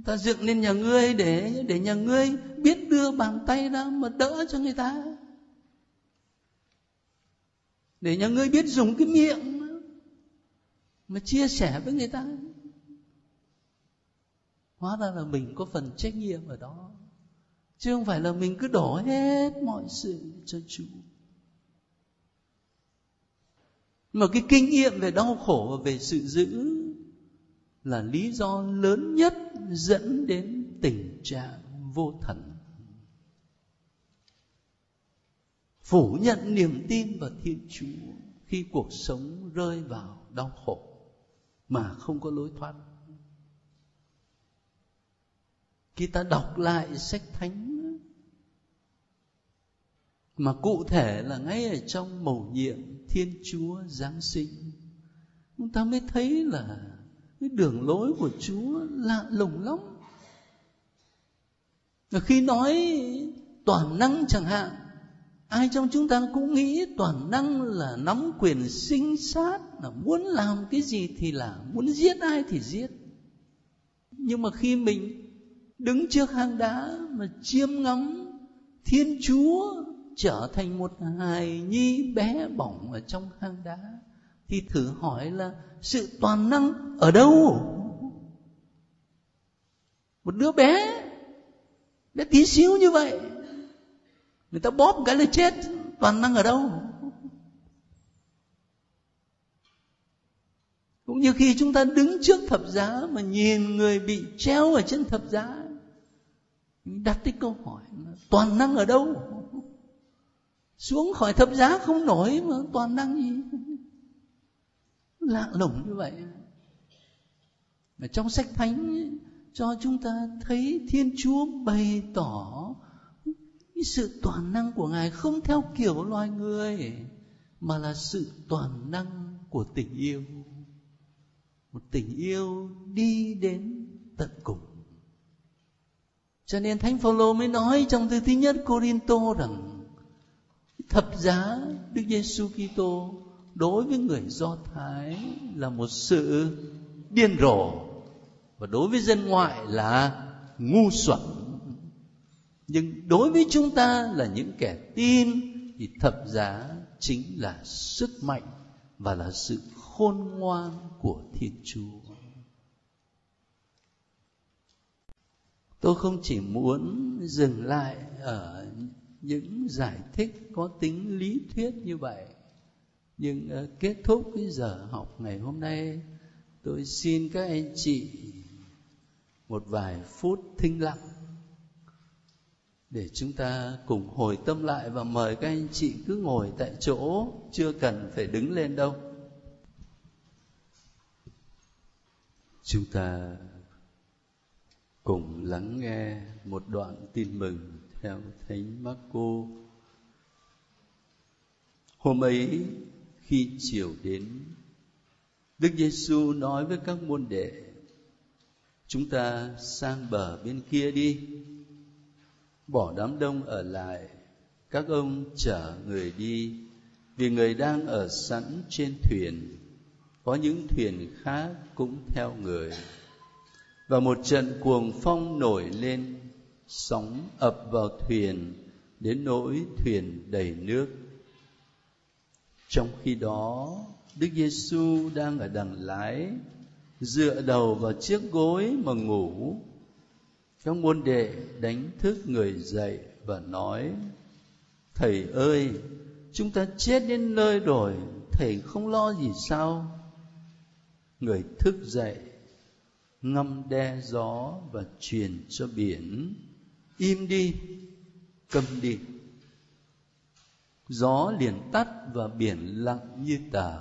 Ta 0.04 0.16
dựng 0.16 0.42
lên 0.42 0.60
nhà 0.60 0.72
ngươi 0.72 1.14
để 1.14 1.64
để 1.68 1.78
nhà 1.78 1.94
ngươi 1.94 2.30
biết 2.62 2.88
đưa 2.88 3.12
bàn 3.12 3.44
tay 3.46 3.68
ra 3.68 3.90
mà 3.90 4.08
đỡ 4.08 4.44
cho 4.48 4.58
người 4.58 4.74
ta. 4.74 5.04
Để 8.00 8.16
nhà 8.16 8.28
ngươi 8.28 8.48
biết 8.48 8.66
dùng 8.66 8.96
cái 8.96 9.06
miệng 9.06 9.60
mà 11.08 11.20
chia 11.20 11.48
sẻ 11.48 11.80
với 11.84 11.92
người 11.92 12.08
ta. 12.08 12.26
Hóa 14.76 14.96
ra 15.00 15.10
là 15.10 15.24
mình 15.24 15.54
có 15.54 15.64
phần 15.72 15.90
trách 15.96 16.14
nhiệm 16.14 16.46
ở 16.48 16.56
đó. 16.56 16.90
Chứ 17.78 17.94
không 17.94 18.04
phải 18.04 18.20
là 18.20 18.32
mình 18.32 18.56
cứ 18.58 18.68
đổ 18.68 18.96
hết 18.96 19.52
mọi 19.62 19.84
sự 19.88 20.32
cho 20.46 20.58
Chúa 20.68 21.11
mà 24.12 24.26
cái 24.32 24.42
kinh 24.48 24.70
nghiệm 24.70 25.00
về 25.00 25.10
đau 25.10 25.36
khổ 25.36 25.68
và 25.70 25.84
về 25.84 25.98
sự 25.98 26.18
giữ 26.18 26.78
là 27.84 28.02
lý 28.02 28.32
do 28.32 28.62
lớn 28.62 29.14
nhất 29.14 29.34
dẫn 29.70 30.26
đến 30.26 30.78
tình 30.82 31.20
trạng 31.22 31.90
vô 31.94 32.18
thần. 32.22 32.52
Phủ 35.82 36.18
nhận 36.20 36.54
niềm 36.54 36.86
tin 36.88 37.18
vào 37.18 37.30
thiên 37.42 37.66
chúa 37.70 38.12
khi 38.46 38.66
cuộc 38.72 38.88
sống 38.90 39.50
rơi 39.54 39.82
vào 39.82 40.26
đau 40.30 40.50
khổ 40.64 40.92
mà 41.68 41.94
không 41.94 42.20
có 42.20 42.30
lối 42.30 42.50
thoát. 42.58 42.74
Khi 45.96 46.06
ta 46.06 46.22
đọc 46.22 46.58
lại 46.58 46.98
sách 46.98 47.22
thánh 47.32 47.71
mà 50.36 50.52
cụ 50.62 50.84
thể 50.84 51.22
là 51.22 51.38
ngay 51.38 51.64
ở 51.68 51.76
trong 51.86 52.24
mầu 52.24 52.50
nhiệm 52.52 52.76
thiên 53.08 53.40
chúa 53.44 53.82
giáng 53.86 54.20
sinh, 54.20 54.48
chúng 55.58 55.72
ta 55.72 55.84
mới 55.84 56.00
thấy 56.08 56.44
là 56.44 56.78
cái 57.40 57.48
đường 57.48 57.86
lối 57.86 58.12
của 58.18 58.30
chúa 58.40 58.80
lạ 58.90 59.24
lùng 59.30 59.60
lắm. 59.60 59.78
Và 62.10 62.20
khi 62.20 62.40
nói 62.40 63.00
toàn 63.64 63.98
năng 63.98 64.24
chẳng 64.28 64.44
hạn, 64.44 64.70
ai 65.48 65.68
trong 65.72 65.88
chúng 65.92 66.08
ta 66.08 66.28
cũng 66.34 66.54
nghĩ 66.54 66.84
toàn 66.96 67.30
năng 67.30 67.62
là 67.62 67.96
nắm 67.96 68.32
quyền 68.38 68.68
sinh 68.68 69.16
sát, 69.16 69.58
là 69.82 69.90
muốn 69.90 70.22
làm 70.22 70.64
cái 70.70 70.82
gì 70.82 71.08
thì 71.18 71.32
làm, 71.32 71.74
muốn 71.74 71.88
giết 71.88 72.20
ai 72.20 72.44
thì 72.48 72.60
giết. 72.60 72.90
Nhưng 74.10 74.42
mà 74.42 74.50
khi 74.50 74.76
mình 74.76 75.30
đứng 75.78 76.08
trước 76.10 76.30
hang 76.30 76.58
đá 76.58 76.98
mà 77.10 77.32
chiêm 77.42 77.68
ngắm 77.82 78.28
thiên 78.84 79.18
chúa 79.22 79.84
trở 80.16 80.48
thành 80.52 80.78
một 80.78 80.92
hài 81.18 81.60
nhi 81.60 82.12
bé 82.14 82.48
bỏng 82.48 82.92
ở 82.92 83.00
trong 83.00 83.30
hang 83.38 83.64
đá, 83.64 83.78
thì 84.48 84.60
thử 84.60 84.90
hỏi 85.00 85.30
là 85.30 85.52
sự 85.82 86.18
toàn 86.20 86.50
năng 86.50 86.96
ở 86.98 87.10
đâu? 87.10 87.60
Một 90.24 90.36
đứa 90.36 90.52
bé 90.52 91.02
bé 92.14 92.24
tí 92.24 92.46
xíu 92.46 92.76
như 92.76 92.90
vậy, 92.90 93.20
người 94.50 94.60
ta 94.60 94.70
bóp 94.70 95.02
cái 95.06 95.16
là 95.16 95.24
chết, 95.24 95.54
toàn 96.00 96.20
năng 96.20 96.34
ở 96.34 96.42
đâu? 96.42 96.70
Cũng 101.06 101.20
như 101.20 101.32
khi 101.32 101.54
chúng 101.58 101.72
ta 101.72 101.84
đứng 101.84 102.16
trước 102.22 102.40
thập 102.48 102.60
giá 102.66 103.00
mà 103.10 103.20
nhìn 103.20 103.76
người 103.76 103.98
bị 103.98 104.24
treo 104.38 104.74
ở 104.74 104.82
trên 104.82 105.04
thập 105.04 105.22
giá 105.28 105.64
đặt 106.84 107.18
cái 107.24 107.34
câu 107.40 107.56
hỏi 107.64 107.82
toàn 108.30 108.58
năng 108.58 108.76
ở 108.76 108.84
đâu? 108.84 109.14
Xuống 110.82 111.12
khỏi 111.14 111.32
thập 111.32 111.52
giá 111.52 111.78
không 111.78 112.06
nổi 112.06 112.40
mà 112.44 112.56
toàn 112.72 112.94
năng 112.94 113.16
gì 113.16 113.32
lạ 115.20 115.50
lùng 115.54 115.82
như 115.86 115.94
vậy. 115.94 116.12
Mà 117.98 118.06
trong 118.06 118.30
sách 118.30 118.48
thánh 118.54 119.08
cho 119.52 119.76
chúng 119.80 119.98
ta 119.98 120.28
thấy 120.40 120.86
thiên 120.88 121.14
chúa 121.18 121.46
bày 121.64 122.02
tỏ 122.14 122.66
cái 123.74 123.84
sự 123.84 124.20
toàn 124.22 124.52
năng 124.52 124.72
của 124.72 124.88
ngài 124.88 125.10
không 125.10 125.40
theo 125.40 125.64
kiểu 125.74 126.04
loài 126.04 126.28
người, 126.28 126.94
mà 127.60 127.78
là 127.78 127.94
sự 127.94 128.32
toàn 128.48 128.90
năng 128.90 129.38
của 129.50 129.64
tình 129.74 129.94
yêu. 129.94 130.24
Một 131.72 131.82
tình 131.90 132.16
yêu 132.16 132.70
đi 132.86 133.34
đến 133.34 133.86
tận 134.16 134.30
cùng. 134.42 134.58
Cho 136.44 136.60
nên 136.60 136.78
thánh 136.78 136.98
phaolô 136.98 137.32
mới 137.32 137.48
nói 137.48 137.86
trong 137.88 138.08
thư 138.08 138.20
thứ 138.20 138.32
nhất 138.32 138.56
Corinto 138.66 139.34
rằng 139.38 139.71
thập 140.92 141.14
giá 141.16 141.58
Đức 141.92 142.02
Giêsu 142.08 142.48
Kitô 142.48 143.22
đối 143.54 143.84
với 143.84 143.98
người 143.98 144.22
Do 144.26 144.56
Thái 144.74 145.18
là 145.54 145.70
một 145.70 145.88
sự 145.88 146.50
điên 147.10 147.36
rồ. 147.40 147.72
Và 148.58 148.66
đối 148.66 148.88
với 148.88 149.00
dân 149.00 149.26
ngoại 149.26 149.66
là 149.66 150.24
ngu 150.58 150.90
xuẩn. 150.90 151.20
Nhưng 152.68 153.08
đối 153.08 153.30
với 153.30 153.46
chúng 153.50 153.70
ta 153.70 154.12
là 154.14 154.26
những 154.26 154.52
kẻ 154.58 154.74
tin 154.94 155.30
thì 155.78 155.90
thập 156.00 156.14
giá 156.26 156.70
chính 156.98 157.22
là 157.36 157.60
sức 157.64 158.10
mạnh 158.22 158.46
và 158.98 159.14
là 159.14 159.30
sự 159.30 159.60
khôn 159.76 160.16
ngoan 160.38 160.70
của 161.00 161.22
thiên 161.34 161.60
chúa. 161.64 162.00
Tôi 165.80 165.94
không 165.94 166.18
chỉ 166.22 166.40
muốn 166.40 167.18
dừng 167.22 167.64
lại 167.64 167.96
ở 168.20 168.66
những 169.22 169.68
giải 169.68 169.98
thích 170.12 170.48
có 170.52 170.68
tính 170.80 171.18
lý 171.18 171.40
thuyết 171.54 171.74
như 171.74 171.96
vậy. 171.96 172.24
Nhưng 173.18 173.48
uh, 173.64 173.80
kết 173.80 173.96
thúc 174.04 174.32
cái 174.34 174.50
giờ 174.50 174.86
học 174.90 175.20
ngày 175.20 175.38
hôm 175.38 175.60
nay 175.60 176.02
tôi 176.62 176.84
xin 176.84 177.28
các 177.28 177.48
anh 177.48 177.72
chị 177.74 178.10
một 179.48 179.64
vài 179.66 180.02
phút 180.02 180.40
thinh 180.58 180.82
lặng 180.82 180.98
để 182.92 183.08
chúng 183.08 183.32
ta 183.32 183.78
cùng 183.86 184.08
hồi 184.08 184.38
tâm 184.46 184.62
lại 184.62 184.90
và 184.90 185.04
mời 185.04 185.36
các 185.36 185.48
anh 185.48 185.68
chị 185.72 185.96
cứ 186.06 186.16
ngồi 186.16 186.52
tại 186.58 186.76
chỗ 186.80 187.32
chưa 187.52 187.72
cần 187.72 188.10
phải 188.14 188.26
đứng 188.26 188.52
lên 188.52 188.76
đâu. 188.76 188.94
Chúng 192.62 192.84
ta 192.92 193.36
cùng 195.02 195.44
lắng 195.44 195.80
nghe 195.80 196.20
một 196.44 196.68
đoạn 196.68 197.06
tin 197.12 197.38
mừng 197.38 197.81
theo 198.02 198.20
thánh 198.48 198.82
Marco. 198.82 199.46
Hôm 201.98 202.24
ấy 202.24 202.64
khi 203.20 203.50
chiều 203.58 203.94
đến, 204.02 204.44
Đức 205.58 205.70
Giêsu 205.76 206.32
nói 206.32 206.64
với 206.64 206.78
các 206.84 207.02
môn 207.02 207.28
đệ: 207.28 207.52
Chúng 208.86 209.08
ta 209.08 209.54
sang 209.58 210.10
bờ 210.10 210.42
bên 210.44 210.62
kia 210.70 210.90
đi. 210.90 211.20
Bỏ 212.66 212.94
đám 212.96 213.18
đông 213.18 213.42
ở 213.42 213.62
lại 213.62 214.08
các 214.70 214.88
ông 214.88 215.24
chở 215.36 215.74
người 215.86 216.12
đi 216.18 216.54
vì 217.16 217.30
người 217.30 217.54
đang 217.54 217.86
ở 217.86 218.08
sẵn 218.08 218.62
trên 218.68 218.94
thuyền. 219.02 219.58
Có 220.24 220.34
những 220.34 220.68
thuyền 220.68 221.14
khác 221.22 221.50
cũng 221.74 221.98
theo 222.08 222.34
người. 222.34 222.70
Và 223.88 224.00
một 224.00 224.18
trận 224.24 224.58
cuồng 224.60 224.92
phong 225.02 225.38
nổi 225.38 225.70
lên 225.80 226.18
sóng 226.74 227.28
ập 227.38 227.66
vào 227.70 227.88
thuyền, 227.88 228.54
đến 229.00 229.24
nỗi 229.24 229.64
thuyền 229.76 230.30
đầy 230.30 230.50
nước. 230.50 230.88
Trong 232.68 232.88
khi 233.02 233.14
đó, 233.14 233.76
đức 234.16 234.28
giêsu 234.34 235.10
đang 235.14 235.38
ở 235.38 235.48
đằng 235.48 235.74
lái, 235.80 236.30
dựa 237.00 237.40
đầu 237.42 237.74
vào 237.74 237.92
chiếc 237.92 238.32
gối 238.32 238.76
mà 238.84 238.92
ngủ. 238.92 239.56
Các 240.64 240.76
môn 240.76 241.04
đệ 241.04 241.34
đánh 241.60 241.90
thức 241.98 242.18
người 242.26 242.52
dậy 242.52 243.00
và 243.24 243.40
nói, 243.40 243.92
thầy 244.94 245.26
ơi, 245.32 245.70
chúng 246.32 246.50
ta 246.50 246.66
chết 246.76 247.00
đến 247.08 247.34
nơi 247.34 247.60
rồi, 247.60 247.94
thầy 248.32 248.60
không 248.64 248.88
lo 248.88 249.14
gì 249.14 249.30
sao? 249.48 249.98
Người 251.20 251.42
thức 251.58 251.74
dậy, 251.82 252.16
ngâm 253.22 253.62
đe 253.70 254.00
gió 254.04 254.60
và 254.72 254.84
truyền 255.00 255.44
cho 255.48 255.66
biển 255.76 256.34
im 257.02 257.28
đi 257.28 257.54
câm 258.50 258.64
đi. 258.82 258.98
Gió 260.88 261.32
liền 261.38 261.70
tắt 261.72 261.88
và 262.12 262.28
biển 262.28 262.84
lặng 262.84 263.22
như 263.24 263.40
tờ 263.52 263.78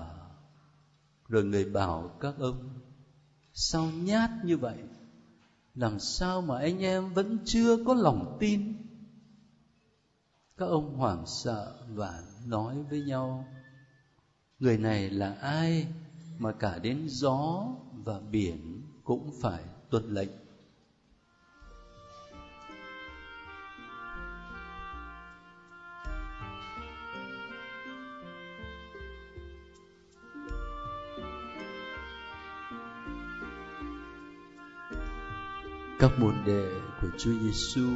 rồi 1.27 1.43
người 1.43 1.65
bảo 1.65 2.17
các 2.19 2.35
ông, 2.39 2.79
sao 3.53 3.91
nhát 3.91 4.29
như 4.43 4.57
vậy? 4.57 4.77
Làm 5.75 5.99
sao 5.99 6.41
mà 6.41 6.59
anh 6.59 6.79
em 6.79 7.13
vẫn 7.13 7.37
chưa 7.45 7.85
có 7.85 7.93
lòng 7.93 8.37
tin? 8.39 8.73
Các 10.57 10.65
ông 10.65 10.95
hoảng 10.95 11.23
sợ 11.27 11.85
và 11.89 12.23
nói 12.45 12.83
với 12.89 13.01
nhau, 13.01 13.47
người 14.59 14.77
này 14.77 15.09
là 15.09 15.33
ai 15.33 15.87
mà 16.37 16.51
cả 16.51 16.79
đến 16.79 17.07
gió 17.07 17.67
và 17.91 18.19
biển 18.19 18.81
cũng 19.03 19.31
phải 19.41 19.63
tuân 19.89 20.13
lệnh? 20.13 20.40
Các 36.01 36.19
môn 36.19 36.35
đệ 36.45 36.65
của 37.01 37.07
Chúa 37.17 37.31
Giêsu 37.43 37.89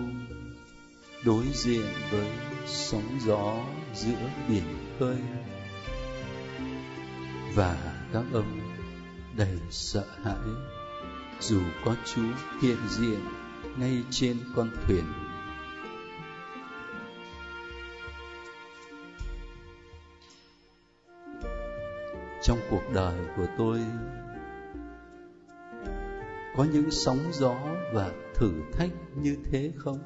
đối 1.24 1.46
diện 1.54 1.86
với 2.12 2.28
sóng 2.66 3.20
gió 3.26 3.56
giữa 3.94 4.30
biển 4.50 4.64
khơi 5.00 5.18
và 7.56 7.78
các 8.14 8.24
ông 8.34 8.60
đầy 9.38 9.60
sợ 9.70 10.06
hãi. 10.24 10.48
Dù 11.40 11.62
có 11.86 11.96
Chúa 12.06 12.34
hiện 12.62 12.78
diện 12.90 13.20
ngay 13.78 14.04
trên 14.10 14.38
con 14.56 14.70
thuyền, 14.88 15.06
trong 22.44 22.60
cuộc 22.70 22.84
đời 22.94 23.20
của 23.38 23.48
tôi 23.58 23.82
có 26.58 26.64
những 26.64 26.92
sóng 26.92 27.20
gió 27.32 27.56
và 27.94 28.12
thử 28.34 28.54
thách 28.74 28.92
như 29.16 29.38
thế 29.52 29.72
không? 29.78 30.00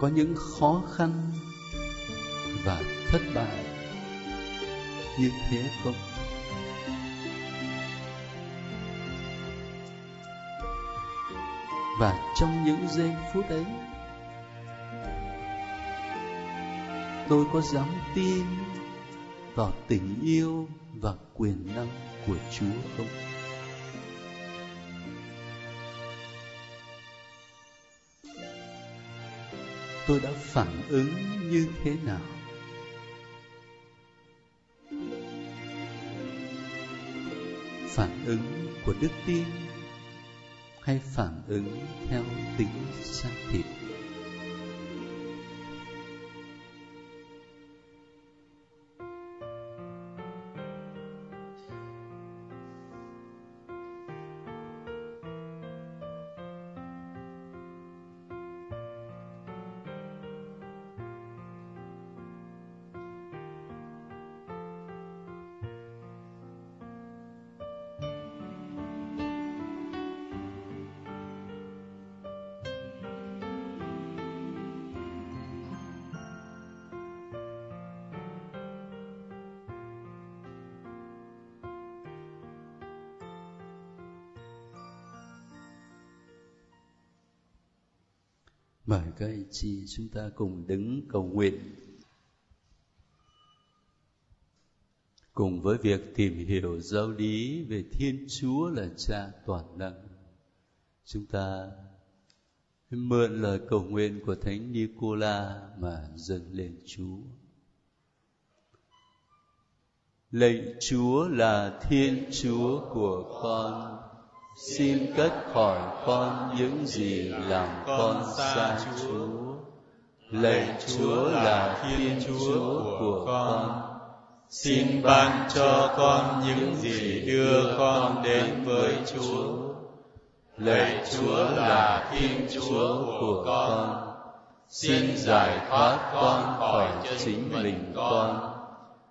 Có 0.00 0.08
những 0.08 0.34
khó 0.36 0.82
khăn 0.96 1.30
và 2.64 2.82
thất 3.08 3.20
bại 3.34 3.64
như 5.18 5.30
thế 5.50 5.70
không? 5.84 5.94
Và 12.00 12.32
trong 12.40 12.64
những 12.64 12.88
giây 12.88 13.10
phút 13.32 13.48
ấy, 13.48 13.64
tôi 17.28 17.44
có 17.52 17.60
dám 17.60 17.88
tin 18.14 18.44
vào 19.58 19.72
tình 19.88 20.20
yêu 20.22 20.68
và 21.00 21.14
quyền 21.34 21.66
năng 21.74 21.88
của 22.26 22.36
Chúa 22.58 22.66
không? 22.96 23.06
Tôi 30.06 30.20
đã 30.20 30.30
phản 30.36 30.82
ứng 30.88 31.10
như 31.50 31.66
thế 31.84 31.96
nào? 32.04 32.20
Phản 37.88 38.24
ứng 38.26 38.66
của 38.86 38.94
đức 39.00 39.10
tin 39.26 39.44
hay 40.82 41.00
phản 41.04 41.42
ứng 41.48 41.86
theo 42.08 42.22
tính 42.58 42.68
xác 43.02 43.32
thịt? 43.50 43.77
Mời 88.88 89.02
các 89.16 89.26
anh 89.26 89.44
chị 89.50 89.84
chúng 89.88 90.08
ta 90.08 90.30
cùng 90.34 90.66
đứng 90.66 91.08
cầu 91.08 91.22
nguyện 91.22 91.74
cùng 95.32 95.60
với 95.60 95.78
việc 95.78 96.00
tìm 96.14 96.46
hiểu 96.46 96.80
giáo 96.80 97.10
lý 97.10 97.64
về 97.64 97.84
Thiên 97.92 98.26
Chúa 98.28 98.68
là 98.68 98.88
Cha 98.96 99.30
toàn 99.46 99.78
năng. 99.78 100.08
Chúng 101.04 101.26
ta 101.26 101.70
mượn 102.90 103.42
lời 103.42 103.60
cầu 103.68 103.82
nguyện 103.82 104.20
của 104.26 104.34
Thánh 104.34 104.72
Nicola 104.72 105.68
mà 105.78 106.08
dâng 106.16 106.52
lên 106.52 106.78
Chúa. 106.86 107.18
Lạy 110.30 110.74
Chúa 110.80 111.28
là 111.28 111.80
Thiên 111.82 112.24
Chúa 112.32 112.94
của 112.94 113.40
con, 113.42 114.07
xin 114.58 115.14
cất 115.16 115.32
khỏi 115.54 115.78
con 116.06 116.54
những 116.58 116.86
gì 116.86 117.32
làm 117.48 117.68
con 117.86 118.22
xa 118.36 118.78
Chúa. 119.00 119.26
Lạy 120.30 120.68
Chúa 120.86 121.30
là 121.30 121.82
Thiên 121.82 122.20
Chúa 122.26 122.82
của 122.98 123.24
con, 123.26 123.82
xin 124.50 125.02
ban 125.02 125.48
cho 125.54 125.94
con 125.96 126.42
những 126.46 126.76
gì 126.76 127.24
đưa 127.26 127.76
con 127.78 128.22
đến 128.22 128.64
với 128.64 128.94
Chúa. 129.06 129.44
Lạy 130.56 131.04
Chúa 131.12 131.44
là 131.56 132.10
Thiên 132.12 132.46
Chúa 132.50 133.06
của 133.20 133.42
con, 133.46 134.12
xin 134.68 135.16
giải 135.16 135.58
thoát 135.68 136.10
con 136.14 136.58
khỏi 136.58 136.88
chính 137.18 137.52
mình 137.62 137.92
con 137.96 138.52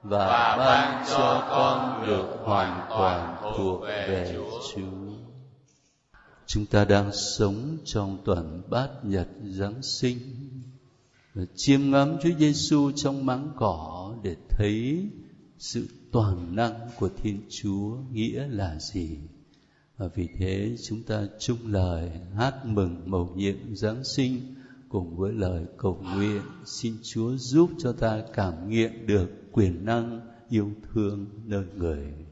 và 0.03 0.55
ban 0.57 1.03
cho 1.11 1.47
con 1.49 2.07
được 2.07 2.37
hoàn 2.43 2.81
toàn 2.89 3.35
thuộc 3.57 3.81
về 3.81 4.33
Chúa. 4.75 5.06
Chúng 6.47 6.65
ta 6.65 6.85
đang 6.85 7.11
sống 7.13 7.77
trong 7.85 8.17
tuần 8.25 8.61
bát 8.69 8.89
nhật 9.03 9.27
Giáng 9.43 9.83
sinh 9.83 10.19
và 11.33 11.43
chiêm 11.55 11.91
ngắm 11.91 12.17
Chúa 12.23 12.29
Giêsu 12.39 12.91
trong 12.95 13.25
máng 13.25 13.51
cỏ 13.55 14.15
để 14.23 14.35
thấy 14.49 15.09
sự 15.57 15.87
toàn 16.11 16.55
năng 16.55 16.89
của 16.99 17.09
Thiên 17.17 17.41
Chúa 17.49 17.97
nghĩa 18.11 18.47
là 18.47 18.79
gì. 18.79 19.17
Và 19.97 20.07
vì 20.15 20.27
thế 20.37 20.75
chúng 20.87 21.03
ta 21.03 21.27
chung 21.39 21.57
lời 21.65 22.11
hát 22.35 22.65
mừng 22.65 23.01
mầu 23.05 23.33
nhiệm 23.35 23.75
Giáng 23.75 24.03
sinh 24.03 24.55
cùng 24.89 25.17
với 25.17 25.33
lời 25.33 25.65
cầu 25.77 26.03
nguyện 26.15 26.41
xin 26.65 26.93
Chúa 27.03 27.35
giúp 27.37 27.69
cho 27.77 27.91
ta 27.91 28.23
cảm 28.33 28.69
nghiệm 28.69 29.07
được 29.07 29.29
quyền 29.51 29.85
năng, 29.85 30.21
yêu 30.49 30.71
thương 30.93 31.25
nơi 31.45 31.65
người. 31.75 32.26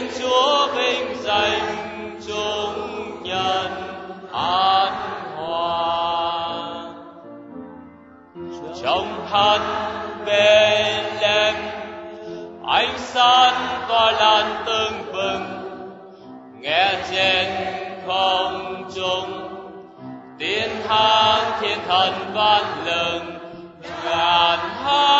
đến 0.00 0.08
Chúa 0.18 0.66
vinh 0.74 1.22
danh 1.22 1.76
chúng 2.26 3.22
nhân 3.22 3.72
an 4.32 4.92
hòa 5.36 6.60
trong 8.82 9.26
thân 9.30 9.60
về 10.24 11.02
lên 11.20 11.54
ánh 12.66 12.98
sáng 12.98 13.54
tỏa 13.88 14.12
lan 14.12 14.62
tương 14.66 15.12
vừng. 15.12 15.44
nghe 16.60 16.94
trên 17.10 17.46
không 18.06 18.90
trung 18.94 19.48
tiến 20.38 20.70
hát 20.88 21.58
thiên 21.60 21.78
thần 21.88 22.14
vang 22.34 22.84
lừng 22.84 23.38
ngàn 24.04 24.58
hát 24.84 25.19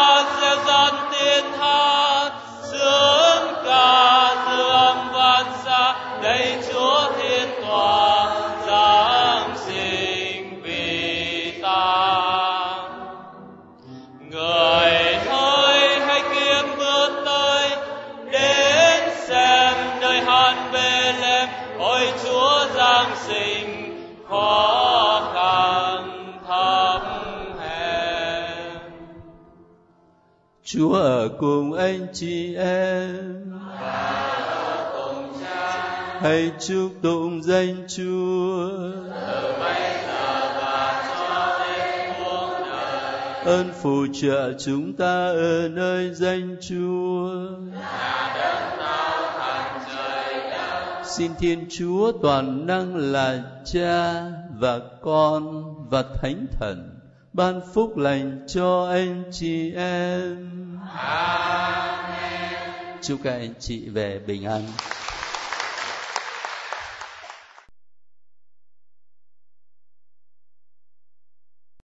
cùng 31.41 31.73
anh 31.73 32.07
chị 32.13 32.55
em. 32.55 33.53
Hãy 36.21 36.51
chúc 36.61 36.91
tụng 37.03 37.43
danh 37.43 37.77
Chúa. 37.89 38.69
Ơn 43.45 43.73
phù 43.83 44.07
trợ 44.13 44.53
chúng 44.59 44.93
ta 44.93 45.27
ở 45.27 45.69
nơi 45.69 46.15
danh 46.15 46.57
Chúa. 46.61 47.31
Xin 51.05 51.33
Thiên 51.39 51.67
Chúa 51.71 52.13
toàn 52.23 52.67
năng 52.67 52.97
là 52.97 53.43
Cha 53.65 54.25
và 54.59 54.81
Con 55.03 55.75
và 55.91 56.05
Thánh 56.23 56.47
Thần, 56.59 57.01
ban 57.33 57.61
phúc 57.75 57.97
lành 57.97 58.45
cho 58.47 58.89
anh 58.91 59.25
chị 59.33 59.73
em. 59.75 60.60
Chúc 63.03 63.21
các 63.25 63.33
anh 63.33 63.55
chị 63.61 63.89
về 63.89 64.19
bình 64.27 64.45
an. 64.45 64.63